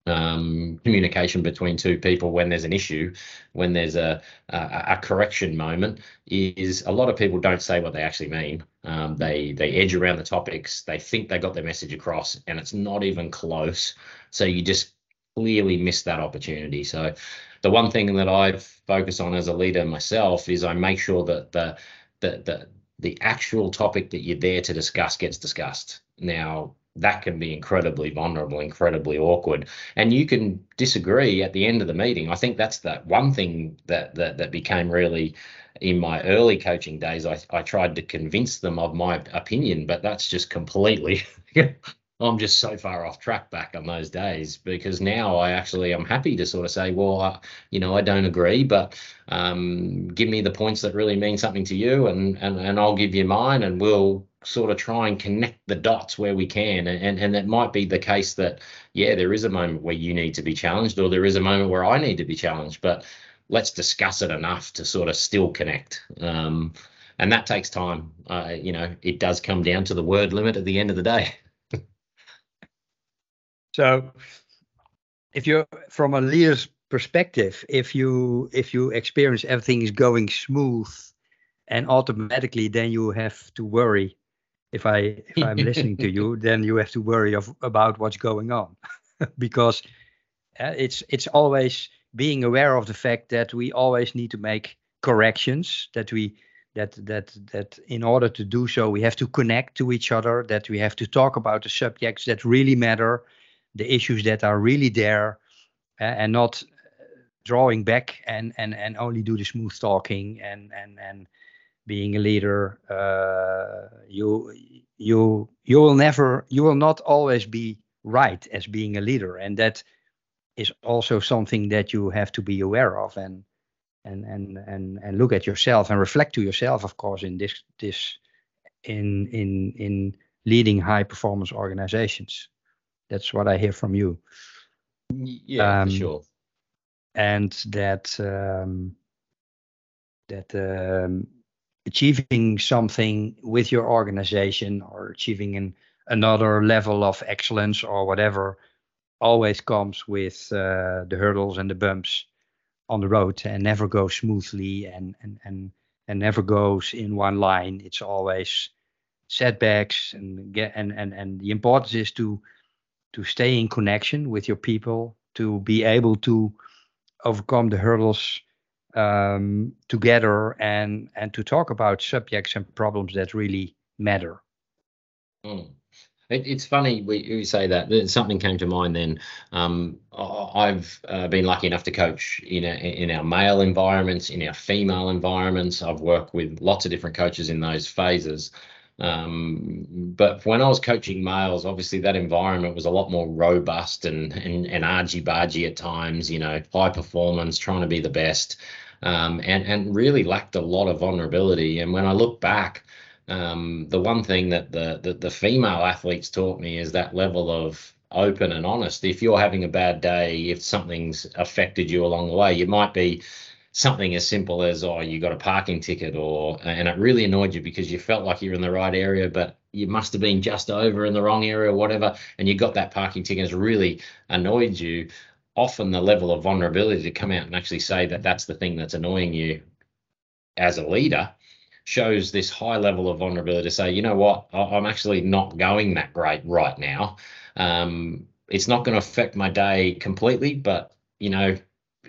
um, 0.09 0.79
communication 0.83 1.41
between 1.41 1.77
two 1.77 1.97
people 1.97 2.31
when 2.31 2.49
there's 2.49 2.63
an 2.63 2.73
issue, 2.73 3.13
when 3.53 3.73
there's 3.73 3.95
a, 3.95 4.21
a, 4.49 4.83
a 4.87 4.99
correction 5.01 5.55
moment, 5.55 5.99
is 6.25 6.83
a 6.85 6.91
lot 6.91 7.09
of 7.09 7.15
people 7.15 7.39
don't 7.39 7.61
say 7.61 7.79
what 7.79 7.93
they 7.93 8.01
actually 8.01 8.29
mean. 8.29 8.63
Um, 8.83 9.17
they 9.17 9.51
they 9.51 9.71
edge 9.73 9.93
around 9.93 10.17
the 10.17 10.23
topics. 10.23 10.83
They 10.83 10.99
think 10.99 11.27
they 11.27 11.39
got 11.39 11.53
their 11.53 11.63
message 11.63 11.93
across, 11.93 12.39
and 12.47 12.59
it's 12.59 12.73
not 12.73 13.03
even 13.03 13.29
close. 13.29 13.95
So 14.31 14.45
you 14.45 14.61
just 14.61 14.93
clearly 15.35 15.77
miss 15.77 16.03
that 16.03 16.19
opportunity. 16.19 16.83
So 16.83 17.13
the 17.61 17.71
one 17.71 17.91
thing 17.91 18.13
that 18.15 18.29
I 18.29 18.57
focus 18.57 19.19
on 19.19 19.35
as 19.35 19.47
a 19.47 19.53
leader 19.53 19.85
myself 19.85 20.49
is 20.49 20.63
I 20.63 20.73
make 20.73 20.99
sure 20.99 21.23
that 21.25 21.51
the 21.51 21.77
the 22.21 22.41
the 22.45 22.67
the 22.99 23.17
actual 23.21 23.71
topic 23.71 24.09
that 24.09 24.21
you're 24.21 24.37
there 24.37 24.61
to 24.61 24.73
discuss 24.73 25.17
gets 25.17 25.37
discussed. 25.37 26.01
Now, 26.19 26.75
that 26.97 27.21
can 27.21 27.39
be 27.39 27.53
incredibly 27.53 28.09
vulnerable, 28.09 28.59
incredibly 28.59 29.17
awkward. 29.17 29.67
And 29.95 30.11
you 30.13 30.25
can 30.25 30.63
disagree 30.75 31.43
at 31.43 31.53
the 31.53 31.65
end 31.65 31.81
of 31.81 31.87
the 31.87 31.93
meeting. 31.93 32.29
I 32.29 32.35
think 32.35 32.57
that's 32.57 32.79
that 32.79 33.05
one 33.05 33.33
thing 33.33 33.79
that 33.87 34.15
that, 34.15 34.37
that 34.37 34.51
became 34.51 34.91
really 34.91 35.35
in 35.81 35.99
my 35.99 36.21
early 36.23 36.57
coaching 36.57 36.99
days. 36.99 37.25
I, 37.25 37.39
I 37.51 37.61
tried 37.61 37.95
to 37.95 38.01
convince 38.01 38.59
them 38.59 38.79
of 38.79 38.93
my 38.93 39.21
opinion, 39.33 39.85
but 39.85 40.01
that's 40.01 40.27
just 40.27 40.49
completely 40.49 41.23
I'm 42.21 42.37
just 42.37 42.59
so 42.59 42.75
far 42.75 43.05
off 43.05 43.19
track 43.19 43.49
back 43.49 43.75
on 43.77 43.85
those 43.85 44.09
days 44.09 44.57
because 44.57 44.99
now 44.99 45.37
I 45.37 45.51
actually 45.51 45.93
I'm 45.93 46.03
happy 46.03 46.35
to 46.35 46.45
sort 46.45 46.65
of 46.65 46.71
say, 46.71 46.91
well, 46.91 47.41
you 47.71 47.79
know, 47.79 47.95
I 47.95 48.01
don't 48.01 48.25
agree, 48.25 48.63
but 48.65 48.99
um, 49.29 50.09
give 50.09 50.27
me 50.27 50.41
the 50.41 50.51
points 50.51 50.81
that 50.81 50.93
really 50.93 51.15
mean 51.15 51.37
something 51.37 51.63
to 51.65 51.75
you, 51.75 52.07
and 52.07 52.37
and 52.39 52.59
and 52.59 52.77
I'll 52.79 52.95
give 52.95 53.15
you 53.15 53.23
mine, 53.23 53.63
and 53.63 53.79
we'll 53.79 54.27
sort 54.43 54.69
of 54.69 54.77
try 54.77 55.07
and 55.07 55.19
connect 55.19 55.59
the 55.67 55.75
dots 55.75 56.17
where 56.17 56.33
we 56.33 56.45
can 56.45 56.87
and, 56.87 57.19
and 57.19 57.35
it 57.35 57.45
might 57.45 57.73
be 57.73 57.83
the 57.83 57.99
case 57.99 58.35
that 58.35 58.61
yeah 58.93 59.13
there 59.13 59.33
is 59.33 59.43
a 59.43 59.49
moment 59.49 59.81
where 59.81 59.93
you 59.93 60.13
need 60.13 60.33
to 60.33 60.41
be 60.41 60.53
challenged 60.53 60.97
or 60.97 61.09
there 61.09 61.25
is 61.25 61.35
a 61.35 61.41
moment 61.41 61.69
where 61.69 61.83
i 61.83 61.97
need 61.97 62.15
to 62.15 62.23
be 62.23 62.35
challenged 62.35 62.79
but 62.79 63.03
let's 63.49 63.71
discuss 63.71 64.21
it 64.21 64.31
enough 64.31 64.71
to 64.73 64.85
sort 64.85 65.09
of 65.09 65.15
still 65.15 65.49
connect. 65.49 66.03
Um, 66.21 66.73
and 67.17 67.31
that 67.31 67.45
takes 67.45 67.69
time. 67.69 68.11
Uh, 68.27 68.55
you 68.61 68.71
know 68.71 68.95
it 69.01 69.19
does 69.19 69.41
come 69.41 69.63
down 69.63 69.83
to 69.85 69.93
the 69.93 70.03
word 70.03 70.33
limit 70.33 70.55
at 70.55 70.65
the 70.65 70.79
end 70.79 70.89
of 70.89 70.95
the 70.95 71.03
day. 71.03 71.35
So 73.75 74.11
if 75.33 75.45
you're 75.45 75.67
from 75.89 76.13
a 76.15 76.19
leader's 76.19 76.67
perspective 76.89 77.63
if 77.69 77.93
you 77.93 78.49
if 78.51 78.73
you 78.73 78.89
experience 78.89 79.45
everything 79.45 79.83
is 79.83 79.91
going 79.91 80.27
smooth 80.27 80.89
and 81.67 81.87
automatically 81.87 82.67
then 82.67 82.91
you 82.91 83.11
have 83.11 83.53
to 83.53 83.63
worry. 83.63 84.17
If 84.71 84.85
I 84.85 85.23
if 85.35 85.43
I'm 85.43 85.57
listening 85.69 85.97
to 85.97 86.09
you, 86.09 86.35
then 86.35 86.63
you 86.63 86.75
have 86.77 86.91
to 86.91 87.01
worry 87.01 87.35
of 87.35 87.55
about 87.61 87.99
what's 87.99 88.17
going 88.17 88.51
on, 88.51 88.75
because 89.37 89.81
uh, 90.59 90.73
it's 90.77 91.03
it's 91.09 91.27
always 91.27 91.89
being 92.15 92.43
aware 92.43 92.75
of 92.75 92.85
the 92.85 92.93
fact 92.93 93.29
that 93.29 93.53
we 93.53 93.71
always 93.71 94.15
need 94.15 94.31
to 94.31 94.37
make 94.37 94.77
corrections. 95.01 95.89
That 95.93 96.11
we 96.11 96.35
that 96.75 96.93
that 97.05 97.35
that 97.51 97.79
in 97.87 98.03
order 98.03 98.29
to 98.29 98.45
do 98.45 98.67
so, 98.67 98.89
we 98.89 99.01
have 99.01 99.15
to 99.17 99.27
connect 99.27 99.75
to 99.77 99.91
each 99.91 100.11
other. 100.11 100.43
That 100.47 100.69
we 100.69 100.79
have 100.79 100.95
to 100.97 101.07
talk 101.07 101.35
about 101.35 101.63
the 101.63 101.69
subjects 101.69 102.25
that 102.25 102.45
really 102.45 102.75
matter, 102.75 103.23
the 103.75 103.93
issues 103.93 104.23
that 104.23 104.43
are 104.43 104.59
really 104.59 104.89
there, 104.89 105.39
uh, 105.99 106.03
and 106.03 106.31
not 106.31 106.63
drawing 107.43 107.83
back 107.83 108.21
and 108.27 108.53
and 108.57 108.75
and 108.75 108.97
only 108.97 109.21
do 109.21 109.37
the 109.37 109.43
smooth 109.43 109.77
talking 109.79 110.39
and 110.41 110.71
and 110.73 110.99
and 110.99 111.27
being 111.87 112.15
a 112.15 112.19
leader 112.19 112.79
uh, 112.89 113.95
you 114.07 114.53
you 114.97 115.49
you 115.63 115.81
will 115.81 115.95
never 115.95 116.45
you 116.49 116.63
will 116.63 116.75
not 116.75 116.99
always 117.01 117.45
be 117.45 117.79
right 118.03 118.47
as 118.53 118.67
being 118.67 118.97
a 118.97 119.01
leader 119.01 119.37
and 119.37 119.57
that 119.57 119.83
is 120.59 120.73
also 120.83 121.19
something 121.19 121.69
that 121.69 121.93
you 121.93 122.09
have 122.09 122.31
to 122.33 122.41
be 122.41 122.59
aware 122.59 122.99
of 122.99 123.17
and 123.17 123.43
and 124.03 124.25
and 124.25 124.57
and 124.57 124.99
and 125.03 125.17
look 125.17 125.33
at 125.33 125.47
yourself 125.47 125.89
and 125.89 125.99
reflect 125.99 126.35
to 126.35 126.41
yourself 126.41 126.83
of 126.83 126.97
course 126.97 127.23
in 127.23 127.37
this 127.37 127.63
this 127.79 128.17
in 128.83 129.27
in 129.27 129.73
in 129.77 130.15
leading 130.45 130.79
high 130.79 131.03
performance 131.03 131.51
organizations. 131.51 132.49
That's 133.09 133.33
what 133.33 133.47
i 133.47 133.57
hear 133.57 133.71
from 133.71 133.95
you. 133.95 134.19
Yeah 135.11 135.81
um, 135.81 135.89
sure. 135.89 136.21
and 137.15 137.51
that 137.69 138.19
um, 138.19 138.95
that 140.27 140.53
um, 140.55 141.27
achieving 141.85 142.59
something 142.59 143.35
with 143.41 143.71
your 143.71 143.89
organization 143.89 144.81
or 144.81 145.09
achieving 145.09 145.55
an, 145.55 145.75
another 146.07 146.63
level 146.63 147.03
of 147.03 147.23
excellence 147.25 147.83
or 147.83 148.05
whatever 148.05 148.57
always 149.19 149.61
comes 149.61 150.07
with 150.07 150.51
uh, 150.51 151.05
the 151.07 151.17
hurdles 151.17 151.57
and 151.57 151.69
the 151.69 151.75
bumps 151.75 152.25
on 152.87 153.01
the 153.01 153.07
road 153.07 153.41
and 153.45 153.63
never 153.63 153.87
goes 153.87 154.15
smoothly 154.15 154.85
and 154.85 155.15
and 155.21 155.39
and 155.43 155.71
and 156.07 156.19
never 156.19 156.41
goes 156.41 156.93
in 156.93 157.15
one 157.15 157.39
line 157.39 157.81
it's 157.85 158.01
always 158.01 158.69
setbacks 159.27 160.13
and 160.13 160.51
get 160.53 160.71
and 160.75 160.91
and 160.91 161.13
and 161.13 161.39
the 161.39 161.51
importance 161.51 161.93
is 161.93 162.11
to 162.11 162.41
to 163.13 163.23
stay 163.23 163.59
in 163.59 163.67
connection 163.67 164.29
with 164.29 164.47
your 164.47 164.57
people 164.57 165.15
to 165.35 165.59
be 165.61 165.83
able 165.83 166.15
to 166.15 166.51
overcome 167.25 167.69
the 167.69 167.77
hurdles 167.77 168.39
um, 168.95 169.73
together 169.87 170.55
and 170.59 171.09
and 171.15 171.33
to 171.33 171.43
talk 171.43 171.69
about 171.69 172.01
subjects 172.01 172.55
and 172.55 172.73
problems 172.75 173.13
that 173.13 173.33
really 173.33 173.75
matter. 173.97 174.41
Mm. 175.45 175.69
It, 176.29 176.45
it's 176.45 176.65
funny 176.65 177.01
we, 177.01 177.43
say 177.43 177.67
that. 177.67 178.09
Something 178.09 178.39
came 178.39 178.57
to 178.59 178.67
mind 178.67 178.95
then. 178.95 179.19
Um, 179.51 179.97
I've 180.13 180.99
uh, 181.07 181.27
been 181.27 181.45
lucky 181.45 181.67
enough 181.67 181.83
to 181.83 181.91
coach 181.91 182.39
in 182.45 182.63
a, 182.63 182.75
in 182.75 183.09
our 183.11 183.23
male 183.23 183.61
environments, 183.61 184.29
in 184.29 184.47
our 184.47 184.53
female 184.53 185.09
environments. 185.09 185.81
I've 185.81 186.01
worked 186.01 186.33
with 186.33 186.61
lots 186.61 186.85
of 186.85 186.91
different 186.91 187.15
coaches 187.15 187.49
in 187.49 187.59
those 187.59 187.87
phases. 187.87 188.51
Um, 188.99 189.85
but 189.89 190.45
when 190.45 190.61
I 190.61 190.67
was 190.67 190.79
coaching 190.79 191.23
males, 191.23 191.65
obviously 191.65 191.99
that 192.01 192.17
environment 192.17 192.75
was 192.75 192.85
a 192.85 192.89
lot 192.91 193.09
more 193.09 193.29
robust 193.29 194.05
and 194.05 194.33
and, 194.33 194.67
and 194.67 194.83
argy 194.85 195.21
bargy 195.21 195.65
at 195.67 195.77
times. 195.77 196.29
You 196.29 196.39
know, 196.39 196.61
high 196.73 196.89
performance, 196.89 197.57
trying 197.57 197.81
to 197.81 197.87
be 197.87 198.01
the 198.01 198.09
best, 198.09 198.57
um, 199.01 199.41
and 199.43 199.63
and 199.63 199.95
really 199.95 200.23
lacked 200.23 200.55
a 200.55 200.61
lot 200.61 200.89
of 200.89 200.99
vulnerability. 200.99 201.79
And 201.79 201.93
when 201.93 202.05
I 202.05 202.11
look 202.11 202.41
back, 202.41 202.83
um, 203.29 203.87
the 203.89 203.99
one 203.99 204.23
thing 204.23 204.49
that 204.49 204.71
the, 204.71 204.99
the 205.01 205.13
the 205.13 205.31
female 205.31 205.85
athletes 205.85 206.29
taught 206.29 206.59
me 206.59 206.77
is 206.77 206.91
that 206.91 207.15
level 207.15 207.51
of 207.51 207.93
open 208.11 208.51
and 208.51 208.65
honest. 208.65 209.03
If 209.03 209.21
you're 209.21 209.39
having 209.39 209.63
a 209.63 209.67
bad 209.67 210.01
day, 210.01 210.49
if 210.49 210.61
something's 210.61 211.27
affected 211.35 211.91
you 211.91 212.05
along 212.05 212.27
the 212.29 212.35
way, 212.35 212.53
you 212.53 212.67
might 212.67 212.93
be 212.93 213.21
something 213.71 214.15
as 214.15 214.27
simple 214.27 214.63
as 214.63 214.83
oh 214.83 214.99
you 214.99 215.19
got 215.19 215.31
a 215.31 215.37
parking 215.37 215.79
ticket 215.79 216.15
or 216.15 216.57
and 216.63 216.87
it 216.87 216.97
really 216.97 217.23
annoyed 217.23 217.53
you 217.53 217.61
because 217.61 217.91
you 217.91 217.99
felt 217.99 218.25
like 218.25 218.41
you're 218.41 218.55
in 218.55 218.61
the 218.61 218.71
right 218.71 218.95
area 218.95 219.29
but 219.29 219.59
you 219.73 219.85
must 219.85 220.11
have 220.11 220.21
been 220.21 220.41
just 220.41 220.71
over 220.71 221.05
in 221.05 221.13
the 221.13 221.21
wrong 221.21 221.45
area 221.45 221.69
or 221.69 221.75
whatever 221.75 222.15
and 222.39 222.47
you 222.47 222.55
got 222.55 222.73
that 222.73 222.91
parking 222.91 223.21
ticket 223.21 223.43
has 223.43 223.53
really 223.53 224.01
annoyed 224.29 224.77
you 224.79 225.07
often 225.55 225.91
the 225.91 226.01
level 226.01 226.31
of 226.31 226.41
vulnerability 226.41 227.03
to 227.03 227.11
come 227.11 227.31
out 227.31 227.45
and 227.45 227.55
actually 227.55 227.79
say 227.79 228.07
that 228.07 228.23
that's 228.23 228.45
the 228.45 228.55
thing 228.55 228.75
that's 228.75 228.95
annoying 228.95 229.33
you 229.33 229.61
as 230.57 230.79
a 230.79 230.87
leader 230.87 231.29
shows 231.89 232.31
this 232.31 232.51
high 232.51 232.77
level 232.77 233.09
of 233.09 233.17
vulnerability 233.17 233.63
to 233.63 233.71
say 233.71 233.91
you 233.91 234.03
know 234.03 234.15
what? 234.15 234.47
I'm 234.53 234.85
actually 234.85 235.21
not 235.21 235.57
going 235.57 235.95
that 235.95 236.13
great 236.13 236.41
right 236.45 236.77
now. 236.77 237.17
Um, 237.57 238.27
it's 238.47 238.67
not 238.67 238.85
going 238.85 238.93
to 238.93 238.99
affect 238.99 239.35
my 239.35 239.49
day 239.49 239.95
completely 239.95 240.53
but 240.53 240.93
you 241.19 241.31
know 241.31 241.57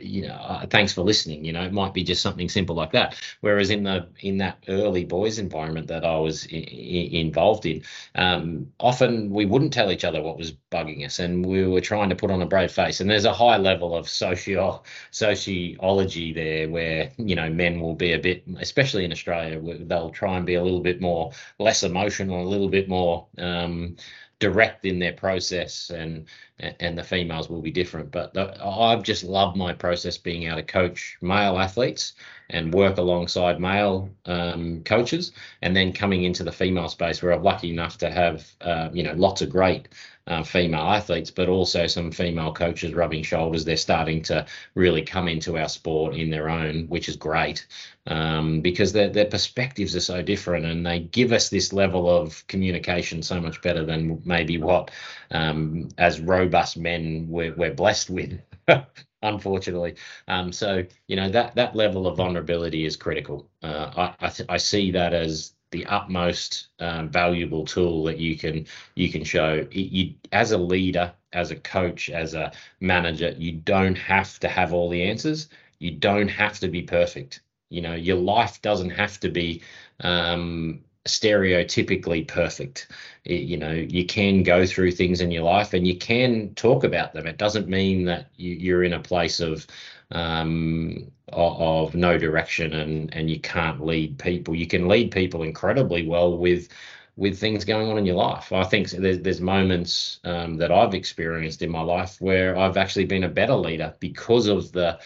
you 0.00 0.22
know 0.26 0.34
uh, 0.34 0.66
thanks 0.66 0.92
for 0.92 1.02
listening 1.02 1.44
you 1.44 1.52
know 1.52 1.62
it 1.62 1.72
might 1.72 1.94
be 1.94 2.02
just 2.02 2.22
something 2.22 2.48
simple 2.48 2.74
like 2.74 2.92
that. 2.92 3.14
Whereas 3.40 3.70
in 3.70 3.82
the 3.84 4.08
in 4.20 4.38
that 4.38 4.58
early 4.68 5.04
boys 5.04 5.38
environment 5.38 5.86
that 5.88 6.04
i 6.04 6.16
was 6.18 6.46
I- 6.52 6.56
I 6.56 7.08
involved 7.12 7.66
in 7.66 7.82
um, 8.14 8.72
often 8.80 9.30
we 9.30 9.44
wouldn't 9.46 9.72
tell 9.72 9.90
each 9.92 10.04
other 10.04 10.22
what 10.22 10.38
was 10.38 10.52
bugging 10.72 11.04
us 11.04 11.18
and 11.18 11.44
we 11.44 11.66
were 11.66 11.80
trying 11.80 12.08
to 12.10 12.16
put 12.16 12.30
on 12.30 12.42
a 12.42 12.46
brave 12.46 12.72
face. 12.72 13.00
And 13.00 13.10
there's 13.10 13.24
a 13.24 13.32
high 13.32 13.56
level 13.56 13.96
of 13.96 14.08
socio 14.08 14.82
sociology 15.10 16.32
there 16.32 16.68
where 16.68 17.10
you 17.18 17.36
know 17.36 17.50
men 17.50 17.80
will 17.80 17.94
be 17.94 18.12
a 18.12 18.18
bit 18.18 18.42
especially 18.58 19.04
in 19.04 19.12
australia 19.12 19.60
they'll 19.86 20.10
try 20.10 20.36
and 20.36 20.46
be 20.46 20.54
a 20.54 20.62
little 20.62 20.80
bit 20.80 21.00
more 21.00 21.32
less 21.58 21.82
emotional 21.82 22.42
a 22.42 22.48
little 22.48 22.68
bit 22.68 22.88
more 22.88 23.26
um, 23.38 23.96
direct 24.40 24.84
in 24.84 24.98
their 24.98 25.12
process 25.12 25.90
and 25.90 26.26
and 26.58 26.98
the 26.98 27.04
females 27.04 27.48
will 27.48 27.62
be 27.62 27.70
different. 27.70 28.10
But 28.10 28.34
the, 28.34 28.62
i've 28.64 29.02
just 29.02 29.24
loved 29.24 29.56
my 29.56 29.72
process 29.72 30.18
being 30.18 30.44
able 30.44 30.56
to 30.56 30.62
coach 30.62 31.16
male 31.20 31.58
athletes 31.58 32.14
and 32.50 32.74
work 32.74 32.98
alongside 32.98 33.60
male 33.60 34.10
um, 34.26 34.82
coaches 34.84 35.32
and 35.62 35.74
then 35.76 35.92
coming 35.92 36.24
into 36.24 36.42
the 36.42 36.52
female 36.52 36.88
space 36.88 37.22
where 37.22 37.32
i'm 37.32 37.42
lucky 37.42 37.70
enough 37.70 37.98
to 37.98 38.10
have 38.10 38.50
uh, 38.62 38.88
you 38.92 39.02
know 39.02 39.14
lots 39.14 39.42
of 39.42 39.50
great 39.50 39.88
uh, 40.26 40.42
female 40.42 40.82
athletes, 40.82 41.30
but 41.30 41.48
also 41.48 41.86
some 41.86 42.10
female 42.10 42.52
coaches 42.52 42.94
rubbing 42.94 43.22
shoulders. 43.22 43.64
They're 43.64 43.76
starting 43.76 44.22
to 44.24 44.46
really 44.74 45.02
come 45.02 45.28
into 45.28 45.58
our 45.58 45.68
sport 45.68 46.14
in 46.14 46.30
their 46.30 46.48
own, 46.48 46.86
which 46.88 47.08
is 47.08 47.16
great 47.16 47.66
um, 48.06 48.60
because 48.60 48.92
their, 48.92 49.08
their 49.08 49.26
perspectives 49.26 49.96
are 49.96 50.00
so 50.00 50.22
different 50.22 50.66
and 50.66 50.86
they 50.86 51.00
give 51.00 51.32
us 51.32 51.48
this 51.48 51.72
level 51.72 52.08
of 52.08 52.46
communication 52.46 53.22
so 53.22 53.40
much 53.40 53.60
better 53.62 53.84
than 53.84 54.22
maybe 54.24 54.58
what, 54.58 54.90
um, 55.30 55.88
as 55.98 56.20
robust 56.20 56.76
men, 56.76 57.26
we're, 57.28 57.54
we're 57.54 57.74
blessed 57.74 58.10
with. 58.10 58.40
unfortunately. 59.22 59.96
Um, 60.28 60.52
so 60.52 60.84
you 61.06 61.16
know 61.16 61.28
that 61.30 61.54
that 61.54 61.76
level 61.76 62.06
of 62.06 62.16
vulnerability 62.16 62.84
is 62.84 62.96
critical. 62.96 63.50
Uh, 63.62 63.90
I 64.20 64.26
I, 64.26 64.28
th- 64.30 64.48
I, 64.48 64.56
see 64.56 64.92
that 64.92 65.12
as 65.12 65.52
the 65.70 65.86
utmost 65.86 66.68
um, 66.80 67.08
valuable 67.08 67.64
tool 67.64 68.04
that 68.04 68.18
you 68.18 68.36
can 68.36 68.66
you 68.94 69.10
can 69.10 69.24
show. 69.24 69.66
You, 69.70 70.14
as 70.32 70.52
a 70.52 70.58
leader, 70.58 71.12
as 71.32 71.50
a 71.50 71.56
coach, 71.56 72.10
as 72.10 72.34
a 72.34 72.52
manager, 72.80 73.34
you 73.38 73.52
don't 73.52 73.96
have 73.96 74.38
to 74.40 74.48
have 74.48 74.72
all 74.72 74.88
the 74.88 75.02
answers. 75.02 75.48
You 75.78 75.92
don't 75.92 76.28
have 76.28 76.58
to 76.60 76.68
be 76.68 76.82
perfect. 76.82 77.40
You 77.70 77.82
know, 77.82 77.94
your 77.94 78.16
life 78.16 78.60
doesn't 78.62 78.90
have 78.90 79.20
to 79.20 79.28
be 79.28 79.62
um, 80.00 80.80
stereotypically 81.06 82.26
perfect. 82.26 82.88
It, 83.24 83.42
you 83.42 83.56
know, 83.56 83.72
you 83.72 84.04
can 84.06 84.42
go 84.42 84.66
through 84.66 84.92
things 84.92 85.20
in 85.20 85.30
your 85.30 85.44
life 85.44 85.72
and 85.72 85.86
you 85.86 85.96
can 85.96 86.54
talk 86.54 86.84
about 86.84 87.12
them. 87.12 87.26
It 87.26 87.38
doesn't 87.38 87.68
mean 87.68 88.04
that 88.06 88.26
you, 88.36 88.54
you're 88.54 88.84
in 88.84 88.92
a 88.92 89.00
place 89.00 89.40
of 89.40 89.66
um, 90.12 91.10
of, 91.32 91.60
of, 91.60 91.94
no 91.94 92.18
direction 92.18 92.72
and 92.72 93.14
and 93.14 93.30
you 93.30 93.40
can't 93.40 93.84
lead 93.84 94.18
people. 94.18 94.54
You 94.54 94.66
can 94.66 94.88
lead 94.88 95.10
people 95.10 95.42
incredibly 95.42 96.06
well 96.06 96.36
with 96.36 96.68
with 97.16 97.38
things 97.38 97.64
going 97.64 97.88
on 97.88 97.98
in 97.98 98.06
your 98.06 98.16
life. 98.16 98.52
I 98.52 98.64
think 98.64 98.90
there's, 98.90 99.20
there's 99.20 99.40
moments 99.40 100.20
um, 100.24 100.56
that 100.56 100.72
I've 100.72 100.94
experienced 100.94 101.60
in 101.60 101.70
my 101.70 101.82
life 101.82 102.20
where 102.20 102.56
I've 102.56 102.78
actually 102.78 103.04
been 103.04 103.24
a 103.24 103.28
better 103.28 103.54
leader 103.54 103.94
because 104.00 104.46
of 104.46 104.72
the 104.72 104.98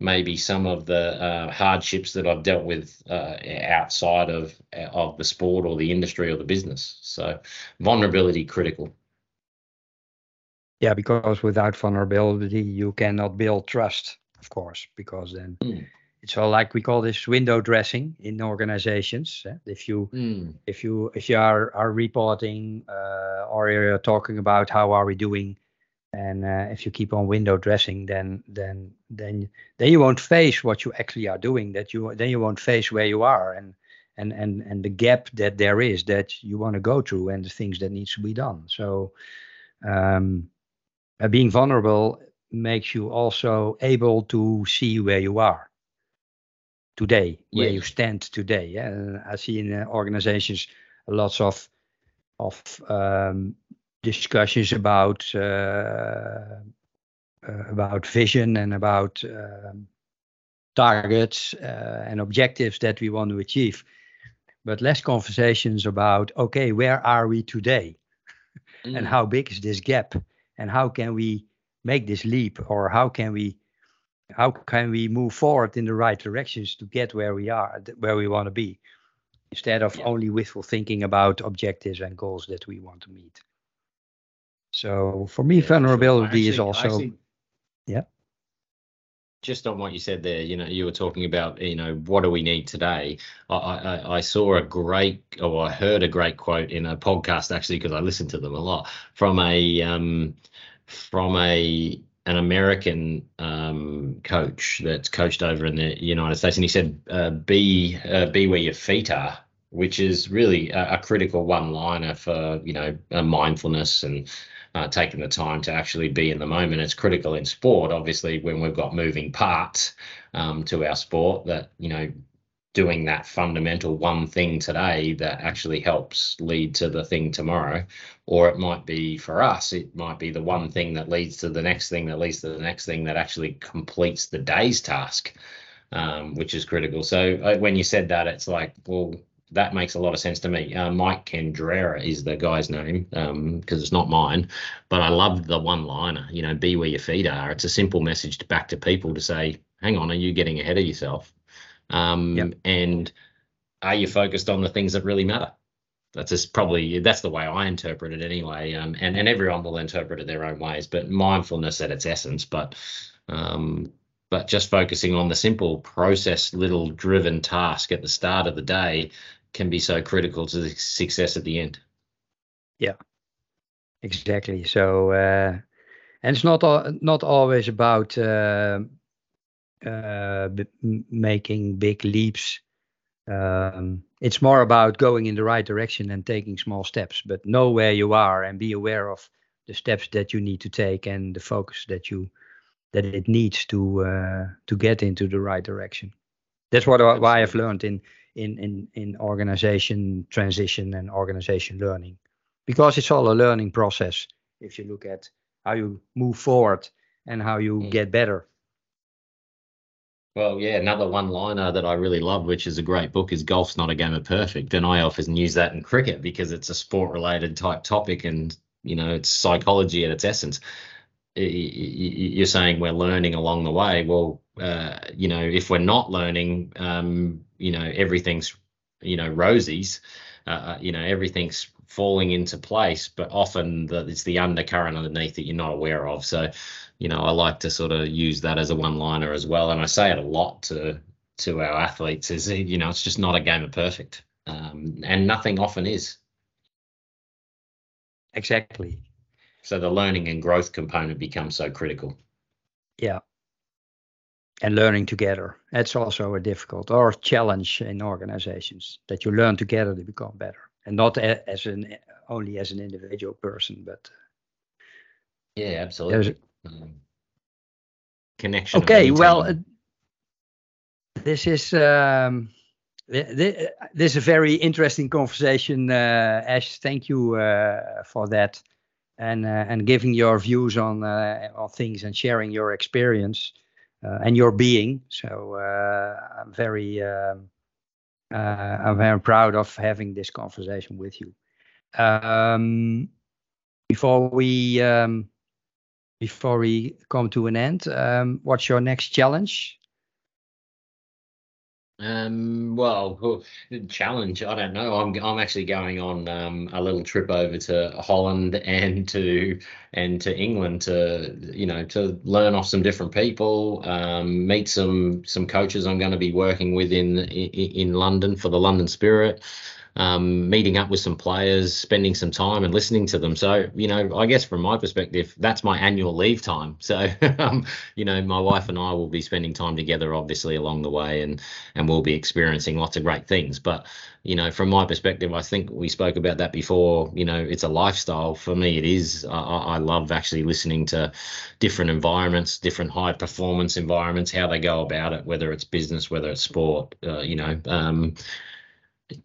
maybe 0.00 0.36
some 0.36 0.66
of 0.66 0.86
the 0.86 1.22
uh, 1.22 1.50
hardships 1.52 2.12
that 2.14 2.26
I've 2.26 2.42
dealt 2.42 2.64
with 2.64 3.02
uh, 3.08 3.36
outside 3.62 4.30
of 4.30 4.54
of 4.72 5.16
the 5.18 5.24
sport 5.24 5.66
or 5.66 5.76
the 5.76 5.92
industry 5.92 6.30
or 6.30 6.36
the 6.36 6.44
business. 6.44 6.98
So 7.02 7.38
vulnerability 7.78 8.44
critical. 8.44 8.92
Yeah, 10.80 10.94
because 10.94 11.42
without 11.42 11.76
vulnerability, 11.76 12.62
you 12.62 12.92
cannot 12.92 13.36
build 13.36 13.66
trust, 13.66 14.16
of 14.40 14.48
course, 14.50 14.86
because 14.96 15.32
then 15.32 15.56
mm. 15.62 15.86
it's 16.22 16.36
all 16.36 16.50
like 16.50 16.74
we 16.74 16.82
call 16.82 17.00
this 17.00 17.28
window 17.28 17.60
dressing 17.60 18.16
in 18.20 18.40
organizations. 18.40 19.44
Eh? 19.46 19.54
If 19.66 19.88
you 19.88 20.08
mm. 20.12 20.54
if 20.66 20.82
you 20.84 21.10
if 21.14 21.28
you 21.28 21.36
are 21.36 21.74
are 21.74 21.92
reporting 21.92 22.84
uh, 22.88 23.46
or 23.50 23.70
you're 23.70 23.98
talking 23.98 24.38
about 24.38 24.70
how 24.70 24.92
are 24.92 25.04
we 25.04 25.14
doing 25.14 25.56
and 26.12 26.44
uh, 26.44 26.66
if 26.70 26.84
you 26.84 26.90
keep 26.90 27.12
on 27.12 27.26
window 27.26 27.56
dressing 27.56 28.06
then 28.06 28.42
then 28.48 28.90
then 29.10 29.48
then 29.78 29.88
you 29.88 30.00
won't 30.00 30.18
face 30.18 30.64
what 30.64 30.84
you 30.84 30.92
actually 30.98 31.28
are 31.28 31.38
doing 31.38 31.72
that 31.72 31.94
you 31.94 32.12
then 32.16 32.28
you 32.28 32.40
won't 32.40 32.58
face 32.58 32.90
where 32.90 33.06
you 33.06 33.22
are 33.22 33.54
and 33.54 33.74
and 34.16 34.32
and 34.32 34.62
and 34.62 34.82
the 34.82 34.88
gap 34.88 35.30
that 35.34 35.56
there 35.56 35.80
is 35.80 36.04
that 36.04 36.42
you 36.42 36.58
want 36.58 36.74
to 36.74 36.80
go 36.80 37.00
through 37.00 37.28
and 37.28 37.44
the 37.44 37.48
things 37.48 37.78
that 37.78 37.92
needs 37.92 38.14
to 38.14 38.20
be 38.20 38.34
done 38.34 38.64
so 38.66 39.12
um, 39.88 40.48
uh, 41.20 41.28
being 41.28 41.50
vulnerable 41.50 42.20
makes 42.52 42.94
you 42.94 43.10
also 43.10 43.76
able 43.80 44.22
to 44.22 44.64
see 44.66 45.00
where 45.00 45.20
you 45.20 45.38
are 45.38 45.70
today 46.96 47.38
where 47.52 47.68
you 47.68 47.80
stand 47.80 48.20
today 48.20 48.66
yeah? 48.66 49.22
i 49.26 49.36
see 49.36 49.58
in 49.58 49.72
uh, 49.72 49.84
organizations 49.86 50.66
lots 51.06 51.40
of 51.40 51.68
of 52.38 52.80
um, 52.88 53.54
discussions 54.02 54.72
about 54.72 55.24
uh, 55.34 56.56
uh, 57.48 57.64
about 57.70 58.06
vision 58.06 58.56
and 58.56 58.74
about 58.74 59.22
um, 59.24 59.86
targets 60.76 61.54
uh, 61.54 62.04
and 62.06 62.20
objectives 62.20 62.78
that 62.78 63.00
we 63.00 63.10
want 63.10 63.30
to 63.30 63.38
achieve, 63.38 63.84
but 64.64 64.80
less 64.80 65.00
conversations 65.00 65.86
about 65.86 66.32
okay, 66.36 66.72
where 66.72 67.04
are 67.06 67.28
we 67.28 67.42
today, 67.42 67.96
mm. 68.84 68.96
and 68.96 69.06
how 69.06 69.26
big 69.26 69.50
is 69.50 69.60
this 69.60 69.80
gap, 69.80 70.14
and 70.58 70.70
how 70.70 70.88
can 70.88 71.14
we 71.14 71.46
make 71.84 72.06
this 72.06 72.24
leap, 72.24 72.58
or 72.68 72.88
how 72.88 73.08
can 73.08 73.32
we 73.32 73.56
how 74.32 74.50
can 74.50 74.90
we 74.90 75.08
move 75.08 75.34
forward 75.34 75.76
in 75.76 75.84
the 75.84 75.94
right 75.94 76.18
directions 76.18 76.76
to 76.76 76.84
get 76.84 77.14
where 77.14 77.34
we 77.34 77.48
are, 77.48 77.82
where 77.98 78.16
we 78.16 78.28
want 78.28 78.46
to 78.46 78.50
be, 78.50 78.78
instead 79.50 79.82
of 79.82 79.96
yeah. 79.96 80.04
only 80.04 80.30
wishful 80.30 80.62
thinking 80.62 81.02
about 81.02 81.40
objectives 81.40 82.00
and 82.00 82.16
goals 82.16 82.46
that 82.46 82.66
we 82.66 82.80
want 82.80 83.02
to 83.02 83.10
meet. 83.10 83.40
So 84.70 85.26
for 85.28 85.42
me, 85.42 85.56
yeah, 85.56 85.66
vulnerability 85.66 86.26
actually, 86.26 86.48
is 86.48 86.58
also, 86.60 86.80
actually, 86.80 87.12
yeah. 87.86 88.02
Just 89.42 89.66
on 89.66 89.78
what 89.78 89.92
you 89.92 89.98
said 89.98 90.22
there, 90.22 90.42
you 90.42 90.56
know, 90.56 90.66
you 90.66 90.84
were 90.84 90.92
talking 90.92 91.24
about, 91.24 91.60
you 91.60 91.74
know, 91.74 91.94
what 91.94 92.22
do 92.22 92.30
we 92.30 92.42
need 92.42 92.68
today? 92.68 93.18
I, 93.48 93.56
I, 93.56 94.16
I 94.16 94.20
saw 94.20 94.56
a 94.56 94.62
great, 94.62 95.24
or 95.42 95.66
I 95.66 95.72
heard 95.72 96.02
a 96.02 96.08
great 96.08 96.36
quote 96.36 96.70
in 96.70 96.86
a 96.86 96.96
podcast 96.96 97.54
actually 97.54 97.78
because 97.78 97.92
I 97.92 98.00
listen 98.00 98.28
to 98.28 98.38
them 98.38 98.54
a 98.54 98.60
lot 98.60 98.88
from 99.14 99.40
a 99.40 99.82
um, 99.82 100.36
from 100.90 101.36
a 101.36 102.00
an 102.26 102.36
American 102.36 103.26
um, 103.38 104.20
coach 104.22 104.82
that's 104.84 105.08
coached 105.08 105.42
over 105.42 105.64
in 105.64 105.74
the 105.76 106.02
United 106.04 106.36
States, 106.36 106.56
and 106.56 106.64
he 106.64 106.68
said, 106.68 107.00
uh, 107.08 107.30
"Be 107.30 107.98
uh, 108.04 108.26
be 108.26 108.46
where 108.46 108.58
your 108.58 108.74
feet 108.74 109.10
are," 109.10 109.38
which 109.70 110.00
is 110.00 110.30
really 110.30 110.70
a, 110.70 110.94
a 110.94 110.98
critical 110.98 111.44
one-liner 111.44 112.14
for 112.14 112.60
you 112.64 112.72
know 112.72 112.96
mindfulness 113.22 114.02
and 114.02 114.28
uh, 114.74 114.88
taking 114.88 115.20
the 115.20 115.28
time 115.28 115.60
to 115.62 115.72
actually 115.72 116.08
be 116.08 116.30
in 116.30 116.38
the 116.38 116.46
moment. 116.46 116.80
It's 116.80 116.94
critical 116.94 117.34
in 117.34 117.44
sport, 117.44 117.92
obviously, 117.92 118.40
when 118.40 118.60
we've 118.60 118.76
got 118.76 118.94
moving 118.94 119.32
parts 119.32 119.94
um, 120.34 120.62
to 120.64 120.86
our 120.86 120.96
sport 120.96 121.46
that, 121.46 121.72
you 121.78 121.88
know, 121.88 122.12
doing 122.72 123.04
that 123.04 123.26
fundamental 123.26 123.96
one 123.96 124.26
thing 124.26 124.58
today 124.58 125.12
that 125.14 125.40
actually 125.40 125.80
helps 125.80 126.36
lead 126.40 126.74
to 126.76 126.88
the 126.88 127.04
thing 127.04 127.32
tomorrow. 127.32 127.84
Or 128.26 128.48
it 128.48 128.58
might 128.58 128.86
be 128.86 129.18
for 129.18 129.42
us, 129.42 129.72
it 129.72 129.94
might 129.94 130.18
be 130.18 130.30
the 130.30 130.42
one 130.42 130.70
thing 130.70 130.94
that 130.94 131.08
leads 131.08 131.36
to 131.38 131.48
the 131.48 131.62
next 131.62 131.88
thing 131.88 132.06
that 132.06 132.18
leads 132.18 132.40
to 132.42 132.50
the 132.50 132.58
next 132.58 132.86
thing 132.86 133.04
that 133.04 133.16
actually 133.16 133.54
completes 133.54 134.26
the 134.26 134.38
day's 134.38 134.80
task. 134.80 135.34
Um, 135.92 136.36
which 136.36 136.54
is 136.54 136.64
critical. 136.64 137.02
So 137.02 137.34
uh, 137.42 137.58
when 137.58 137.74
you 137.74 137.82
said 137.82 138.06
that, 138.10 138.28
it's 138.28 138.46
like, 138.46 138.74
well, 138.86 139.12
that 139.50 139.74
makes 139.74 139.94
a 139.94 139.98
lot 139.98 140.14
of 140.14 140.20
sense 140.20 140.38
to 140.38 140.48
me. 140.48 140.72
Uh, 140.72 140.92
Mike 140.92 141.26
Candrea 141.26 142.00
is 142.04 142.22
the 142.22 142.36
guy's 142.36 142.70
name 142.70 143.08
because 143.10 143.28
um, 143.28 143.62
it's 143.68 143.90
not 143.90 144.08
mine, 144.08 144.48
but 144.88 145.00
I 145.00 145.08
love 145.08 145.48
the 145.48 145.58
one 145.58 145.84
liner, 145.84 146.28
you 146.30 146.42
know, 146.42 146.54
be 146.54 146.76
where 146.76 146.88
your 146.88 147.00
feet 147.00 147.26
are. 147.26 147.50
It's 147.50 147.64
a 147.64 147.68
simple 147.68 148.00
message 148.00 148.38
to 148.38 148.46
back 148.46 148.68
to 148.68 148.76
people 148.76 149.12
to 149.14 149.20
say, 149.20 149.60
hang 149.82 149.96
on, 149.96 150.10
are 150.10 150.14
you 150.14 150.32
getting 150.32 150.60
ahead 150.60 150.78
of 150.78 150.84
yourself? 150.84 151.32
Um, 151.90 152.36
yep. 152.36 152.54
And 152.64 153.10
are 153.82 153.94
you 153.94 154.06
focused 154.06 154.48
on 154.48 154.60
the 154.60 154.68
things 154.68 154.94
that 154.94 155.04
really 155.04 155.24
matter? 155.24 155.52
That's 156.12 156.30
just 156.30 156.52
probably 156.52 156.98
that's 156.98 157.20
the 157.20 157.30
way 157.30 157.44
I 157.44 157.66
interpret 157.66 158.12
it 158.12 158.22
anyway. 158.22 158.74
Um, 158.74 158.96
and 159.00 159.16
and 159.16 159.28
everyone 159.28 159.62
will 159.62 159.78
interpret 159.78 160.20
it 160.20 160.26
their 160.26 160.44
own 160.44 160.58
ways, 160.58 160.86
but 160.86 161.08
mindfulness 161.08 161.80
at 161.80 161.92
its 161.92 162.06
essence. 162.06 162.44
But 162.44 162.74
um, 163.28 163.92
but 164.28 164.48
just 164.48 164.70
focusing 164.70 165.14
on 165.14 165.28
the 165.28 165.34
simple 165.34 165.78
process 165.78 166.52
little 166.54 166.90
driven 166.90 167.42
task 167.42 167.92
at 167.92 168.02
the 168.02 168.08
start 168.08 168.46
of 168.46 168.56
the 168.56 168.62
day 168.62 169.10
can 169.52 169.70
be 169.70 169.78
so 169.78 170.02
critical 170.02 170.46
to 170.46 170.60
the 170.60 170.70
success 170.70 171.36
at 171.36 171.44
the 171.44 171.60
end. 171.60 171.78
Yeah, 172.78 172.94
exactly. 174.02 174.64
So, 174.64 175.10
uh, 175.12 175.58
and 176.22 176.36
it's 176.36 176.44
not 176.44 176.62
not 177.02 177.22
always 177.22 177.68
about 177.68 178.18
uh, 178.18 178.80
making 180.82 181.76
big 181.76 182.04
leaps. 182.04 182.60
Um, 183.28 184.04
it's 184.20 184.42
more 184.42 184.60
about 184.60 184.98
going 184.98 185.26
in 185.26 185.34
the 185.34 185.44
right 185.44 185.64
direction 185.64 186.10
and 186.10 186.26
taking 186.26 186.58
small 186.58 186.84
steps. 186.84 187.22
But 187.22 187.46
know 187.46 187.70
where 187.70 187.92
you 187.92 188.12
are 188.12 188.42
and 188.42 188.58
be 188.58 188.72
aware 188.72 189.08
of 189.08 189.28
the 189.66 189.74
steps 189.74 190.08
that 190.08 190.32
you 190.32 190.40
need 190.40 190.60
to 190.62 190.68
take 190.68 191.06
and 191.06 191.34
the 191.34 191.40
focus 191.40 191.86
that 191.88 192.10
you 192.10 192.30
that 192.92 193.04
it 193.04 193.28
needs 193.28 193.66
to 193.66 194.04
uh, 194.04 194.46
to 194.66 194.76
get 194.76 195.02
into 195.02 195.28
the 195.28 195.40
right 195.40 195.62
direction. 195.62 196.12
That's 196.70 196.86
what 196.86 197.00
I, 197.00 197.18
why 197.18 197.42
I've 197.42 197.54
learned 197.54 197.84
in 197.84 198.00
in 198.34 198.58
in 198.58 198.88
in 198.94 199.16
organization 199.16 200.26
transition 200.30 200.94
and 200.94 201.10
organization 201.10 201.78
learning 201.78 202.18
because 202.66 202.98
it's 202.98 203.10
all 203.10 203.30
a 203.30 203.34
learning 203.34 203.72
process 203.72 204.26
if 204.60 204.78
you 204.78 204.84
look 204.84 205.04
at 205.04 205.30
how 205.64 205.72
you 205.72 206.00
move 206.14 206.38
forward 206.38 206.88
and 207.26 207.42
how 207.42 207.58
you 207.58 207.80
mm. 207.80 207.90
get 207.90 208.10
better 208.10 208.46
well, 210.34 210.60
yeah, 210.60 210.76
another 210.76 211.08
one 211.08 211.28
liner 211.28 211.72
that 211.72 211.84
I 211.84 211.94
really 211.94 212.20
love, 212.20 212.44
which 212.44 212.66
is 212.66 212.78
a 212.78 212.82
great 212.82 213.12
book, 213.12 213.32
is 213.32 213.42
Golf's 213.42 213.76
Not 213.76 213.90
a 213.90 213.94
Game 213.94 214.14
of 214.14 214.24
Perfect. 214.24 214.74
And 214.74 214.86
I 214.86 215.00
often 215.02 215.36
use 215.36 215.54
that 215.54 215.72
in 215.72 215.82
cricket 215.82 216.22
because 216.22 216.52
it's 216.52 216.70
a 216.70 216.74
sport 216.74 217.12
related 217.12 217.56
type 217.56 217.82
topic 217.82 218.24
and, 218.24 218.56
you 218.82 218.96
know, 218.96 219.14
it's 219.14 219.28
psychology 219.28 220.04
at 220.04 220.10
its 220.10 220.24
essence. 220.24 220.60
You're 221.36 222.46
saying 222.46 222.80
we're 222.80 222.92
learning 222.92 223.34
along 223.34 223.64
the 223.64 223.70
way. 223.70 224.04
Well, 224.04 224.42
uh, 224.60 224.98
you 225.14 225.28
know, 225.28 225.42
if 225.42 225.70
we're 225.70 225.78
not 225.78 226.10
learning, 226.10 226.72
um, 226.76 227.44
you 227.60 227.70
know 227.70 227.92
everything's 227.94 228.56
you 229.02 229.16
know 229.16 229.30
rosies 229.30 230.00
uh, 230.46 230.50
uh, 230.50 230.78
you 230.80 230.90
know 230.90 231.04
everything's 231.04 231.68
falling 231.86 232.32
into 232.32 232.56
place 232.56 233.08
but 233.08 233.28
often 233.30 233.88
it's 233.90 234.22
the 234.22 234.38
undercurrent 234.38 234.96
underneath 234.96 235.34
that 235.34 235.44
you're 235.44 235.56
not 235.56 235.72
aware 235.72 236.08
of 236.08 236.24
so 236.24 236.50
you 237.00 237.08
know 237.08 237.22
i 237.22 237.30
like 237.30 237.58
to 237.58 237.70
sort 237.70 237.90
of 237.90 238.06
use 238.06 238.40
that 238.40 238.58
as 238.58 238.70
a 238.70 238.76
one 238.76 238.96
liner 238.96 239.32
as 239.32 239.46
well 239.46 239.72
and 239.72 239.80
i 239.80 239.86
say 239.86 240.10
it 240.10 240.18
a 240.18 240.22
lot 240.22 240.62
to 240.62 241.00
to 241.36 241.60
our 241.60 241.80
athletes 241.80 242.30
is 242.30 242.48
you 242.48 242.78
know 242.78 242.88
it's 242.88 243.02
just 243.02 243.18
not 243.18 243.34
a 243.34 243.40
game 243.40 243.64
of 243.64 243.72
perfect 243.72 244.22
um, 244.46 245.00
and 245.04 245.26
nothing 245.26 245.58
often 245.58 245.86
is 245.86 246.18
exactly 248.34 248.98
so 249.62 249.78
the 249.78 249.90
learning 249.90 250.28
and 250.28 250.42
growth 250.42 250.70
component 250.72 251.18
becomes 251.18 251.56
so 251.56 251.68
critical 251.70 252.16
yeah 252.98 253.18
and 254.62 254.74
learning 254.74 255.06
together. 255.06 255.56
That's 255.72 255.96
also 255.96 256.34
a 256.34 256.40
difficult 256.40 256.90
or 256.90 257.12
challenge 257.12 257.80
in 257.80 258.02
organizations 258.02 258.98
that 259.08 259.24
you 259.24 259.32
learn 259.32 259.56
together 259.56 259.94
to 259.94 260.02
become 260.02 260.32
better, 260.36 260.70
and 260.86 260.96
not 260.96 261.18
as 261.18 261.66
an 261.66 261.96
only 262.28 262.58
as 262.58 262.70
an 262.70 262.80
individual 262.80 263.34
person, 263.34 263.82
but 263.84 264.10
yeah, 265.56 265.82
absolutely. 265.82 266.36
Um, 266.64 267.00
connection. 268.38 268.82
Okay, 268.82 269.10
well, 269.10 269.42
uh, 269.42 269.54
this 271.24 271.46
is 271.46 271.72
um, 271.72 272.50
this, 273.08 273.70
this 273.94 274.12
is 274.12 274.16
a 274.16 274.20
very 274.20 274.54
interesting 274.54 275.08
conversation, 275.08 275.90
uh, 275.90 276.44
Ash. 276.46 276.78
Thank 276.78 277.08
you 277.08 277.36
uh, 277.36 278.02
for 278.04 278.28
that, 278.28 278.62
and 279.18 279.44
uh, 279.44 279.66
and 279.68 279.86
giving 279.86 280.14
your 280.14 280.38
views 280.38 280.76
on 280.76 281.02
uh, 281.02 281.48
on 281.54 281.68
things 281.70 282.04
and 282.04 282.16
sharing 282.16 282.50
your 282.50 282.72
experience 282.72 283.52
uh, 284.04 284.18
and 284.24 284.36
your 284.36 284.52
being. 284.52 285.02
So 285.08 285.54
uh, 285.54 286.40
I'm 286.40 286.52
very 286.52 287.02
um, 287.02 287.48
uh, 288.32 288.36
I'm 288.84 288.98
very 288.98 289.20
proud 289.20 289.54
of 289.54 289.74
having 289.76 290.14
this 290.14 290.30
conversation 290.30 290.96
with 290.96 291.20
you. 291.20 291.34
Um, 291.98 293.08
before 293.88 294.28
we 294.28 294.80
um, 294.80 295.28
before 296.20 296.58
we 296.58 296.96
come 297.08 297.30
to 297.30 297.46
an 297.48 297.56
end, 297.56 297.88
um, 297.88 298.40
what's 298.44 298.68
your 298.68 298.80
next 298.80 299.08
challenge? 299.08 299.80
Um, 301.98 302.76
well, 302.76 303.42
challenge. 303.88 304.42
I 304.42 304.54
don't 304.54 304.72
know. 304.72 304.94
I'm 304.94 305.14
I'm 305.22 305.38
actually 305.38 305.66
going 305.66 306.00
on 306.00 306.28
um, 306.28 306.70
a 306.72 306.80
little 306.80 307.02
trip 307.02 307.30
over 307.30 307.58
to 307.58 307.90
Holland 307.98 308.54
and 308.54 309.08
to 309.10 309.58
and 309.92 310.20
to 310.20 310.34
England 310.36 310.82
to 310.82 311.36
you 311.52 311.66
know 311.66 311.84
to 311.86 312.18
learn 312.24 312.54
off 312.54 312.66
some 312.66 312.82
different 312.82 313.12
people, 313.12 313.82
um, 313.86 314.46
meet 314.46 314.68
some 314.68 315.24
some 315.26 315.46
coaches 315.46 315.86
I'm 315.86 315.98
going 315.98 316.12
to 316.12 316.16
be 316.16 316.32
working 316.32 316.74
with 316.74 316.92
in, 316.92 317.18
in 317.18 317.70
in 317.88 317.92
London 317.92 318.34
for 318.36 318.48
the 318.48 318.60
London 318.60 318.88
Spirit 318.88 319.42
um, 319.96 320.48
meeting 320.48 320.78
up 320.78 320.88
with 320.88 321.00
some 321.00 321.16
players, 321.16 321.74
spending 321.76 322.14
some 322.14 322.30
time 322.30 322.64
and 322.64 322.72
listening 322.72 323.06
to 323.06 323.18
them. 323.18 323.34
So, 323.34 323.68
you 323.74 323.88
know, 323.88 324.16
I 324.16 324.26
guess 324.26 324.44
from 324.44 324.62
my 324.62 324.76
perspective, 324.76 325.34
that's 325.38 325.64
my 325.64 325.78
annual 325.78 326.14
leave 326.14 326.42
time. 326.42 326.76
So, 326.78 327.08
um, 327.38 327.66
you 327.96 328.04
know, 328.04 328.22
my 328.22 328.38
wife 328.38 328.68
and 328.68 328.78
I 328.78 328.92
will 328.92 329.08
be 329.08 329.20
spending 329.20 329.52
time 329.52 329.76
together, 329.76 330.14
obviously, 330.14 330.54
along 330.56 330.82
the 330.82 330.90
way, 330.90 331.22
and 331.22 331.40
and 331.74 331.88
we'll 331.88 332.02
be 332.02 332.14
experiencing 332.14 332.78
lots 332.78 332.96
of 332.96 333.02
great 333.02 333.26
things. 333.26 333.58
But, 333.58 333.86
you 334.22 334.36
know, 334.36 334.50
from 334.50 334.68
my 334.70 334.84
perspective, 334.84 335.32
I 335.32 335.42
think 335.42 335.70
we 335.70 335.88
spoke 335.88 336.16
about 336.16 336.38
that 336.38 336.52
before. 336.52 337.10
You 337.14 337.24
know, 337.24 337.38
it's 337.40 337.64
a 337.64 337.68
lifestyle 337.68 338.34
for 338.34 338.54
me. 338.54 338.78
It 338.78 338.84
is. 338.84 339.24
I, 339.24 339.38
I 339.38 339.78
love 339.78 340.12
actually 340.12 340.44
listening 340.44 340.86
to 340.86 341.10
different 341.58 341.90
environments, 341.90 342.58
different 342.58 342.92
high 342.92 343.12
performance 343.12 343.76
environments, 343.76 344.30
how 344.30 344.46
they 344.46 344.60
go 344.60 344.82
about 344.82 345.12
it, 345.12 345.26
whether 345.26 345.50
it's 345.52 345.64
business, 345.64 346.10
whether 346.10 346.30
it's 346.30 346.42
sport. 346.42 346.94
Uh, 347.04 347.20
you 347.20 347.34
know. 347.34 347.60
Um, 347.66 348.14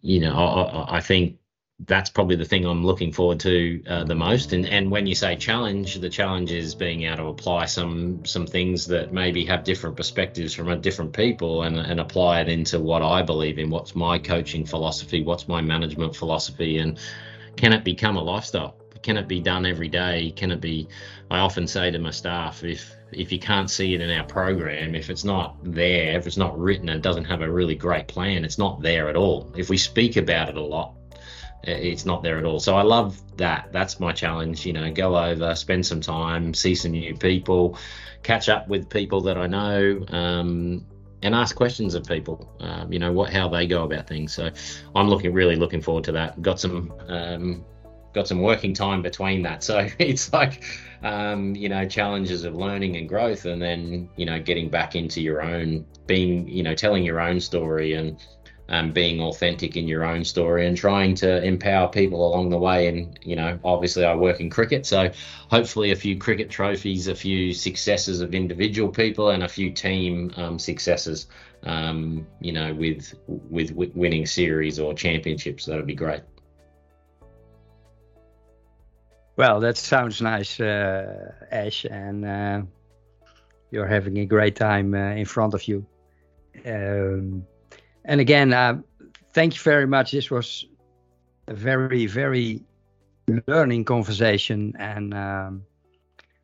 you 0.00 0.20
know, 0.20 0.34
I, 0.34 0.96
I, 0.96 1.00
think 1.00 1.38
that's 1.80 2.10
probably 2.10 2.36
the 2.36 2.44
thing 2.44 2.64
I'm 2.64 2.84
looking 2.84 3.12
forward 3.12 3.40
to 3.40 3.82
uh, 3.86 4.04
the 4.04 4.14
most. 4.14 4.52
And 4.52 4.66
and 4.66 4.90
when 4.90 5.06
you 5.06 5.14
say 5.14 5.36
challenge, 5.36 5.96
the 5.96 6.08
challenge 6.08 6.50
is 6.52 6.74
being 6.74 7.02
able 7.02 7.16
to 7.16 7.26
apply 7.26 7.66
some 7.66 8.24
some 8.24 8.46
things 8.46 8.86
that 8.86 9.12
maybe 9.12 9.44
have 9.44 9.64
different 9.64 9.96
perspectives 9.96 10.54
from 10.54 10.80
different 10.80 11.12
people 11.12 11.62
and 11.62 11.78
and 11.78 12.00
apply 12.00 12.40
it 12.40 12.48
into 12.48 12.80
what 12.80 13.02
I 13.02 13.22
believe 13.22 13.58
in. 13.58 13.70
What's 13.70 13.94
my 13.94 14.18
coaching 14.18 14.64
philosophy? 14.64 15.22
What's 15.22 15.48
my 15.48 15.60
management 15.60 16.16
philosophy? 16.16 16.78
And 16.78 16.98
can 17.56 17.72
it 17.72 17.84
become 17.84 18.16
a 18.16 18.22
lifestyle? 18.22 18.76
Can 19.02 19.16
it 19.16 19.28
be 19.28 19.40
done 19.40 19.66
every 19.66 19.88
day? 19.88 20.32
Can 20.34 20.50
it 20.50 20.60
be? 20.60 20.88
I 21.30 21.38
often 21.38 21.66
say 21.66 21.90
to 21.90 21.98
my 21.98 22.10
staff, 22.10 22.64
if 22.64 22.95
if 23.12 23.30
you 23.32 23.38
can't 23.38 23.70
see 23.70 23.94
it 23.94 24.00
in 24.00 24.10
our 24.10 24.24
program, 24.24 24.94
if 24.94 25.10
it's 25.10 25.24
not 25.24 25.56
there, 25.62 26.18
if 26.18 26.26
it's 26.26 26.36
not 26.36 26.58
written, 26.58 26.88
it 26.88 27.02
doesn't 27.02 27.24
have 27.24 27.40
a 27.40 27.50
really 27.50 27.74
great 27.74 28.08
plan, 28.08 28.44
it's 28.44 28.58
not 28.58 28.82
there 28.82 29.08
at 29.08 29.16
all. 29.16 29.52
If 29.56 29.70
we 29.70 29.78
speak 29.78 30.16
about 30.16 30.48
it 30.48 30.56
a 30.56 30.62
lot, 30.62 30.94
it's 31.62 32.04
not 32.04 32.22
there 32.22 32.38
at 32.38 32.44
all. 32.44 32.60
So 32.60 32.76
I 32.76 32.82
love 32.82 33.20
that. 33.36 33.68
That's 33.72 33.98
my 33.98 34.12
challenge. 34.12 34.64
You 34.66 34.72
know, 34.72 34.90
go 34.92 35.16
over, 35.16 35.54
spend 35.54 35.84
some 35.84 36.00
time, 36.00 36.54
see 36.54 36.74
some 36.74 36.92
new 36.92 37.16
people, 37.16 37.78
catch 38.22 38.48
up 38.48 38.68
with 38.68 38.88
people 38.88 39.20
that 39.22 39.36
I 39.36 39.46
know, 39.46 40.04
um, 40.08 40.86
and 41.22 41.34
ask 41.34 41.56
questions 41.56 41.94
of 41.94 42.04
people. 42.04 42.54
Um, 42.60 42.92
you 42.92 42.98
know 42.98 43.12
what, 43.12 43.32
how 43.32 43.48
they 43.48 43.66
go 43.66 43.84
about 43.84 44.06
things. 44.06 44.32
So 44.34 44.50
I'm 44.94 45.08
looking 45.08 45.32
really 45.32 45.56
looking 45.56 45.80
forward 45.80 46.04
to 46.04 46.12
that. 46.12 46.40
Got 46.42 46.60
some 46.60 46.92
um, 47.08 47.64
got 48.16 48.26
some 48.26 48.40
working 48.40 48.74
time 48.74 49.02
between 49.02 49.42
that. 49.42 49.62
So 49.62 49.88
it's 50.00 50.32
like, 50.32 50.64
um, 51.04 51.54
you 51.54 51.68
know, 51.68 51.86
challenges 51.86 52.44
of 52.44 52.56
learning 52.56 52.96
and 52.96 53.08
growth, 53.08 53.44
and 53.44 53.62
then 53.62 54.08
you 54.16 54.26
know, 54.26 54.40
getting 54.40 54.68
back 54.68 54.96
into 54.96 55.20
your 55.20 55.40
own, 55.42 55.86
being, 56.06 56.48
you 56.48 56.64
know, 56.64 56.74
telling 56.74 57.04
your 57.04 57.20
own 57.20 57.38
story 57.38 57.92
and 57.92 58.18
um, 58.68 58.90
being 58.90 59.20
authentic 59.20 59.76
in 59.76 59.86
your 59.86 60.04
own 60.04 60.24
story 60.24 60.66
and 60.66 60.76
trying 60.76 61.14
to 61.14 61.44
empower 61.44 61.86
people 61.86 62.26
along 62.26 62.50
the 62.50 62.58
way. 62.58 62.88
And 62.88 63.16
you 63.22 63.36
know, 63.36 63.60
obviously, 63.62 64.04
I 64.04 64.14
work 64.16 64.40
in 64.40 64.50
cricket, 64.50 64.86
so 64.86 65.12
hopefully, 65.50 65.92
a 65.92 65.96
few 65.96 66.18
cricket 66.18 66.50
trophies, 66.50 67.06
a 67.06 67.14
few 67.14 67.52
successes 67.52 68.20
of 68.20 68.34
individual 68.34 68.88
people, 68.88 69.30
and 69.30 69.44
a 69.44 69.48
few 69.48 69.70
team 69.70 70.32
um, 70.36 70.58
successes. 70.58 71.28
Um, 71.62 72.26
you 72.40 72.52
know, 72.52 72.72
with 72.74 73.14
with 73.26 73.72
winning 73.72 74.26
series 74.26 74.78
or 74.78 74.94
championships, 74.94 75.66
that 75.66 75.76
would 75.76 75.86
be 75.86 75.94
great. 75.94 76.22
Well, 79.36 79.60
that 79.60 79.76
sounds 79.76 80.22
nice, 80.22 80.58
uh, 80.58 81.32
Ash, 81.52 81.84
and 81.84 82.24
uh, 82.24 82.62
you're 83.70 83.86
having 83.86 84.18
a 84.18 84.24
great 84.24 84.56
time 84.56 84.94
uh, 84.94 85.14
in 85.14 85.26
front 85.26 85.52
of 85.52 85.68
you. 85.68 85.86
Um, 86.64 87.46
and 88.06 88.20
again, 88.20 88.54
uh, 88.54 88.80
thank 89.34 89.54
you 89.54 89.60
very 89.60 89.86
much. 89.86 90.12
This 90.12 90.30
was 90.30 90.64
a 91.48 91.54
very, 91.54 92.06
very 92.06 92.62
learning 93.46 93.84
conversation, 93.84 94.72
and 94.78 95.12
um, 95.12 95.64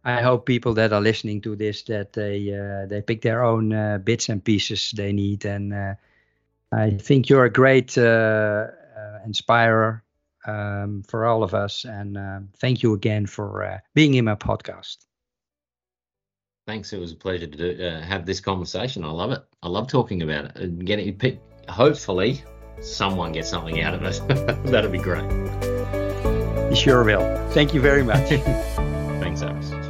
I 0.04 0.20
hope 0.20 0.44
people 0.44 0.74
that 0.74 0.92
are 0.92 1.00
listening 1.00 1.40
to 1.42 1.56
this 1.56 1.84
that 1.84 2.12
they 2.12 2.52
uh, 2.52 2.86
they 2.88 3.00
pick 3.00 3.22
their 3.22 3.42
own 3.42 3.72
uh, 3.72 3.98
bits 4.04 4.28
and 4.28 4.44
pieces 4.44 4.92
they 4.94 5.12
need. 5.14 5.46
And 5.46 5.96
I 6.72 6.90
think 6.90 7.30
you're 7.30 7.46
a 7.46 7.50
great 7.50 7.96
inspirer 9.24 10.02
um, 10.46 11.02
for 11.08 11.26
all 11.26 11.42
of 11.42 11.54
us. 11.54 11.84
And 11.84 12.16
um, 12.16 12.48
thank 12.58 12.82
you 12.82 12.94
again 12.94 13.26
for 13.26 13.64
uh, 13.64 13.78
being 13.94 14.14
in 14.14 14.24
my 14.24 14.34
podcast. 14.34 14.98
Thanks. 16.66 16.92
It 16.92 17.00
was 17.00 17.12
a 17.12 17.16
pleasure 17.16 17.46
to 17.46 17.74
do, 17.74 17.84
uh, 17.84 18.00
have 18.02 18.24
this 18.24 18.40
conversation. 18.40 19.04
I 19.04 19.10
love 19.10 19.32
it. 19.32 19.42
I 19.62 19.68
love 19.68 19.88
talking 19.88 20.22
about 20.22 20.44
it 20.44 20.56
and 20.56 20.86
getting 20.86 21.40
hopefully 21.68 22.42
someone 22.80 23.32
gets 23.32 23.48
something 23.50 23.80
out 23.80 23.94
of 23.94 24.02
it. 24.02 24.64
That'd 24.70 24.92
be 24.92 24.98
great. 24.98 25.30
You 26.70 26.76
sure 26.76 27.04
will. 27.04 27.50
Thank 27.50 27.74
you 27.74 27.80
very 27.80 28.02
much. 28.02 28.28
Thanks, 28.28 29.42
Aris. 29.42 29.81